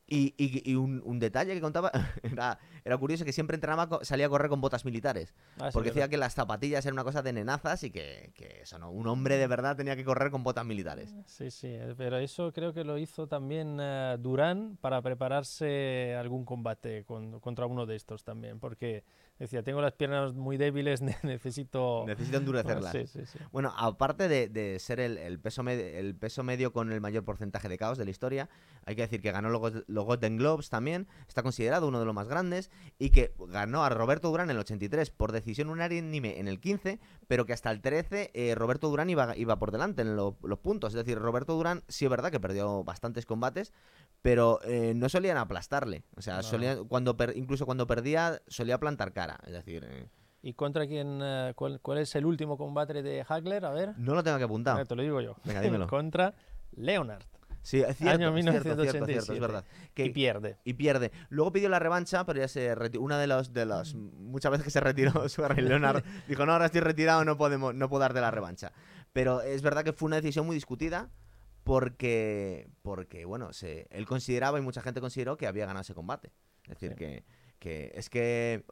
Y, 0.06 0.36
y- 0.38 0.70
y 0.70 0.76
un, 0.76 1.02
un 1.06 1.18
detalle 1.18 1.54
que 1.54 1.62
contaba 1.62 1.90
era, 2.24 2.60
era 2.84 2.98
curioso, 2.98 3.24
que 3.24 3.32
siempre 3.32 3.56
entrenaba, 3.56 3.88
salía 4.04 4.26
a 4.26 4.30
correr 4.30 4.50
con 4.50 4.60
botas 4.60 4.84
militares. 4.84 5.34
Ah, 5.60 5.70
Porque 5.72 5.90
decía 5.90 6.10
que 6.10 6.18
las 6.18 6.34
zapatillas 6.34 6.86
eran 6.86 6.96
una 6.96 7.06
cosa 7.06 7.22
de 7.22 7.32
nenazas 7.32 7.84
y 7.84 7.90
que, 7.92 8.32
que 8.36 8.62
eso 8.64 8.78
no, 8.80 8.92
un 8.92 9.08
hombre 9.08 9.38
de 9.38 9.48
verdad 9.48 9.78
tenía 9.78 9.96
que 9.96 10.04
correr 10.04 10.30
con 10.30 10.44
botas 10.44 10.66
militares. 10.66 11.16
Sí, 11.26 11.50
sí, 11.52 11.68
eh, 11.68 11.94
pero 11.98 12.18
eso 12.18 12.52
creo 12.52 12.74
que 12.74 12.84
lo 12.84 12.98
hizo 12.98 13.28
también 13.28 13.78
eh, 13.80 14.18
Durán 14.20 14.78
para 14.82 15.02
prepararse 15.02 16.16
algún 16.20 16.44
combate 16.46 17.06
con- 17.06 17.40
contra 17.40 17.66
uno 17.66 17.86
de 17.86 17.96
estos 17.96 18.24
también, 18.26 18.60
porque 18.60 19.04
decía, 19.40 19.64
tengo 19.64 19.82
las 19.82 19.94
piernas 19.94 20.34
muy 20.34 20.58
débiles, 20.58 21.02
ne- 21.04 21.18
necesito... 21.24 22.04
Necesito 22.08 22.38
endurecerlas. 22.38 22.92
Sí, 22.94 23.08
sí, 23.08 23.26
sí. 23.26 23.40
Bueno, 23.52 23.74
aparte 23.78 24.28
de, 24.28 24.48
de 24.50 24.80
ser 24.80 25.00
el, 25.00 25.18
el 25.18 25.40
peso 25.40 25.62
el 25.68 26.16
peso 26.16 26.44
medio 26.44 26.72
con 26.74 26.92
el 26.92 27.02
mayor 27.02 27.24
porcentaje 27.26 27.68
de 27.70 27.78
caos 27.78 27.98
de 27.98 28.06
la 28.06 28.12
historia, 28.12 28.50
hay 28.86 28.96
que 28.96 29.02
decir 29.04 29.22
que 29.22 29.32
ganó 29.32 29.50
los, 29.50 29.84
los 29.88 30.06
Golden 30.06 30.38
Globes 30.38 30.70
también, 30.70 31.08
está 31.28 31.42
considerado 31.44 31.88
uno 31.88 32.00
de 32.00 32.06
los 32.06 32.14
más 32.14 32.28
grandes, 32.28 32.70
y 33.00 33.10
que 33.10 33.34
ganó 33.50 33.84
a 33.84 33.90
Roberto 33.90 34.30
Durán 34.30 34.50
en 34.50 34.56
el 34.56 34.62
83 34.62 35.10
por 35.10 35.32
decisión 35.32 35.70
unánime 35.70 36.40
en 36.40 36.48
el 36.48 36.60
15, 36.60 37.00
pero 37.28 37.46
que 37.46 37.54
hasta 37.54 37.72
el 37.72 37.82
13 37.82 38.32
eh, 38.34 38.56
Roberto 38.56 38.90
Durán 38.90 39.10
iba, 39.10 39.36
iba 39.38 39.58
por 39.58 39.72
delante 39.72 40.02
en 40.04 40.16
lo- 40.16 40.38
los 40.44 40.60
puntos. 40.60 40.94
Es 40.94 41.06
decir, 41.06 41.18
Roberto 41.18 41.54
Durán 41.56 41.84
sí 41.88 42.06
es 42.06 42.12
verdad 42.12 42.32
que 42.32 42.40
perdió 42.40 42.84
bastantes 42.84 43.26
combates, 43.26 43.74
pero 44.24 44.60
eh, 44.64 44.94
no 44.96 45.08
solían 45.10 45.38
aplastarle. 45.38 46.04
O 46.16 46.22
sea, 46.24 46.38
No. 46.38 46.44
solían- 46.44 46.88
cuando 46.88 47.16
per- 47.16 47.38
incluso 47.38 47.66
cuando 47.68 47.86
perdía 47.86 48.42
solía 48.48 48.80
plantar 48.80 49.14
cara. 49.14 49.38
Es 49.46 49.52
decir, 49.54 49.86
eh, 49.88 50.08
¿Y 50.42 50.54
contra 50.54 50.86
quién, 50.88 51.20
eh, 51.24 51.54
cuál, 51.56 51.80
cuál 51.82 52.00
es 52.00 52.14
el 52.16 52.26
último 52.26 52.58
combate 52.58 53.02
de 53.04 53.24
Hagler? 53.28 53.64
A 53.66 53.72
ver, 53.72 53.94
no 53.98 54.14
lo 54.16 54.24
tengo 54.24 54.38
que 54.38 54.44
apuntar. 54.46 54.86
te 54.88 54.96
lo 54.96 55.02
digo 55.04 55.22
yo. 55.22 55.36
Venga, 55.46 55.62
dímelo. 55.62 55.88
contra 55.90 56.34
Leonard. 56.76 57.22
Sí, 57.62 57.80
es 57.80 57.96
cierto, 57.96 58.16
Año 58.26 58.36
es 58.38 58.44
cierto, 58.44 58.62
cierto, 58.64 58.82
1987. 58.82 59.12
cierto, 59.14 59.34
es 59.34 59.40
verdad. 59.40 59.66
Que- 59.94 60.06
Y 60.06 60.10
pierde. 60.10 60.58
y 60.66 60.74
pierde. 60.74 61.12
Luego 61.30 61.54
pidió 61.54 61.70
la 61.70 61.80
revancha, 61.80 62.26
pero 62.26 62.40
ya 62.40 62.50
se 62.50 62.76
retiró. 62.76 63.04
Una 63.04 63.18
de 63.20 63.28
los 63.28 63.54
de 63.54 63.66
las 63.66 63.94
muchas 63.96 64.52
veces 64.52 64.66
que 64.66 64.72
se 64.72 64.80
retiró 64.82 65.12
Ray 65.38 65.62
Leonard 65.64 66.04
dijo, 66.28 66.46
"No, 66.46 66.52
ahora 66.54 66.66
estoy 66.66 66.82
retirado, 66.82 67.24
no 67.24 67.38
podemos 67.38 67.74
no 67.74 67.88
puedo 67.90 68.02
darte 68.02 68.20
la 68.20 68.32
revancha." 68.32 68.74
Pero 69.14 69.42
es 69.42 69.62
verdad 69.62 69.84
que 69.86 69.94
fue 69.94 70.08
una 70.08 70.18
decisión 70.18 70.46
muy 70.46 70.56
discutida 70.56 71.10
porque 71.64 72.68
porque 72.82 73.26
bueno, 73.26 73.54
se, 73.54 73.88
él 73.90 74.06
consideraba 74.06 74.60
y 74.60 74.62
mucha 74.62 74.82
gente 74.82 75.02
consideró 75.02 75.38
que 75.38 75.48
había 75.48 75.66
ganado 75.66 75.82
ese 75.82 75.94
combate. 75.94 76.32
Es 76.64 76.70
decir, 76.70 76.90
Sí. 76.92 76.96
que 76.96 77.24
que 77.60 77.94
es 77.96 78.10
que 78.10 78.66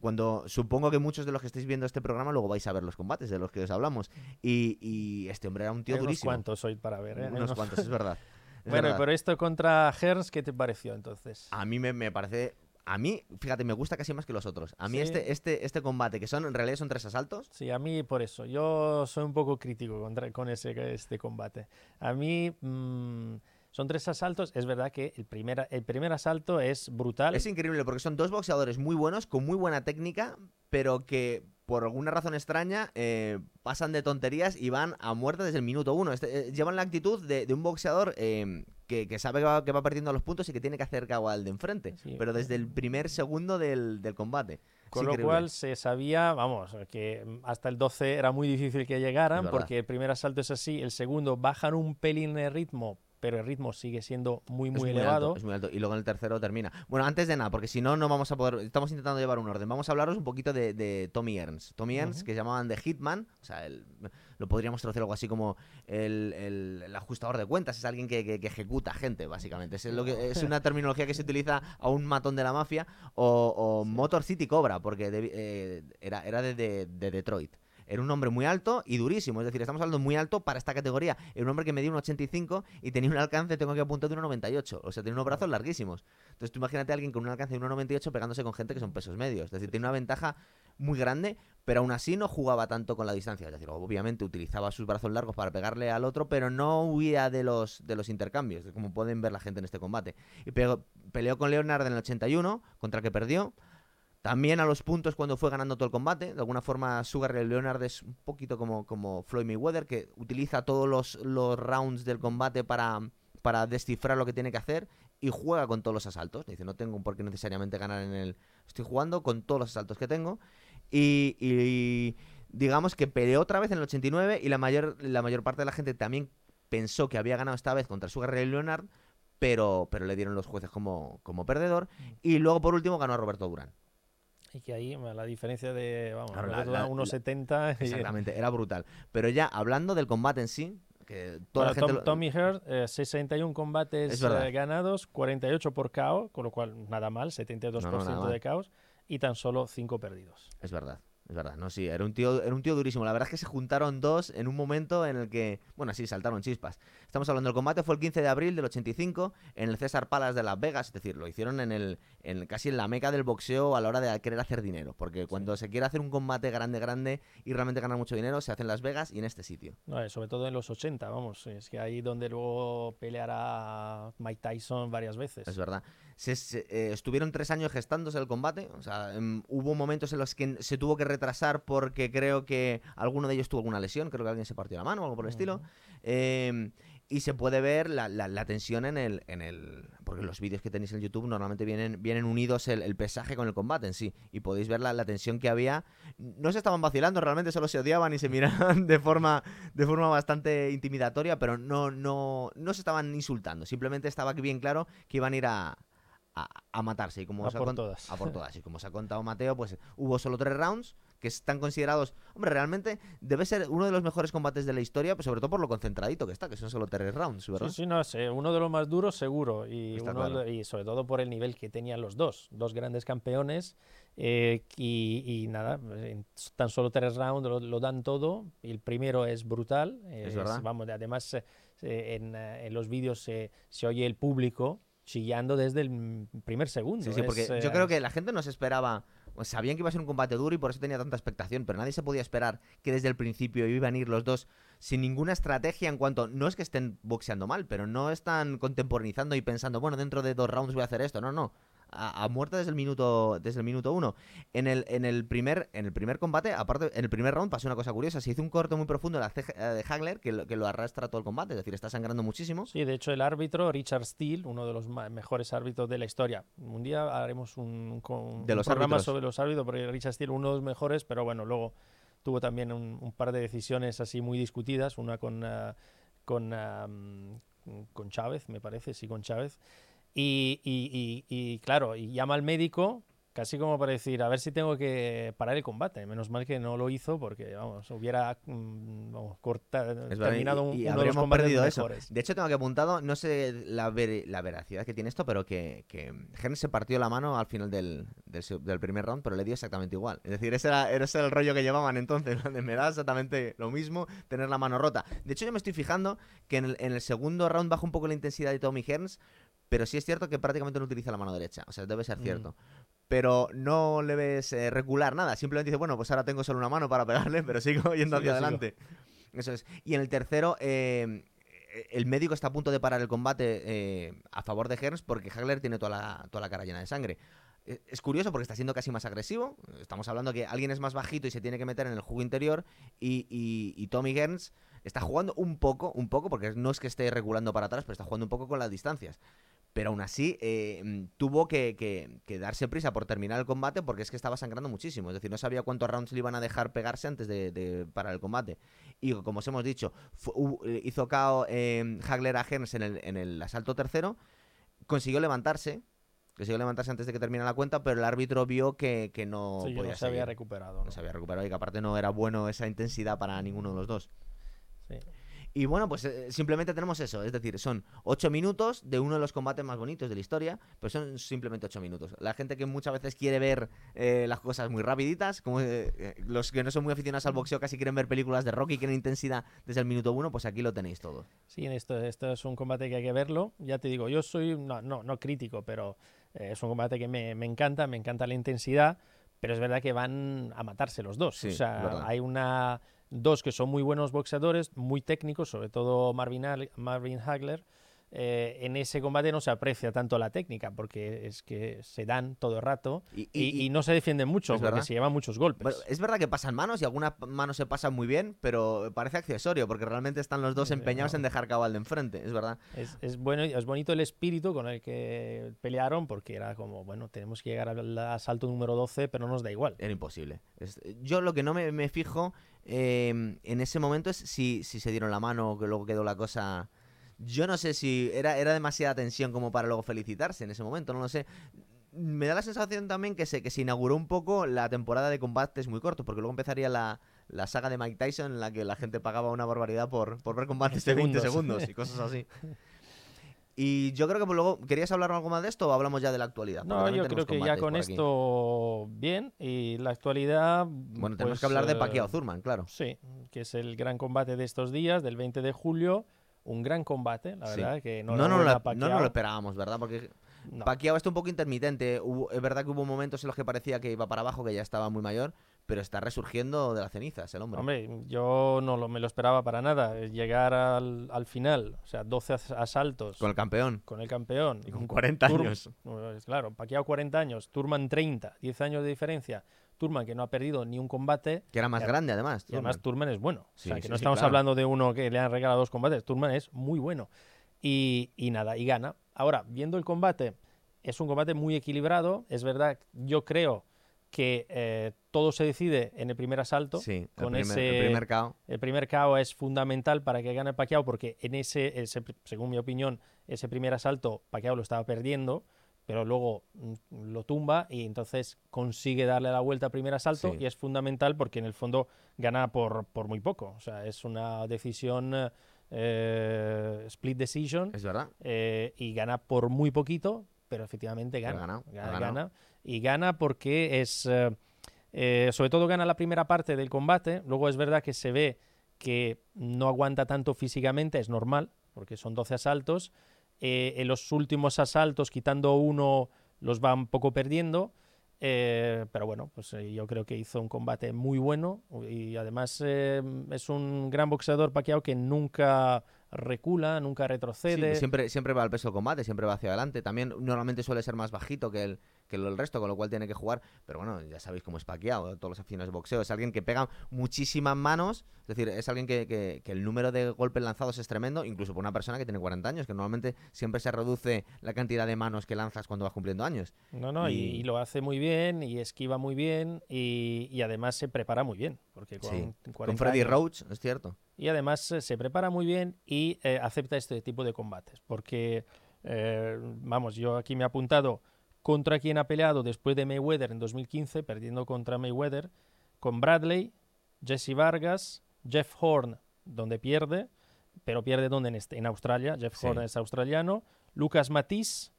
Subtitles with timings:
[0.00, 2.82] cuando supongo que muchos de los que estáis viendo este programa luego vais a ver
[2.82, 4.10] los combates de los que os hablamos
[4.42, 6.30] y, y este hombre era un tío Hay unos durísimo.
[6.30, 7.18] cuantos hoy para ver.
[7.20, 7.26] ¿eh?
[7.28, 8.18] Unos unos- cuantos, es verdad.
[8.64, 8.98] es Bueno, verdad.
[8.98, 11.46] pero esto contra Hearns, ¿qué te pareció entonces?
[11.52, 12.56] A mí me, me parece.
[12.84, 14.74] A mí, fíjate, me gusta casi más que los otros.
[14.78, 15.04] A mí Sí.
[15.04, 17.48] este, este, este combate, que son en realidad son tres asaltos.
[17.52, 18.44] Sí, a mí por eso.
[18.44, 21.68] Yo soy un poco crítico contra, con ese, este combate.
[22.00, 23.36] A mí mm,
[23.70, 24.50] son tres asaltos.
[24.54, 27.34] Es verdad que el primer, el primer asalto es brutal.
[27.36, 30.36] Es increíble porque son dos boxeadores muy buenos, con muy buena técnica,
[30.68, 35.58] pero que por alguna razón extraña eh, pasan de tonterías y van a muerte desde
[35.58, 36.12] el minuto uno.
[36.12, 39.64] Este, eh, llevan la actitud de, de un boxeador eh, que, que sabe que va,
[39.64, 41.96] que va perdiendo los puntos y que tiene que hacer cago al de enfrente.
[42.02, 42.16] Sí.
[42.18, 44.54] Pero desde el primer segundo del, del combate.
[44.84, 49.00] Es Con lo cual se sabía, vamos, que hasta el 12 era muy difícil que
[49.00, 52.98] llegaran Es porque el primer asalto es así, el segundo bajan un pelín el ritmo,
[53.20, 55.36] pero el ritmo sigue siendo muy, Es muy, alto, elevado.
[55.36, 55.70] es muy alto.
[55.72, 56.72] Y luego en el tercero termina.
[56.88, 58.54] Bueno, antes de nada, porque si no, no vamos a poder.
[58.56, 59.68] Estamos intentando llevar un orden.
[59.68, 61.76] Vamos a hablaros un poquito de, de Tommy Ernst.
[61.76, 62.26] Tommy Ernst, Ujú.
[62.26, 63.28] que llamaban de Hitman.
[63.40, 63.86] O sea, el-
[64.42, 67.78] lo podríamos traducir algo así como el, el- el ajustador de cuentas.
[67.78, 69.76] Es alguien que, que- que ejecuta gente, básicamente.
[69.76, 72.86] Es, lo que, es una terminología que se utiliza a un matón de la mafia.
[73.14, 77.54] O, o Motor City Cobra, porque de- eh, era, era de, de- de Detroit.
[77.92, 79.40] Era un hombre muy alto y durísimo.
[79.42, 81.16] Es decir, estamos hablando muy alto para esta categoría.
[81.34, 84.16] Era un hombre que medía un 85 y tenía un alcance, tengo que apuntar, de
[84.16, 84.80] 1,98.
[84.82, 86.02] O sea, tenía unos brazos larguísimos.
[86.30, 88.92] Entonces tú imagínate a alguien con un alcance de 1,98 pegándose con gente que son
[88.92, 89.44] pesos medios.
[89.44, 90.36] Es decir, tiene una ventaja
[90.78, 93.46] muy grande, pero aún así no jugaba tanto con la distancia.
[93.48, 97.42] Es decir, obviamente utilizaba sus brazos largos para pegarle al otro, pero no huía de
[97.44, 100.14] los, de los intercambios, como pueden ver la gente en este combate.
[100.46, 103.52] Y pegó- peleó con Leonard en el 81, contra el que perdió.
[104.22, 106.32] También a los puntos cuando fue ganando todo el combate.
[106.32, 110.62] De alguna forma, Sugar Ray Leonard es un poquito como, como Floyd Mayweather, que utiliza
[110.62, 113.00] todos los, los rounds del combate para,
[113.42, 114.88] para descifrar lo que tiene que hacer
[115.20, 116.46] y juega con todos los asaltos.
[116.46, 118.36] Dice, no tengo por qué necesariamente ganar en el...
[118.66, 120.38] Estoy jugando con todos los asaltos que tengo.
[120.88, 122.16] Y, y
[122.48, 125.66] digamos que peleó otra vez en el 89 y la mayor, la mayor parte de
[125.66, 126.30] la gente también
[126.68, 128.84] pensó que había ganado esta vez contra Sugar Ray Leonard,
[129.40, 131.88] pero, pero le dieron los jueces como, como perdedor.
[132.22, 133.72] Y luego, por último, ganó a Roberto Durán.
[134.54, 138.50] Y que ahí la diferencia de, vamos, Claro, la- la- da 1,70 y- Exactamente, era
[138.50, 138.84] brutal.
[139.10, 141.86] Pero ya hablando del combate en sí, que toda la Bueno, gente...
[141.86, 146.88] Tom- lo- Tommy Hearns, eh, 61 combates eh, ganados, 48 por KO, con lo cual
[146.90, 148.70] nada mal, 72% No, no, nada de KOs
[149.08, 150.48] y tan solo 5 perdidos.
[150.60, 151.56] Es verdad, es verdad.
[151.56, 153.04] No, sí, era un tío, era un tío durísimo.
[153.04, 156.06] La verdad es que se juntaron dos en un momento en el que, bueno, sí,
[156.06, 156.78] saltaron chispas.
[157.04, 160.34] Estamos hablando del combate, fue el 15 de abril del 85 en el César Palace
[160.34, 163.22] de Las Vegas, es decir, lo hicieron en el, en casi en la meca del
[163.22, 166.50] boxeo a la hora de querer hacer dinero, porque cuando se quiere hacer un combate
[166.50, 169.42] grande, grande y realmente ganar mucho dinero, se hace en Las Vegas y en este
[169.42, 169.76] sitio.
[169.86, 174.40] No, eh, sobre todo en los 80, vamos, es que ahí donde luego peleará Mike
[174.40, 175.46] Tyson varias veces.
[175.48, 175.82] Es verdad.
[176.16, 178.68] Se, se- eh, estuvieron tres años gestándose el combate.
[178.78, 182.82] O sea, em, hubo momentos en los que se tuvo que retrasar porque creo que
[182.96, 184.10] alguno de ellos tuvo alguna lesión.
[184.10, 185.56] Creo que alguien se partió la mano o algo por el estilo.
[185.56, 185.64] Ujú.
[187.12, 189.88] Y se puede ver la, la- la tensión en el, en el.
[190.04, 193.46] Porque los vídeos que tenéis en YouTube normalmente vienen, vienen unidos el, el pesaje con
[193.48, 194.14] el combate en sí.
[194.32, 195.84] Y podéis ver la, la tensión que había.
[196.16, 199.42] No se estaban vacilando, realmente solo se odiaban y se miraban de forma,
[199.74, 203.66] de forma bastante intimidatoria, pero no, no, no se estaban insultando.
[203.66, 205.76] Simplemente estaba bien claro que iban a ir a,
[206.34, 207.20] a, a matarse.
[207.22, 208.10] Y como A os por todas.
[208.10, 208.56] A por todas.
[208.56, 212.14] Y como os ha contado Mateo, pues hubo solo tres rounds que están considerados.
[212.34, 215.50] Hombre, realmente debe ser uno de los mejores combates de la historia, pues sobre todo
[215.50, 217.68] por lo concentradito que está, que son solo tres rounds, ¿verdad?
[217.68, 220.38] Sí, sí, no sé, uno de los más duros seguro y, Está uno claro.
[220.40, 223.76] de- y sobre todo por el nivel que tenían los dos, dos grandes campeones
[224.16, 229.24] eh, y, y nada, en tan solo tres rounds lo, lo dan todo el primero
[229.24, 230.60] es brutal, Es verdad.
[230.60, 231.44] vamos, además eh,
[231.82, 236.68] eh, en, eh, en los vídeos se, se oye el público chillando desde el primer
[236.68, 237.04] segundo.
[237.04, 239.04] Sí, sí, porque es, yo eh, creo que la gente no se esperaba.
[239.34, 241.64] O sabían que iba a ser un combate duro y por eso tenía tanta expectación,
[241.64, 245.00] pero nadie se podía esperar que desde el principio iban a ir los dos sin
[245.00, 246.28] ninguna estrategia en cuanto.
[246.28, 250.34] No es que estén boxeando mal, pero no están contemporizando y pensando, bueno, dentro de
[250.34, 251.20] dos rounds voy a hacer esto.
[251.20, 251.52] No, no.
[251.94, 254.14] A, a muerte desde el minuto desde el minuto uno.
[254.54, 257.68] En el, en el primer en el primer combate, aparte, en el primer round pasó
[257.68, 258.20] una cosa curiosa.
[258.20, 260.66] Se hizo un corte muy profundo en la eh, de Hagler que lo, que lo
[260.66, 261.52] arrastra todo el combate.
[261.52, 262.64] Es decir, está sangrando muchísimo.
[262.66, 266.44] Sí, de hecho el árbitro Richard Steele, uno de los mejores árbitros de la historia.
[266.58, 269.04] Un día haremos un, con- De un los programa árbitros.
[269.04, 271.74] sobre los árbitros, porque Richard Steele uno de los mejores, pero bueno, luego
[272.22, 275.44] tuvo también un, un par de decisiones así muy discutidas, una con...
[275.44, 275.76] ah,
[276.24, 277.40] con mm,
[277.92, 279.58] con Chávez, me parece, sí, con Chávez.
[280.14, 283.02] Y, y, y, y, claro, y llama al médico
[283.32, 286.06] casi como para decir, a ver si tengo que parar el combate.
[286.06, 290.86] Menos mal que no lo hizo porque, vamos, hubiera mm, vamos, cortado, terminado un, y,
[290.86, 292.04] uno de los perdido mejores.
[292.04, 292.14] eso.
[292.14, 295.44] De hecho, tengo que apuntado, no sé la, ver, la veracidad que tiene esto, pero
[295.46, 296.12] que, que
[296.54, 299.96] se partió la mano al final del, del, del, primer round, pero le dio exactamente
[299.96, 300.20] igual.
[300.24, 303.70] Es decir, ese era, ese era el rollo que llevaban entonces, me da exactamente lo
[303.70, 305.04] mismo tener la mano rota.
[305.24, 307.92] De hecho, yo me estoy fijando que en el, en el segundo round baja un
[307.92, 309.18] poco la intensidad de Tommy Hearns,
[309.72, 311.64] pero sí es cierto que prácticamente no utiliza la mano derecha.
[311.66, 312.50] O sea, debe ser cierto.
[312.50, 315.36] Mm pero no le ves eh, recular nada.
[315.36, 318.32] Simplemente dice, bueno, pues ahora tengo solo una mano para pegarle, pero sigo yendo hacia
[318.32, 318.74] adelante.
[319.34, 319.66] Eso es.
[319.84, 321.22] Y en el tercero, eh,
[321.90, 325.30] el médico está a punto de parar el combate eh, a favor de Hearns porque
[325.30, 327.18] Hagler tiene toda la, toda la cara llena de sangre.
[327.66, 329.58] Es curioso porque está siendo casi más agresivo.
[329.78, 332.22] Estamos hablando que alguien es más bajito y se tiene que meter en el juego
[332.22, 332.64] interior.
[332.98, 334.54] Y, y, Tommy Hearns
[334.84, 337.92] está jugando un poco, un poco, porque no es que esté reculando para atrás, pero
[337.92, 339.20] está jugando un poco con las distancias
[339.72, 344.10] pero aún así eh, mm, tuvo que, darse prisa por terminar el combate porque es
[344.10, 345.10] que estaba sangrando muchísimo.
[345.10, 348.20] Es decir, no sabía cuántos rounds le iban a dejar pegarse antes de, parar el
[348.20, 348.58] combate.
[349.00, 349.92] Y como os hemos dicho,
[350.64, 354.16] eh, hizo KO eh, Hagler a Hearns en el, en el asalto tercero,
[354.86, 355.82] consiguió levantarse,
[356.34, 359.92] consiguió levantarse antes de que terminara la cuenta, pero el árbitro vio que, no podía
[359.92, 360.80] no se había recuperado.
[360.80, 360.84] ¿no?
[360.84, 360.90] ¿no?
[360.90, 363.86] se había recuperado y que aparte no era bueno esa intensidad para ninguno de los
[363.86, 364.10] dos.
[364.88, 364.96] Sí.
[365.54, 369.20] Y bueno, pues eh, simplemente tenemos eso, es decir, son ocho minutos de uno de
[369.20, 372.14] los combates más bonitos de la historia, pero son simplemente ocho minutos.
[372.18, 376.52] La gente que muchas veces quiere ver eh, las cosas muy rapiditas, como eh, los
[376.52, 379.44] que no son muy aficionados al boxeo casi quieren ver películas de Rocky, quieren intensidad
[379.66, 381.26] desde el minuto uno, pues aquí lo tenéis todo.
[381.46, 383.52] Sí, esto, esto es un combate que hay que verlo.
[383.58, 385.96] Ya te digo, yo soy, no, no, no crítico, pero
[386.32, 388.98] es un combate que me, me encanta, me encanta la intensidad,
[389.38, 391.44] pero es verdad que van a matarse los dos.
[391.44, 392.80] o sea, hay una
[393.12, 396.44] dos que son muy buenos boxeadores, muy técnicos, sobre todo Marvin,
[396.76, 397.62] Marvin Hagler.
[398.14, 402.36] Eh, en ese combate no se aprecia tanto la técnica porque es que se dan
[402.36, 405.82] todo el rato y, no se defienden mucho porque se llevan muchos golpes.
[405.86, 409.66] es verdad que pasan manos y algunas manos se pasan muy bien, pero parece accesorio
[409.66, 412.58] porque realmente están los dos empeñados en dejar cabal de enfrente, es verdad.
[413.00, 417.42] Es, bueno, es bonito el espíritu con el que pelearon porque era como, bueno, tenemos
[417.42, 419.74] que llegar al asalto número 12, pero no nos da igual.
[419.78, 420.40] Era imposible.
[421.00, 422.34] yo lo que no me, fijo
[422.66, 426.04] eh, en ese momento es si, si se dieron la mano o que luego quedó
[426.04, 426.68] la cosa
[427.24, 430.92] yo no sé si era, era demasiada tensión como para luego felicitarse en ese momento,
[430.92, 431.26] no lo sé.
[431.92, 435.18] Me da la sensación también que se, que se inauguró un poco la temporada de
[435.18, 438.64] combates muy corto, porque luego empezaría la, la saga de Mike Tyson en la que
[438.64, 442.26] la gente pagaba una barbaridad por, por ver combates de 20 segundos y cosas así.
[443.54, 446.10] Y yo creo que pues, luego, ¿querías hablar algo más de esto o hablamos ya
[446.10, 446.64] de la actualidad?
[446.64, 450.66] No, yo creo que ya con esto bien y la actualidad...
[450.66, 452.64] Bueno, tenemos que hablar de pues, Pacquiao Zurman, claro.
[452.66, 452.98] Sí,
[453.30, 456.06] que es el gran combate de estos días, del 20 de julio
[456.44, 459.78] un gran combate, la verdad, que no, no, no, lo, no, lo esperábamos, ¿verdad?
[459.78, 460.10] Porque
[460.50, 460.64] no.
[460.64, 462.00] Pacquiao está un poco intermitente.
[462.30, 464.62] es verdad que hubo momentos en los que parecía que iba para abajo, que ya
[464.62, 465.34] estaba muy mayor,
[465.66, 467.60] pero está resurgiendo de las cenizas el hombre.
[467.60, 469.94] Hombre, yo no lo, me lo esperaba para nada.
[470.08, 473.18] Llegar al, al final, o sea, 12 asaltos.
[473.18, 473.82] Con el campeón.
[473.84, 474.60] Con el campeón.
[474.66, 475.70] Y con 40 años.
[476.24, 479.44] Claro, Pacquiao 40 años, Turman 30, 10 años de diferencia.
[479.82, 481.42] Turman que no ha perdido ni un combate.
[481.50, 482.46] Que era más grande además.
[482.48, 483.48] Y además Turman es bueno.
[483.52, 486.04] o sea, que no estamos hablando de uno que le han regalado dos combates.
[486.04, 487.10] Turman es muy bueno.
[487.60, 488.94] Y, y, nada, y gana.
[489.12, 490.34] Ahora, viendo el combate,
[490.84, 492.26] es un combate muy equilibrado.
[492.28, 493.64] Es verdad, yo creo
[494.12, 496.78] que eh, todo se decide en el primer asalto.
[496.78, 498.36] Sí, con el, primer, ese, el primer KO.
[498.46, 502.58] El primer KO es fundamental para que gane Pacquiao porque en ese, ese, según mi
[502.58, 505.42] opinión, ese primer asalto Pacquiao lo estaba perdiendo
[505.86, 510.46] pero luego mm, lo tumba y entonces consigue darle la vuelta al primer asalto y
[510.46, 513.54] es fundamental porque en el fondo gana por, por muy poco.
[513.56, 515.14] O sea, es una decisión
[515.70, 517.70] eh, split decision.
[517.74, 518.08] Es verdad.
[518.20, 521.62] Eh, y gana por muy poquito, pero efectivamente gana.
[521.72, 522.30] gana,
[522.62, 524.08] y gana porque es...
[524.94, 528.38] Eh, sobre todo gana la primera parte del combate, luego es verdad que se ve
[528.76, 532.92] que no aguanta tanto físicamente, es normal, porque son 12 asaltos,
[533.44, 537.72] eh, en los últimos asaltos, quitando uno, los va un poco perdiendo.
[538.20, 542.60] Eh, pero bueno, pues eh, yo creo que hizo un combate muy bueno y además
[542.60, 545.82] es un gran boxeador Pacquiao que nunca
[546.12, 547.74] recula, nunca retrocede.
[547.74, 549.82] siempre, siempre va al peso de combate, siempre va hacia adelante.
[549.82, 551.80] También normalmente suele ser más bajito que el,
[552.12, 553.40] que el resto, con lo cual tiene que jugar.
[553.66, 556.00] Pero bueno, ya sabéis cómo es Pacquiao, todos los aficionados de boxeo.
[556.02, 559.90] Es alguien que pega muchísimas manos, es decir, es alguien que, que- que el número
[559.92, 563.14] de golpes lanzados es tremendo, incluso por una persona que tiene 40 años, que normalmente
[563.32, 566.52] siempre se reduce la cantidad de manos que lanzas cuando vas cumpliendo años.
[566.70, 570.42] No, no, y, Y- y lo hace muy bien, y esquiva muy bien, y, y
[570.42, 571.58] además se prepara muy bien.
[571.72, 573.96] Porque con, Sí, 40 Con Freddy años- Roach, es cierto.
[574.18, 577.80] Y además eh, se prepara muy bien y eh, acepta este tipo de combates.
[577.86, 578.44] Porque,
[578.84, 581.00] eh, vamos, yo aquí me he apuntado
[581.42, 585.30] contra quien ha peleado después de Mayweather en 2015, perdiendo contra Mayweather,
[585.80, 586.52] con Bradley,
[587.04, 590.08] Jesse Vargas, Jeff Horn, donde pierde,
[590.64, 592.46] pero pierde donde en, este, en Australia, Jeff Sí.
[592.46, 593.42] Horn es australiano,
[593.74, 594.70] Lucas Matisse,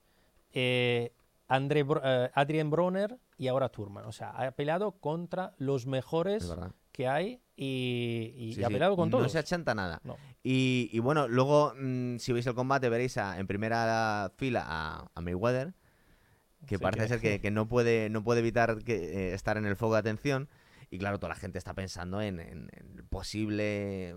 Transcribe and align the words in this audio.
eh, 0.54 1.14
André 1.48 1.86
eh, 2.04 2.30
Adrien 2.34 2.70
Bronner 2.70 3.18
y 3.38 3.48
ahora 3.48 3.70
Turman. 3.70 4.06
O 4.06 4.12
sea, 4.12 4.30
ha 4.30 4.52
peleado 4.52 4.94
contra 4.94 5.54
los 5.58 5.86
mejores 5.86 6.54
que 6.92 7.08
hay 7.08 7.42
y, 7.56 8.34
y 8.38 8.54
Sí, 8.54 8.64
ha 8.64 8.68
sí, 8.68 8.74
peleado 8.74 8.96
con 8.96 9.10
No 9.10 9.18
todos. 9.18 9.32
se 9.32 9.40
achanta 9.40 9.76
nada. 9.76 10.00
No. 10.04 10.16
Y, 10.44 10.90
y 10.94 11.00
bueno, 11.00 11.28
luego, 11.28 11.74
mm, 11.78 12.18
si 12.18 12.32
veis 12.34 12.48
el 12.48 12.56
combate, 12.56 12.88
veréis 12.90 13.18
a- 13.18 13.38
en 13.40 13.48
primera 13.48 14.32
fila 14.38 14.64
a, 14.66 15.10
a 15.14 15.22
Mayweather, 15.22 15.74
que 16.68 16.78
parece 16.80 17.04
que- 17.04 17.08
ser 17.10 17.20
que, 17.22 17.42
que 17.42 17.52
no, 17.52 17.68
puede, 17.68 18.10
no 18.10 18.24
puede 18.24 18.40
evitar 18.40 18.84
que, 18.84 18.96
eh, 19.32 19.34
estar 19.34 19.58
en 19.58 19.66
el 19.66 19.76
foco 19.76 19.94
de 19.94 20.00
atención. 20.00 20.50
Y 20.90 21.00
claro, 21.00 21.18
toda 21.20 21.30
la 21.30 21.36
gente 21.40 21.58
está 21.58 21.74
pensando 21.74 22.22
en, 22.22 22.40
en- 22.40 22.70
en 22.72 22.94
el 22.98 23.04
posible 23.04 24.16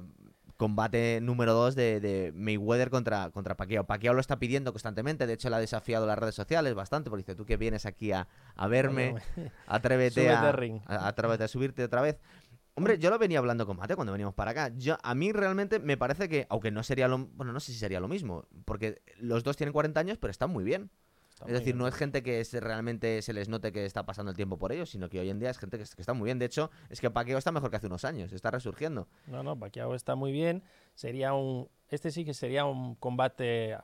combate 0.57 1.21
número 1.23 1.53
2 1.53 1.75
de, 1.75 2.01
de 2.01 2.33
Mayweather 2.35 2.89
contra, 2.91 3.31
contra 3.31 3.57
Pacquiao. 3.57 3.85
Pacquiao 3.87 4.15
lo 4.15 4.21
está 4.21 4.39
pidiendo 4.39 4.73
constantemente, 4.73 5.27
de 5.27 5.35
hecho 5.35 5.51
le 5.51 5.57
ha 5.57 5.59
desafiado 5.59 6.07
las 6.07 6.19
redes 6.19 6.35
sociales 6.35 6.75
bastante, 6.75 7.11
porque 7.11 7.23
dice, 7.25 7.35
tú 7.35 7.45
que 7.45 7.57
vienes 7.59 7.85
aquí 7.85 8.13
a, 8.13 8.27
a 8.55 8.67
verme, 8.69 9.15
atrévete 9.67 10.29
a, 10.31 10.41
a- 10.87 11.09
atrévete 11.09 11.45
a 11.45 11.49
subirte 11.49 11.85
otra 11.85 12.01
vez. 12.01 12.19
Hombre, 12.75 12.99
yo 12.99 13.09
lo 13.11 13.19
venía 13.19 13.39
hablando 13.39 13.67
con 13.67 13.77
Mate 13.79 13.97
cuando 13.97 14.13
veníamos 14.13 14.35
para 14.35 14.51
acá. 14.51 14.71
Yo, 14.77 14.99
a 15.03 15.15
mí 15.15 15.33
realmente 15.33 15.79
me 15.79 15.97
parece 15.97 16.29
que, 16.29 16.47
aunque 16.51 16.71
no 16.71 16.83
sería 16.83 17.09
lo... 17.09 17.19
Bueno, 17.19 17.55
no 17.55 17.61
sé 17.61 17.73
si 17.73 17.79
sería 17.79 18.01
lo 18.01 18.09
mismo, 18.09 18.47
porque 18.67 19.01
los 19.19 19.45
dos 19.45 19.57
tienen 19.57 19.73
40 19.73 19.99
años, 20.01 20.19
pero 20.19 20.31
están 20.31 20.51
muy 20.51 20.63
bien. 20.63 20.91
Está 21.37 21.47
es 21.49 21.53
decir, 21.53 21.67
bien. 21.75 21.79
no 21.79 21.87
es 21.87 21.95
gente 21.95 22.23
que 22.23 22.43
se- 22.47 22.61
realmente 22.61 23.21
se 23.21 23.35
les 23.35 23.49
note 23.51 23.71
que 23.71 23.85
está 23.85 24.07
pasando 24.07 24.31
el 24.31 24.37
tiempo 24.37 24.57
por 24.59 24.73
ellos, 24.73 24.89
sino 24.89 25.11
que 25.11 25.21
hoy 25.21 25.29
en 25.29 25.39
día 25.39 25.51
es 25.51 25.59
gente 25.59 25.77
que, 25.77 25.85
que 25.85 26.01
está 26.01 26.15
muy 26.15 26.25
bien. 26.25 26.39
De 26.39 26.47
hecho, 26.47 26.71
es 26.89 26.99
que 27.01 27.11
Paqueo 27.11 27.37
está 27.37 27.53
mejor 27.53 27.69
que 27.71 27.77
hace 27.77 27.89
unos 27.89 28.07
años, 28.07 28.33
está 28.33 28.51
resurgiendo. 28.51 29.07
No, 29.27 29.43
no, 29.43 29.59
Pacquiao 29.59 29.95
está 29.95 30.15
muy 30.15 30.33
bien. 30.33 30.63
Sería 30.95 31.35
un, 31.35 31.69
este 31.91 32.11
sí 32.11 32.25
que 32.25 32.33
sería 32.33 32.65
un 32.65 32.95
combate, 32.95 33.77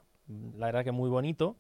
la 0.57 0.67
verdad 0.67 0.83
que 0.83 0.93
muy 0.93 1.11
bonito. 1.11 1.57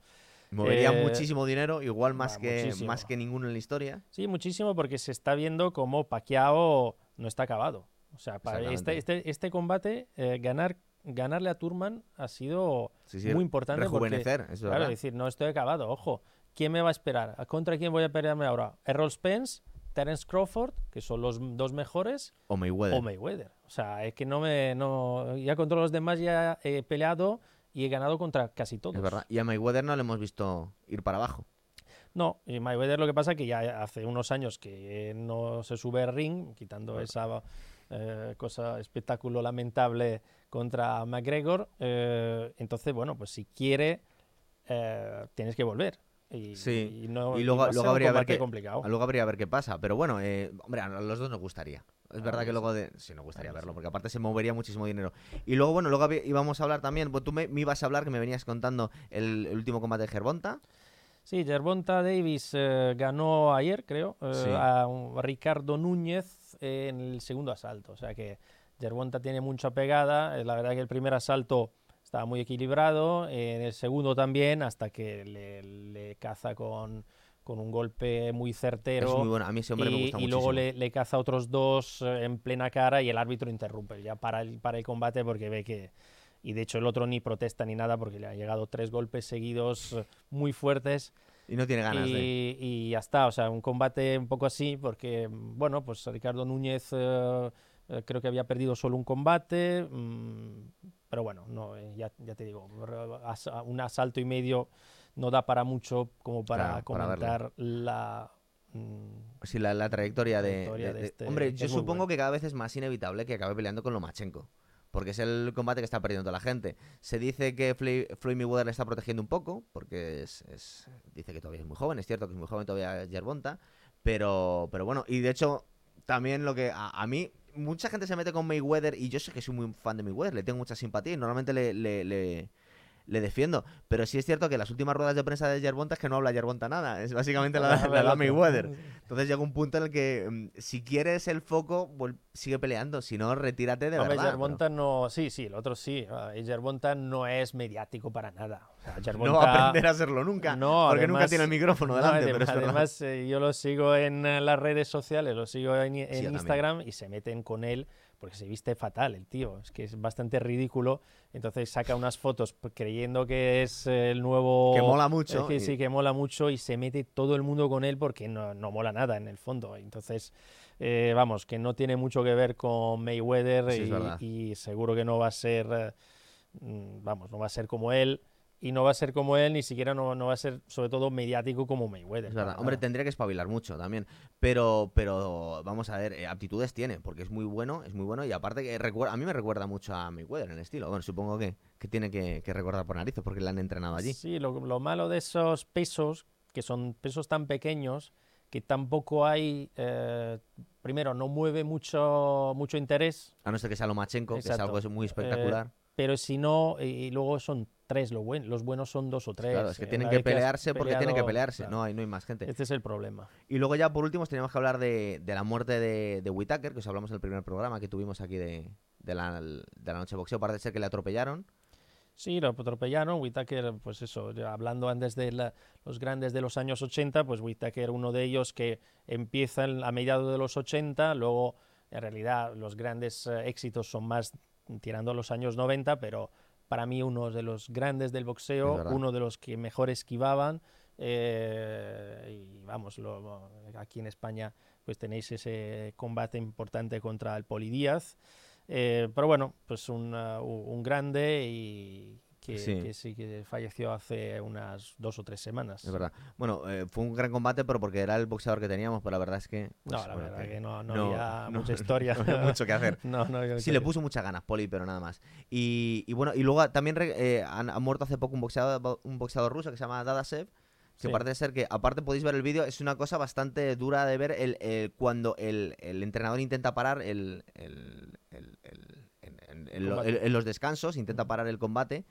Movería 0.51 0.93
Eh, 0.99 1.03
muchísimo 1.03 1.45
dinero, 1.47 1.83
igual 1.83 2.15
más, 2.15 2.37
bah, 2.37 2.41
que, 2.43 2.65
muchísimo. 2.65 2.87
más 2.89 3.05
que 3.05 3.17
ninguno 3.19 3.47
en 3.47 3.53
la 3.53 3.59
historia. 3.59 4.03
Sí, 4.11 4.27
muchísimo 4.27 4.75
porque 4.75 4.97
se 4.99 5.13
está 5.13 5.35
viendo 5.35 5.73
como 5.75 6.09
Pacquiao 6.09 6.97
no 7.19 7.29
está 7.29 7.43
acabado. 7.43 7.87
O 8.15 8.19
sea, 8.19 8.39
para 8.39 8.61
este, 8.73 8.97
este, 8.99 9.29
este 9.31 9.51
combate, 9.51 10.09
eh, 10.17 10.39
ganar, 10.43 10.77
ganarle 11.05 11.51
a 11.51 11.59
Turman 11.59 12.05
ha 12.17 12.29
sido 12.29 12.93
Sí, 13.07 13.21
sí, 13.21 13.35
muy 13.35 13.43
importante 13.43 13.89
porque, 13.89 14.09
Rejuvenecer, 14.09 14.47
es 14.51 14.61
claro, 14.61 14.89
decir, 14.89 15.15
no 15.15 15.29
estoy 15.29 15.49
acabado, 15.49 15.89
ojo. 15.89 16.23
¿Quién 16.55 16.71
me 16.73 16.83
va 16.83 16.89
a 16.89 16.91
esperar? 16.91 17.35
¿A 17.39 17.47
¿Contra 17.47 17.79
quién 17.79 17.93
voy 17.93 18.05
a 18.05 18.13
pelearme 18.13 18.45
ahora? 18.45 18.77
¿Errol 18.85 19.11
Spence? 19.11 19.63
¿Terence 19.95 20.27
Crawford? 20.27 20.75
Que 20.91 21.01
son 21.01 21.23
los 21.23 21.39
dos 21.57 21.73
mejores. 21.73 22.35
O 22.47 22.57
Mayweather. 22.57 22.99
o 22.99 23.03
Mayweather. 23.03 23.53
O 23.65 23.71
sea, 23.71 24.05
es 24.05 24.15
que 24.15 24.27
no 24.27 24.41
me. 24.41 24.75
No, 24.75 25.37
ya 25.37 25.57
contra 25.57 25.79
los 25.79 25.93
demás 25.93 26.19
ya 26.19 26.59
he 26.63 26.83
peleado 26.83 27.41
y 27.73 27.87
he 27.87 27.89
ganado 27.89 28.19
contra 28.19 28.49
casi 28.49 28.79
todos. 28.79 28.97
Es 28.97 29.03
verdad. 29.03 29.25
Y 29.29 29.39
a 29.39 29.45
Mayweather 29.45 29.85
no 29.85 29.97
le 29.97 30.01
hemos 30.01 30.19
visto 30.19 30.73
ir 30.87 31.03
para 31.03 31.19
abajo. 31.19 31.47
No, 32.15 32.43
y 32.45 32.61
Mayweather 32.61 32.99
lo 32.99 33.07
que 33.07 33.15
pasa 33.15 33.33
es 33.33 33.37
que 33.39 33.47
ya 33.47 33.83
hace 33.83 34.05
unos 34.05 34.31
años 34.31 34.59
que 34.59 35.15
no 35.17 35.63
se 35.63 35.79
sube 35.79 36.03
al 36.03 36.13
ring, 36.13 36.55
quitando 36.55 37.01
esa 37.01 37.43
eh, 37.89 38.35
cosa, 38.37 38.79
espectáculo 38.81 39.41
lamentable 39.41 40.21
contra 40.53 41.03
McGregor. 41.07 41.67
eh, 41.81 42.53
entonces, 42.59 42.93
bueno, 42.93 43.17
pues 43.17 43.31
si 43.31 43.47
quiere, 43.47 44.03
eh, 44.69 45.25
tienes 45.35 45.57
que 45.57 45.65
volver. 45.65 45.99
Y, 46.29 46.57
Sí, 46.57 47.05
y 47.05 47.09
no, 47.09 47.39
y 47.39 47.43
luego- 47.45 47.63
a 47.63 47.67
ser 47.67 47.75
luego 47.77 47.91
habría 47.91 48.09
que 48.11 48.15
ver 48.19 48.27
qué- 48.27 48.39
complicado. 48.39 48.83
Luego 48.87 49.03
habría 49.03 49.25
ver 49.25 49.39
qué 49.39 49.47
pasa. 49.47 49.79
Pero 49.79 49.97
bueno, 49.97 50.21
eh, 50.21 50.51
hombre, 50.63 50.83
a 50.83 50.89
los 50.89 51.19
dos 51.19 51.31
nos 51.31 51.41
gustaría. 51.41 51.85
Es 52.11 52.21
A 52.21 52.23
verdad 52.23 52.41
que 52.41 52.47
sí. 52.47 52.53
luego 52.53 52.73
de... 52.75 52.91
Sí, 52.99 53.15
nos 53.15 53.25
gustaría 53.25 53.51
A 53.51 53.53
mí 53.55 53.57
verlo, 53.57 53.73
sí. 53.73 53.75
porque 53.75 53.89
aparte 53.89 54.11
se 54.11 54.19
movería 54.19 54.53
muchísimo 54.53 54.85
dinero. 54.85 55.13
Y 55.47 55.57
luego, 55.57 55.73
bueno, 55.73 55.89
luego 55.89 56.07
íbamos 56.13 56.61
a 56.61 56.65
hablar 56.65 56.83
también... 56.83 57.11
Pues 57.11 57.25
tú 57.25 57.33
me, 57.33 57.49
me 57.49 57.63
ibas 57.63 57.83
a 57.83 57.87
hablar, 57.87 58.05
que 58.05 58.11
me 58.11 58.19
venías 58.21 58.45
contando 58.45 58.91
el, 59.11 59.47
el 59.47 59.57
último 59.57 59.81
combate 59.81 60.03
de 60.03 60.09
Gervonta. 60.09 60.61
Sí, 61.25 61.45
Gervonta 61.45 62.03
Davis 62.03 62.51
eh, 62.55 62.95
ganó 62.97 63.55
ayer, 63.55 63.85
creo, 63.87 64.17
eh, 64.21 64.57
a 64.59 64.87
un- 64.87 65.23
Ricardo 65.23 65.79
Núñez 65.79 66.57
en 66.61 67.01
el 67.01 67.21
segundo 67.23 67.53
asalto. 67.53 67.93
O 67.93 67.97
sea 67.97 68.15
que 68.15 68.39
Gervonta 68.83 69.21
tiene 69.21 69.41
mucha 69.41 69.71
pegada. 69.71 70.39
eh, 70.39 70.45
la 70.45 70.55
verdad 70.57 70.73
que 70.73 70.81
el 70.81 70.89
primer 70.89 71.15
asalto 71.15 71.71
estaba 72.03 72.27
muy 72.27 72.41
equilibrado, 72.41 73.29
eh, 73.29 73.55
en 73.57 73.63
el 73.63 73.73
segundo 73.73 74.15
también, 74.15 74.63
hasta 74.63 74.91
que 74.91 75.25
le, 75.25 75.63
le 75.63 76.17
caza 76.17 76.55
con, 76.55 77.05
con 77.45 77.59
un 77.61 77.71
golpe 77.71 78.33
muy 78.33 78.53
certero. 78.53 79.09
Es 79.09 79.15
muy 79.19 79.29
bueno. 79.29 79.47
A 79.47 79.53
mí 79.53 79.61
ese 79.61 79.73
hombre 79.73 79.89
me 79.91 79.97
y, 79.97 80.03
gusta 80.03 80.19
y 80.19 80.23
muchísimo. 80.23 80.37
luego 80.37 80.53
le, 80.53 80.73
le 80.73 80.91
caza 80.91 81.17
otros 81.19 81.49
dos 81.49 82.03
eh, 82.03 82.25
en 82.25 82.39
plena 82.39 82.71
cara 82.71 83.01
y 83.03 83.09
el 83.09 83.17
árbitro 83.19 83.49
interrumpe 83.51 84.03
ya 84.03 84.17
para 84.17 84.41
el, 84.43 84.59
para 84.61 84.79
el 84.79 84.85
combate 84.85 85.25
porque 85.25 85.49
ve 85.49 85.63
que... 85.65 85.93
Y 86.45 86.55
de 86.55 86.63
hecho 86.63 86.79
el 86.79 86.87
otro 86.89 87.07
ni 87.07 87.21
protesta 87.21 87.65
ni 87.65 87.77
nada 87.77 87.97
porque 87.97 88.19
le 88.19 88.27
han 88.27 88.37
llegado 88.37 88.67
tres 88.67 88.91
golpes 88.91 89.25
seguidos 89.27 89.97
muy 90.31 90.53
fuertes 90.53 91.13
Y 91.47 91.55
no 91.55 91.69
tiene 91.69 91.83
ganas 91.85 92.09
y, 92.09 92.13
de... 92.13 92.57
y 92.59 92.91
ya 92.91 92.99
está, 92.99 93.29
o 93.29 93.31
sea, 93.33 93.49
un 93.49 93.61
combate 93.61 94.19
un 94.19 94.27
poco 94.27 94.47
así, 94.47 94.77
porque, 94.77 95.29
mm, 95.29 95.57
bueno, 95.57 95.85
pues 95.85 96.05
Ricardo 96.07 96.45
Núñez 96.45 96.89
eh, 96.93 97.51
eh, 97.89 98.03
creo 98.05 98.21
que 98.21 98.29
había 98.29 98.45
perdido 98.47 98.75
solo 98.77 98.97
un 98.97 99.05
combate, 99.05 99.87
mm, 99.91 100.69
pero 101.09 101.23
bueno, 101.23 101.45
no, 101.49 101.77
eh, 101.77 101.93
ya, 101.97 102.13
ya 102.19 102.35
te 102.35 102.45
digo, 102.45 102.69
as- 103.25 103.51
un 103.65 103.81
asalto 103.81 104.21
y 104.21 104.25
medio 104.25 104.69
no 105.15 105.31
da 105.31 105.45
para 105.45 105.65
mucho 105.65 106.11
como 106.23 106.45
para 106.45 106.83
Claro, 106.83 107.17
para 107.17 107.53
la... 107.57 108.31
mm, 108.73 109.43
Sí, 109.43 109.59
la, 109.59 109.75
la 109.75 109.91
trayectoria, 109.91 110.41
de- 110.41 110.51
trayectoria 110.51 110.87
de, 110.89 110.93
de 110.95 111.01
de- 111.01 111.07
este- 111.07 111.27
Hombre, 111.29 111.53
yo 111.55 111.69
supongo 111.69 111.87
bueno. 111.95 112.07
que 112.07 112.17
cada 112.17 112.31
vez 112.31 112.45
es 112.45 112.55
más 112.55 112.75
inevitable 112.77 113.27
que 113.27 113.35
acabe 113.35 113.55
peleando 113.55 113.83
con 113.83 113.93
Lomachenko. 113.93 114.49
Porque 114.91 115.11
es 115.13 115.19
el 115.21 115.53
combate 115.55 115.81
que 115.81 115.87
está 115.87 116.01
perdiendo 116.01 116.23
toda 116.23 116.33
la 116.33 116.41
gente. 116.41 116.77
Se 117.01 117.19
dice 117.19 117.55
que 117.55 117.75
Floyd 117.75 118.37
Mayweather 118.37 118.67
le 118.67 118.73
está 118.73 118.85
protegiendo 118.85 119.23
un 119.23 119.27
poco, 119.29 119.65
porque 119.73 120.23
es, 120.23 120.43
es- 120.43 120.87
dice 121.15 121.33
que 121.33 121.41
todavía 121.41 121.63
es 121.63 121.67
muy 121.67 121.77
joven, 121.77 121.99
es 121.99 122.07
cierto 122.07 122.27
que 122.29 122.35
es 122.35 122.39
muy 122.39 122.47
joven 122.47 122.67
todavía 122.67 123.07
Gervonta, 123.09 123.59
pero, 124.03 124.69
pero 124.71 124.85
bueno, 124.85 125.05
y 125.09 125.21
de 125.21 125.31
hecho, 125.31 125.65
también 126.07 126.45
lo 126.45 126.55
que 126.55 126.71
a, 126.71 126.91
a 126.91 127.07
mí, 127.07 127.33
mucha 127.55 127.89
gente 127.91 128.07
se 128.07 128.17
mete 128.17 128.33
con 128.33 128.47
Mayweather, 128.47 128.95
y 128.97 129.09
yo 129.09 129.21
sé 129.21 129.33
que 129.33 129.43
soy 129.43 129.55
muy 129.55 129.75
fan 129.83 129.97
de 129.97 130.03
Mayweather, 130.03 130.35
le 130.35 130.43
tengo 130.43 130.59
mucha 130.59 130.77
simpatía, 130.77 131.17
normalmente 131.17 131.53
le, 131.53 131.75
le, 131.75 132.05
le- 132.05 132.49
le 133.07 133.21
defiendo, 133.21 133.65
pero 133.89 134.07
sí 134.07 134.19
es 134.19 134.25
cierto 134.25 134.49
que 134.49 134.59
las 134.59 134.71
últimas 134.71 134.97
ruedas 134.97 135.15
de 135.15 135.25
prensa 135.25 135.49
de 135.49 135.61
Gervonta 135.61 135.95
es 135.95 135.99
que 136.01 136.09
no 136.09 136.17
habla 136.17 136.33
Gervonta 136.33 136.69
nada, 136.69 137.03
es 137.03 137.13
básicamente 137.13 137.61
la, 137.61 137.69
la 137.89 138.03
da 138.03 138.13
otro. 138.13 138.17
Mayweather. 138.17 138.71
Entonces 139.03 139.29
llega 139.29 139.43
un 139.43 139.53
punto 139.53 139.79
en 139.79 139.85
el 139.85 139.91
que 139.91 140.29
mm, 140.31 140.49
si 140.59 140.83
quieres 140.83 141.29
el 141.29 141.43
foco, 141.43 141.91
sigue 142.33 142.59
peleando, 142.59 143.03
si 143.03 143.19
no, 143.19 143.35
retírate 143.35 143.91
de 143.91 143.99
Hombre, 143.99 144.17
verdad. 144.17 144.31
Gervonta 144.31 144.69
no, 144.69 145.09
sí, 145.11 145.31
sí, 145.31 145.47
el 145.47 145.55
otro 145.55 145.75
sí, 145.75 146.07
ah, 146.11 146.33
y 146.35 146.45
Gervonta 146.45 146.95
no 146.95 147.27
es 147.27 147.55
mediático 147.55 148.11
para 148.11 148.31
nada. 148.31 148.71
O 148.79 148.83
sea, 148.83 148.97
pero 149.05 149.19
no 149.19 149.35
va 149.35 149.45
a 149.45 149.69
aprender 149.69 149.91
a 149.91 149.95
serlo 149.95 150.25
nunca, 150.25 150.57
No, 150.57 150.89
porque 150.91 151.07
nunca 151.07 151.29
tiene 151.29 151.45
el 151.45 151.51
micrófono 151.51 151.97
No, 151.97 152.03
delante, 152.03 152.33
pero 152.33 152.51
además, 152.51 153.01
eh, 153.03 153.27
yo 153.29 153.41
lo 153.41 153.53
sigo 153.53 153.95
en 153.95 154.25
eh, 154.25 154.41
las 154.41 154.59
redes 154.59 154.89
sociales, 154.89 155.35
lo 155.37 155.47
sigo 155.47 155.77
en, 155.77 155.97
en 155.97 156.07
yo 156.07 156.07
también. 156.07 156.33
Instagram 156.35 156.81
y 156.83 156.93
se 156.93 157.09
meten 157.09 157.43
con 157.43 157.65
él 157.65 157.87
porque 158.23 158.37
se 158.37 158.47
viste 158.47 158.77
fatal 158.77 159.17
el 159.17 159.27
tío. 159.27 159.59
Es 159.59 159.73
que 159.73 159.83
es 159.83 160.01
bastante 160.01 160.39
ridículo. 160.39 161.01
Entonces 161.33 161.69
saca 161.69 161.97
unas 161.97 162.17
fotos 162.19 162.55
creyendo 162.73 163.27
que 163.27 163.65
es 163.65 163.89
eh, 163.89 164.13
el 164.13 164.23
nuevo. 164.23 164.71
Que 164.73 164.81
mola 164.81 165.09
mucho 165.09 165.49
que 165.49 165.57
y- 165.57 165.61
sí, 165.61 165.77
que 165.77 165.89
mola 165.89 166.13
mucho 166.13 166.49
y 166.49 166.57
se 166.57 166.77
mete 166.77 167.03
todo 167.03 167.35
el 167.35 167.43
mundo 167.43 167.69
con 167.69 167.83
él 167.83 167.99
porque 167.99 168.29
no, 168.29 168.55
no 168.55 168.71
mola 168.71 168.93
nada 168.93 169.17
en 169.17 169.27
el 169.27 169.39
fondo. 169.39 169.75
Entonces, 169.77 170.33
eh, 170.79 171.13
vamos, 171.17 171.47
que 171.47 171.59
no 171.59 171.75
tiene 171.75 171.97
mucho 171.97 172.23
que 172.23 172.33
ver 172.37 172.55
con 172.55 173.03
Mayweather 173.03 173.73
Sí, 173.73 174.25
y 174.25 174.55
seguro 174.55 174.95
que 174.95 175.05
no 175.05 175.19
va 175.19 175.27
a 175.27 175.33
ser. 175.33 175.67
eh, 175.73 175.93
mm, 176.61 177.03
vamos, 177.03 177.29
no 177.33 177.41
va 177.41 177.47
a 177.47 177.49
ser 177.49 177.67
como 177.67 177.91
él. 177.91 178.21
Y 178.65 178.71
no 178.71 178.85
va 178.85 178.93
a 178.93 178.95
ser 178.95 179.13
como 179.13 179.37
él, 179.37 179.55
ni 179.55 179.63
siquiera 179.65 179.93
no, 179.93 180.15
no 180.15 180.27
va 180.27 180.35
a 180.35 180.37
ser, 180.37 180.61
sobre 180.69 180.89
todo, 180.89 181.11
mediático 181.11 181.67
como 181.67 181.89
Mayweather. 181.89 182.29
Es 182.29 182.35
verdad. 182.35 182.55
Hombre, 182.61 182.77
tendría 182.77 183.03
que 183.03 183.09
espabilar 183.09 183.49
mucho 183.49 183.77
también. 183.77 184.07
Pero, 184.39 184.93
pero 184.95 185.63
vamos 185.65 185.91
a 185.91 185.99
ver, 185.99 186.13
eh, 186.13 186.29
aptitudes 186.29 186.73
tiene, 186.73 187.01
porque 187.01 187.23
es 187.23 187.31
muy 187.31 187.45
bueno, 187.45 187.83
es 187.83 187.93
muy 187.93 188.05
bueno. 188.05 188.25
Y 188.25 188.31
aparte 188.31 188.63
que 188.63 188.79
recuerda, 188.79 189.15
a 189.15 189.17
mí 189.17 189.27
me 189.27 189.33
recuerda 189.33 189.67
mucho 189.67 189.93
a 189.97 190.13
Mayweather 190.13 190.51
en 190.51 190.55
el 190.59 190.61
estilo. 190.61 190.89
Bueno, 190.89 191.03
supongo 191.03 191.39
que, 191.39 191.57
que 191.77 191.89
tiene 191.89 192.09
que, 192.09 192.41
que 192.45 192.53
recordar 192.53 192.87
por 192.87 192.95
narices 192.95 193.25
porque 193.25 193.41
le 193.41 193.49
han 193.49 193.59
entrenado 193.59 193.97
allí. 193.97 194.13
Sí, 194.13 194.39
lo, 194.39 194.65
lo 194.65 194.79
malo 194.79 195.09
de 195.09 195.19
esos 195.19 195.65
pesos 195.65 196.25
que 196.53 196.63
son 196.63 196.95
pesos 196.95 197.27
tan 197.27 197.49
pequeños 197.49 198.13
que 198.49 198.61
tampoco 198.61 199.27
hay, 199.27 199.71
eh, 199.77 200.39
primero, 200.83 201.15
no 201.15 201.27
mueve 201.27 201.65
mucho, 201.65 202.53
mucho 202.55 202.77
interés, 202.77 203.35
A 203.43 203.51
no 203.51 203.59
ser 203.59 203.71
que 203.71 203.77
sea 203.77 203.87
Lomachenko, 203.87 204.35
que 204.35 204.41
es 204.41 204.47
Exacto. 204.47 204.77
algo 204.77 204.91
muy 204.91 205.07
espectacular. 205.07 205.73
pero 205.95 206.17
si 206.19 206.37
no, 206.37 206.77
y, 206.79 206.85
y 206.85 207.11
luego 207.11 207.41
son 207.41 207.67
tres, 207.93 208.13
lo 208.13 208.23
buen, 208.23 208.49
los 208.49 208.63
buenos 208.65 208.91
son 208.91 209.11
dos 209.11 209.29
o 209.29 209.35
tres. 209.35 209.53
claro, 209.53 209.71
es 209.71 209.79
que 209.79 209.85
eh, 209.85 209.89
tienen 209.89 210.09
que 210.11 210.21
pelearse 210.21 210.75
porque 210.75 210.97
tienen 210.97 211.15
que 211.15 211.25
pelearse. 211.25 211.65
claro. 211.65 211.77
No, 211.77 211.83
hay, 211.83 211.95
no 211.95 212.01
hay 212.01 212.07
más 212.07 212.25
gente. 212.25 212.49
Este 212.49 212.63
es 212.65 212.71
el 212.71 212.81
problema. 212.83 213.29
Y 213.49 213.59
luego 213.59 213.77
ya 213.77 213.93
por 213.93 214.05
último 214.05 214.27
teníamos 214.27 214.51
que 214.53 214.59
hablar 214.59 214.79
de, 214.79 215.21
de 215.23 215.35
la 215.35 215.43
muerte 215.45 215.79
de, 215.81 216.21
de 216.23 216.31
Whittaker, 216.31 216.73
que 216.73 216.79
os 216.79 216.87
hablamos 216.87 217.11
en 217.11 217.15
el 217.15 217.21
primer 217.21 217.43
programa 217.43 217.81
que 217.81 217.89
tuvimos 217.89 218.21
aquí 218.21 218.37
de, 218.37 218.71
de 219.01 219.15
la, 219.15 219.41
la 219.41 219.93
noche 219.95 220.15
de 220.15 220.19
boxeo. 220.19 220.41
Parece 220.41 220.59
ser 220.61 220.73
que 220.73 220.79
le 220.81 220.87
atropellaron. 220.87 221.47
Sí, 222.15 222.41
lo 222.41 222.49
atropellaron. 222.49 223.21
Whittaker, 223.21 223.73
pues 223.83 224.03
eso, 224.03 224.33
hablando 224.47 224.89
antes 224.89 225.15
de 225.15 225.33
la- 225.33 225.55
los 225.85 225.99
grandes 225.99 226.33
de 226.35 226.41
los 226.43 226.57
años 226.59 226.83
80, 226.83 227.25
pues 227.25 227.41
Whittaker, 227.41 227.91
uno 227.91 228.13
de 228.13 228.23
ellos 228.25 228.53
que 228.53 228.81
empieza 229.07 229.65
a 229.65 229.93
mediados 229.93 230.31
de 230.31 230.39
los 230.39 230.57
80, 230.57 231.15
luego 231.15 231.57
en 231.91 232.01
realidad 232.03 232.55
los 232.55 232.77
grandes 232.77 233.27
eh, 233.27 233.49
éxitos 233.49 233.91
son 233.91 234.05
más 234.05 234.33
tirando 234.81 235.11
a 235.11 235.15
los 235.15 235.31
años 235.31 235.57
90, 235.57 235.99
pero 235.99 236.31
para 236.73 236.87
mí 236.87 237.03
uno 237.03 237.31
de 237.31 237.43
los 237.43 237.69
grandes 237.69 238.13
del 238.13 238.25
boxeo, 238.25 238.77
uno 238.95 239.13
de 239.13 239.21
los 239.21 239.37
que 239.37 239.59
mejor 239.59 239.91
esquivaban. 239.91 240.63
eh, 240.97 242.29
y 242.31 242.65
vamos, 242.65 242.97
lo- 242.99 243.51
aquí 243.75 244.01
en 244.01 244.07
España 244.07 244.55
pues 244.85 244.97
tenéis 244.99 245.31
ese 245.33 245.93
combate 245.97 246.39
importante 246.39 246.99
contra 247.01 247.37
el 247.37 247.45
Poli 247.45 247.69
Díaz. 247.69 248.17
Eh, 248.69 249.09
pero 249.15 249.27
bueno, 249.27 249.53
pues 249.67 249.89
un, 249.91 250.15
uh, 250.15 250.43
un 250.43 250.83
grande 250.83 251.45
y 251.47 252.19
que 252.45 252.59
Sí. 252.59 252.83
que 252.83 252.93
sí 252.93 253.15
que 253.15 253.45
falleció 253.47 253.93
hace 253.93 254.41
unas 254.41 254.95
dos 254.99 255.17
o 255.21 255.23
tres 255.25 255.41
semanas. 255.41 255.85
Es 255.85 255.93
verdad. 255.93 256.13
Bueno, 256.37 256.69
eh, 256.69 256.87
fue 256.91 257.05
un 257.05 257.15
gran 257.15 257.31
combate, 257.31 257.65
pero 257.65 257.79
porque 257.79 258.01
era 258.01 258.17
el 258.17 258.27
boxeador 258.27 258.59
que 258.61 258.67
teníamos, 258.67 259.01
pero 259.01 259.13
la 259.13 259.19
verdad 259.19 259.39
es 259.39 259.47
que. 259.47 259.71
pues, 259.85 260.01
No, 260.03 260.09
la 260.09 260.15
bueno, 260.15 260.31
verdad 260.33 260.49
que 260.49 260.61
no, 260.61 260.83
no 260.83 260.95
no- 260.97 261.05
había 261.15 261.51
no- 261.51 261.61
mucha 261.61 261.73
historia. 261.75 262.15
no 262.15 262.21
había 262.23 262.39
mucho 262.39 262.67
que 262.67 262.73
hacer. 262.73 262.99
no, 263.05 263.25
no 263.27 263.39
había 263.39 263.61
Sí, 263.61 263.71
le 263.71 263.81
puso 263.81 264.01
muchas 264.01 264.25
ganas, 264.25 264.43
Poli, 264.43 264.67
pero 264.67 264.85
nada 264.85 264.99
más. 264.99 265.21
Y, 265.51 266.05
y 266.09 266.13
bueno, 266.15 266.33
y 266.35 266.43
luego 266.43 266.69
también 266.71 266.97
eh, 267.01 267.45
han, 267.47 267.71
muerto 267.81 268.05
hace 268.05 268.19
poco 268.19 268.35
un 268.35 268.41
boxeador, 268.41 268.99
un 269.05 269.19
boxeador 269.19 269.53
ruso 269.53 269.71
que 269.71 269.77
se 269.77 269.85
llama 269.85 270.03
Dadasev. 270.03 270.49
Que 270.99 271.09
Sí. 271.09 271.13
parece 271.13 271.35
ser 271.35 271.53
que, 271.53 271.67
aparte 271.71 272.03
podéis 272.03 272.23
ver 272.23 272.35
el 272.35 272.43
vídeo, 272.43 272.65
es 272.65 272.81
una 272.81 272.97
cosa 272.97 273.19
bastante 273.19 273.75
dura 273.77 274.05
de 274.05 274.19
ver 274.19 274.31
el, 274.33 274.57
el- 274.61 274.93
cuando 274.93 275.35
el, 275.37 275.75
el 275.81 276.03
entrenador 276.03 276.39
intenta 276.39 276.75
parar 276.75 277.03
el, 277.03 277.45
el- 277.55 278.19
el- 278.31 278.59
el- 278.63 279.09
en, 279.23 279.37
en- 279.49 279.69
en 279.73 279.85
lo- 279.85 279.97
Combate. 279.97 280.19
en- 280.19 280.27
en 280.27 280.33
los 280.33 280.45
descansos, 280.45 280.97
intenta 280.97 281.27
parar 281.27 281.49
el 281.49 281.59
combate 281.59 282.05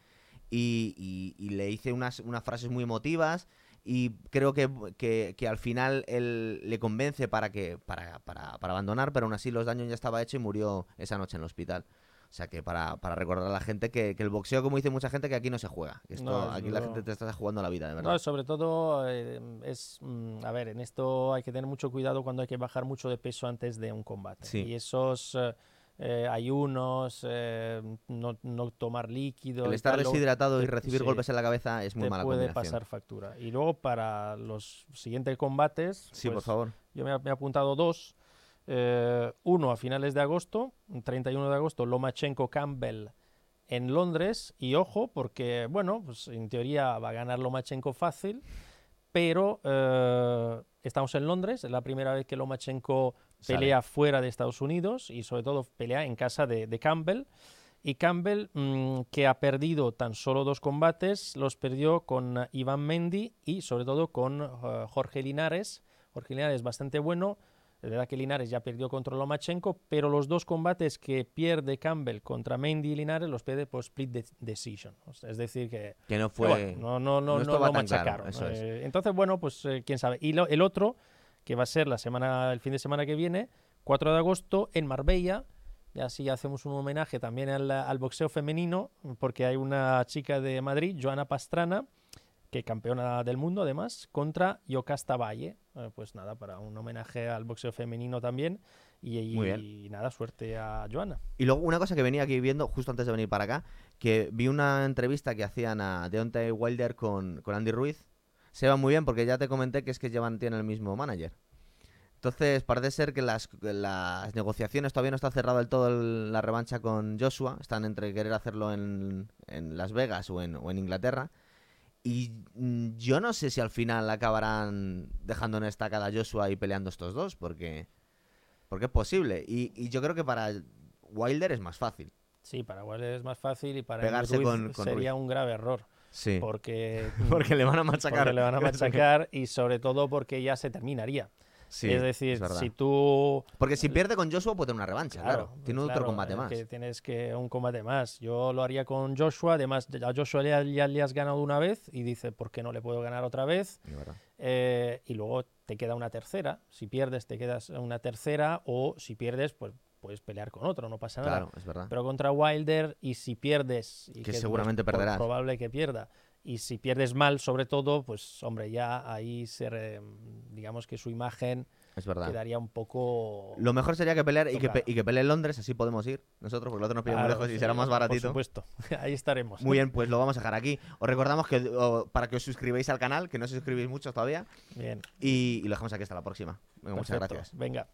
y, 0.52 0.94
y- 0.98 1.36
y 1.44 1.50
le 1.50 1.66
dice 1.66 1.92
unas, 1.94 2.20
unas 2.20 2.44
frases 2.44 2.70
muy 2.70 2.84
emotivas 2.84 3.48
y 3.84 4.12
creo 4.30 4.54
que, 4.54 4.70
que- 4.98 5.34
que 5.36 5.48
al 5.48 5.58
final 5.58 6.04
él 6.08 6.62
le 6.64 6.78
convence 6.78 7.28
para, 7.28 7.52
que, 7.52 7.80
para, 7.80 8.20
para, 8.20 8.60
para 8.60 8.74
abandonar, 8.74 9.12
pero 9.14 9.26
aún 9.26 9.34
así 9.34 9.50
los 9.50 9.66
daños 9.66 9.88
ya 9.88 9.96
estaba 9.96 10.22
hecho 10.22 10.38
y 10.38 10.40
murió 10.40 10.86
esa 11.00 11.18
noche 11.18 11.38
en 11.38 11.42
el 11.42 11.46
hospital. 11.46 11.86
O 12.30 12.34
sea 12.34 12.48
que 12.48 12.64
para, 12.64 12.96
para 12.98 13.16
recordar 13.16 13.48
a 13.48 13.52
la 13.52 13.60
gente 13.60 13.92
que, 13.92 14.16
que 14.16 14.24
el 14.24 14.30
boxeo, 14.30 14.64
como 14.64 14.78
dice 14.78 14.90
mucha 14.90 15.10
gente, 15.10 15.28
que 15.28 15.36
aquí 15.36 15.50
no 15.50 15.60
se 15.60 15.68
juega. 15.68 16.02
que 16.08 16.14
esto, 16.14 16.30
No, 16.30 16.50
aquí 16.52 16.70
la 16.70 16.80
gente 16.82 17.04
te 17.04 17.12
está 17.12 17.34
jugando 17.34 17.62
la 17.62 17.68
vida, 17.70 17.90
de 17.90 17.96
verdad. 17.96 18.12
No, 18.14 18.20
sobre 18.20 18.46
todo 18.46 19.06
eh, 19.10 19.42
es, 19.66 19.98
mm, 20.00 20.46
a 20.46 20.52
ver, 20.54 20.70
en 20.70 20.80
esto 20.80 21.34
hay 21.34 21.44
que 21.44 21.52
tener 21.52 21.66
mucho 21.66 21.92
cuidado 21.92 22.24
cuando 22.24 22.42
hay 22.44 22.48
que 22.48 22.56
bajar 22.56 22.86
mucho 22.86 23.10
de 23.10 23.18
peso 23.18 23.48
antes 23.48 23.78
de 23.80 23.92
un 23.92 24.04
combate. 24.04 24.46
Sí. 24.46 24.60
Y 24.64 24.76
esos 24.76 25.36
eh, 25.36 25.54
eh, 26.00 26.28
ayunos, 26.30 27.26
eh, 27.30 27.82
no, 28.08 28.38
no 28.42 28.72
tomar 28.72 29.10
líquido, 29.12 29.66
el 29.66 29.74
estar 29.74 29.96
luego 29.96 30.12
deshidratado 30.12 30.62
y 30.64 30.66
recibir 30.66 31.00
sí, 31.00 31.06
golpes 31.06 31.30
en 31.30 31.36
la 31.36 31.42
cabeza 31.44 31.84
es 31.84 31.96
muy 31.96 32.06
te 32.06 32.10
mala 32.10 32.24
puede 32.24 32.40
combinación. 32.48 32.64
pasar 32.64 32.86
factura. 32.86 33.38
Y 33.40 33.52
luego 33.52 33.76
para 33.76 34.36
los 34.38 34.88
siguientes 34.94 35.38
combates, 35.38 36.10
Sí, 36.12 36.28
por 36.30 36.36
pues, 36.36 36.46
favor. 36.46 36.72
yo 36.94 37.04
me, 37.06 37.14
he- 37.14 37.20
me 37.20 37.30
he 37.30 37.34
apuntado 37.34 37.76
dos. 37.76 38.16
Eh, 38.68 39.32
uno 39.44 39.72
a 39.72 39.78
finales 39.78 40.14
de 40.14 40.22
agosto, 40.22 40.74
31 41.04 41.50
de 41.50 41.56
agosto, 41.56 41.86
Lomachenko 41.86 42.50
Campbell 42.50 43.08
en 43.68 43.94
Londres. 43.94 44.54
Y 44.58 44.76
ojo, 44.76 45.08
porque, 45.12 45.68
bueno, 45.70 46.02
pues 46.06 46.28
en 46.28 46.48
teoría 46.50 46.98
va 47.00 47.10
a 47.10 47.14
ganar 47.14 47.40
Lomachenko 47.40 47.94
fácil, 47.94 48.44
pero 49.12 49.60
eh, 49.64 50.62
estamos 50.84 51.14
en 51.16 51.28
Londres, 51.28 51.64
es 51.64 51.72
la 51.72 51.82
primera 51.82 52.14
vez 52.14 52.26
que 52.26 52.36
Lomachenko 52.36 53.16
Sale. 53.40 53.60
pelea 53.60 53.82
fuera 53.82 54.22
de 54.22 54.28
Estados 54.28 54.62
Unidos 54.62 55.10
y 55.10 55.24
sobre 55.24 55.44
todo 55.44 55.64
pelea 55.78 56.06
en 56.06 56.16
casa 56.16 56.48
de, 56.48 56.68
de 56.68 56.80
Campbell. 56.80 57.26
Y 57.84 57.96
Campbell, 57.96 58.50
mm, 58.54 59.02
que 59.12 59.26
ha 59.26 59.40
perdido 59.40 59.92
tan 59.92 60.14
solo 60.14 60.44
dos 60.44 60.60
combates, 60.60 61.36
los 61.36 61.56
perdió 61.56 62.02
con 62.02 62.38
eh, 62.38 62.50
Iván 62.52 62.82
Mendy 62.82 63.34
y 63.44 63.62
sobre 63.62 63.86
todo 63.86 64.10
con 64.10 64.42
eh, 64.42 64.86
Jorge 64.88 65.24
Linares. 65.24 65.82
Jorge 66.14 66.36
Linares 66.36 66.58
es 66.58 66.64
bastante 66.64 67.00
bueno. 67.00 67.38
Es 67.82 67.90
verdad 67.90 68.08
que 68.08 68.16
Linares 68.16 68.50
ya 68.50 68.60
perdió 68.60 68.90
contra 68.90 69.16
Lomachenko, 69.18 69.80
pero 69.90 70.08
los 70.10 70.28
dos 70.28 70.46
combates 70.46 71.00
que 71.00 71.26
pierde 71.26 71.80
Campbell 71.80 72.20
contra 72.22 72.58
Mendy 72.58 72.92
y 72.92 72.96
Linares 72.96 73.28
los 73.28 73.42
pierde 73.44 73.66
por 73.66 73.80
split 73.82 74.12
de- 74.12 74.26
decision. 74.40 74.96
O 75.06 75.14
sea, 75.14 75.32
es 75.32 75.38
decir, 75.38 75.70
que 75.70 75.96
Que 76.08 76.20
no 76.20 76.30
fue. 76.30 76.48
bueno, 76.48 76.78
no, 76.80 77.00
no, 77.00 77.22
no, 77.22 77.40
no 77.40 77.44
lo 77.44 77.58
claro, 77.58 77.74
machacaron. 77.74 78.28
es. 78.30 78.40
Eh, 78.42 78.86
entonces, 78.86 79.14
bueno, 79.14 79.40
pues 79.40 79.66
eh, 79.66 79.82
quién 79.86 79.98
sabe. 79.98 80.18
Y 80.22 80.34
lo- 80.34 80.48
el 80.48 80.62
otro, 80.62 80.96
que 81.44 81.56
va 81.56 81.64
a 81.64 81.66
ser 81.66 81.88
la 81.88 81.98
semana, 81.98 82.54
el 82.54 82.60
fin 82.60 82.72
de 82.72 82.78
semana 82.80 83.06
que 83.06 83.16
viene, 83.16 83.50
4 83.84 84.12
de 84.12 84.18
agosto, 84.20 84.70
en 84.74 84.86
Marbella. 84.86 85.44
Y 85.96 86.02
así 86.02 86.30
hacemos 86.30 86.66
un 86.68 86.74
homenaje 86.74 87.20
también 87.20 87.50
al, 87.50 87.70
al 87.72 87.98
boxeo 87.98 88.30
femenino, 88.30 88.92
porque 89.20 89.46
hay 89.46 89.56
una 89.58 90.06
chica 90.06 90.40
de 90.40 90.62
Madrid, 90.62 90.98
Joana 91.02 91.26
Pastrana, 91.26 91.86
que 92.52 92.64
campeona 92.64 93.24
del 93.24 93.38
mundo 93.38 93.64
además, 93.64 94.08
contra 94.12 94.60
Yocasta 94.68 95.18
Valle. 95.18 95.58
Eh, 95.76 95.90
pues 95.96 96.16
nada, 96.16 96.36
para 96.36 96.60
un 96.60 96.78
homenaje 96.78 97.30
al 97.30 97.44
boxeo 97.46 97.72
femenino 97.72 98.20
también. 98.20 98.60
Y, 99.02 99.88
nada, 99.90 100.12
suerte 100.12 100.58
a 100.58 100.86
Joana. 100.92 101.20
Y 101.38 101.46
luego 101.46 101.62
una 101.62 101.80
cosa 101.80 101.96
que 101.96 102.04
venía 102.04 102.24
aquí 102.24 102.40
viendo 102.40 102.68
justo 102.68 102.92
antes 102.92 103.06
de 103.06 103.12
venir 103.12 103.30
para 103.30 103.46
acá, 103.46 103.64
que 103.98 104.30
vi 104.32 104.48
una 104.48 104.86
entrevista 104.86 105.34
que 105.34 105.44
hacían 105.44 105.82
a 105.82 106.10
Deontay 106.10 106.52
Wilder 106.52 106.96
con, 106.96 107.42
con 107.42 107.56
Andy 107.56 107.72
Ruiz. 107.72 108.06
Se 108.52 108.68
va 108.68 108.76
muy 108.76 108.92
bien 108.92 109.06
porque 109.06 109.26
ya 109.26 109.38
te 109.38 109.48
comenté 109.48 109.84
que 109.84 109.92
es 109.92 109.98
que 109.98 110.10
llevan 110.10 110.38
tienen 110.38 110.60
el 110.60 110.66
mismo 110.66 110.96
manager. 110.96 111.34
Entonces 112.16 112.62
parece 112.64 112.92
ser 112.92 113.14
que 113.14 113.24
las, 113.24 113.50
las 113.62 114.36
negociaciones 114.36 114.94
todavía 114.94 115.10
no 115.12 115.16
está 115.16 115.32
cerrado 115.32 115.58
del 115.58 115.70
todo 115.70 115.88
el- 115.88 116.32
la 116.32 116.42
revancha 116.42 116.80
con 116.80 117.18
Joshua. 117.20 117.58
Están 117.60 117.84
entre 117.86 118.14
querer 118.14 118.34
hacerlo 118.34 118.72
en, 118.72 119.32
en 119.48 119.78
Las 119.78 119.92
Vegas 119.94 120.30
o 120.30 120.42
en, 120.44 120.56
o 120.56 120.70
en 120.70 120.78
Inglaterra. 120.78 121.32
Y 122.04 122.32
mm, 122.56 122.98
yo 122.98 123.20
no 123.20 123.32
sé 123.34 123.50
si 123.52 123.62
al 123.62 123.70
final 123.70 124.10
acabarán 124.10 125.10
dejando 125.24 125.58
en 125.58 125.66
estacada 125.66 126.08
a 126.08 126.12
Joshua 126.12 126.50
y 126.50 126.56
peleando 126.56 126.90
estos 126.90 127.14
dos, 127.14 127.36
porque, 127.36 127.88
porque 128.70 128.86
es 128.86 128.92
posible. 128.92 129.44
Y, 129.48 129.72
y 129.76 129.90
yo 129.90 130.02
creo 130.02 130.16
que 130.16 130.24
para 130.24 130.52
Wilder 131.10 131.52
es 131.52 131.60
más 131.60 131.78
fácil. 131.78 132.12
Sí, 132.42 132.64
para 132.64 132.84
Wilder 132.84 133.14
es 133.16 133.24
más 133.24 133.38
fácil 133.38 133.78
y 133.78 133.84
para 133.84 134.02
Pegarse 134.02 134.38
Ruiz 134.38 134.48
con- 134.48 134.74
con 134.74 134.86
sería 134.86 135.14
un 135.14 135.28
grave 135.28 135.52
error. 135.54 135.86
Sí. 136.10 136.40
Porque, 136.42 137.08
Porque 137.30 137.56
le 137.56 137.64
van 137.66 137.78
a 137.80 137.84
machacar. 137.84 138.20
porque 138.26 138.34
le 138.34 138.42
van 138.42 138.56
a 138.56 138.60
machacar 138.62 139.30
y 139.32 139.46
sobre 139.48 139.78
todo 139.80 140.10
porque 140.10 140.42
ya 140.42 140.56
se 140.56 140.70
terminaría. 140.72 141.30
Sí, 141.74 141.90
es 141.92 142.02
decir, 142.02 142.38
verdad. 142.38 142.60
si 142.60 142.70
tú... 142.70 143.46
Porque 143.58 143.78
si 143.78 143.88
pierde 143.88 144.18
con 144.18 144.30
Joshua 144.30 144.56
puede 144.56 144.68
tener 144.68 144.76
una 144.76 144.86
revancha, 144.86 145.22
claro. 145.24 145.54
Tiene 145.64 145.80
otro 145.80 145.94
claro, 145.94 146.06
combate 146.06 146.34
es 146.34 146.38
más. 146.38 146.50
Que 146.52 146.66
tienes 146.66 147.02
que 147.02 147.34
un 147.34 147.48
combate 147.48 147.82
más. 147.82 148.20
Yo 148.20 148.52
lo 148.52 148.62
haría 148.62 148.84
con 148.84 149.16
Joshua. 149.16 149.54
Además, 149.54 149.88
a 150.06 150.14
Joshua 150.14 150.44
ya, 150.44 150.62
ya 150.64 150.88
le 150.88 151.02
has 151.02 151.14
ganado 151.14 151.42
una 151.42 151.60
vez 151.60 151.90
y 151.94 152.04
dice, 152.04 152.34
¿por 152.34 152.52
qué 152.52 152.62
no 152.62 152.74
le 152.74 152.82
puedo 152.82 153.00
ganar 153.02 153.24
otra 153.24 153.46
vez? 153.46 153.80
Es. 153.86 153.98
Eh, 154.38 155.02
y 155.06 155.14
luego 155.14 155.46
te 155.66 155.78
queda 155.78 155.96
una 155.96 156.10
tercera. 156.10 156.60
Si 156.70 156.88
pierdes, 156.88 157.26
te 157.26 157.38
quedas 157.38 157.70
una 157.70 158.00
tercera. 158.00 158.62
O 158.66 158.96
si 158.98 159.16
pierdes, 159.16 159.54
pues 159.54 159.74
puedes 160.02 160.20
pelear 160.20 160.52
con 160.52 160.66
otro, 160.66 160.90
no 160.90 160.98
pasa 160.98 161.22
nada. 161.22 161.38
Claro, 161.38 161.52
es 161.56 161.64
verdad. 161.64 161.86
Pero 161.88 162.04
contra 162.04 162.32
Wilder, 162.32 162.98
y 163.02 163.14
si 163.14 163.36
pierdes, 163.36 164.10
y 164.16 164.24
Que 164.24 164.32
es 164.32 164.38
muy 164.38 164.42
seguramente 164.42 164.84
pro- 164.84 164.94
perderás. 164.94 165.18
probable 165.18 165.58
que 165.60 165.70
pierda, 165.70 166.10
y 166.44 166.58
si 166.58 166.78
pierdes 166.78 167.14
mal, 167.14 167.40
sobre 167.40 167.66
todo, 167.66 168.04
pues 168.04 168.42
hombre, 168.44 168.72
ya 168.72 169.12
ahí 169.12 169.46
se 169.48 169.70
re- 169.70 170.02
digamos 170.52 170.88
que 170.88 170.98
su 170.98 171.10
imagen 171.10 171.68
Es 171.96 172.06
verdad. 172.06 172.28
quedaría 172.30 172.58
un 172.58 172.68
poco. 172.68 173.54
Lo 173.58 173.74
mejor 173.74 173.96
sería 173.96 174.16
que 174.16 174.24
pelear 174.24 174.50
y 174.50 174.58
que, 174.58 174.70
pe- 174.70 174.84
y 174.88 174.96
que 174.96 175.04
pelee 175.04 175.22
en 175.22 175.28
Londres, 175.28 175.60
así 175.60 175.74
podemos 175.74 176.06
ir 176.08 176.24
nosotros, 176.40 176.72
porque 176.72 176.82
el 176.82 176.86
otro 176.86 176.96
nos 176.96 177.04
pilla 177.04 177.18
muy 177.18 177.26
Claro, 177.28 177.40
lejos 177.42 177.56
y 177.56 177.60
será 177.60 177.74
más 177.74 177.90
baratito. 177.90 178.34
Por 178.34 178.44
supuesto, 178.44 178.66
ahí 179.00 179.14
estaremos. 179.14 179.62
Muy 179.62 179.78
bien, 179.78 179.92
pues 179.92 180.10
lo 180.10 180.18
vamos 180.18 180.36
a 180.38 180.40
dejar 180.40 180.56
aquí. 180.56 180.80
Os 181.00 181.08
recordamos 181.08 181.48
que 181.48 181.58
o, 181.70 182.08
para 182.08 182.28
que 182.28 182.36
os 182.38 182.44
suscribáis 182.44 182.90
al 182.90 182.98
canal, 183.00 183.30
que 183.30 183.38
no 183.38 183.46
os 183.46 183.52
suscribís 183.52 183.88
muchos 183.88 184.14
todavía, 184.14 184.46
Bien. 184.76 185.02
y, 185.20 185.62
y 185.64 185.64
lo 185.64 185.70
dejamos 185.72 185.94
aquí 185.94 186.04
hasta 186.04 186.16
la 186.16 186.24
próxima. 186.24 186.60
Venga, 186.82 186.96
muchas 186.98 187.18
gracias. 187.20 187.56
Venga. 187.56 187.88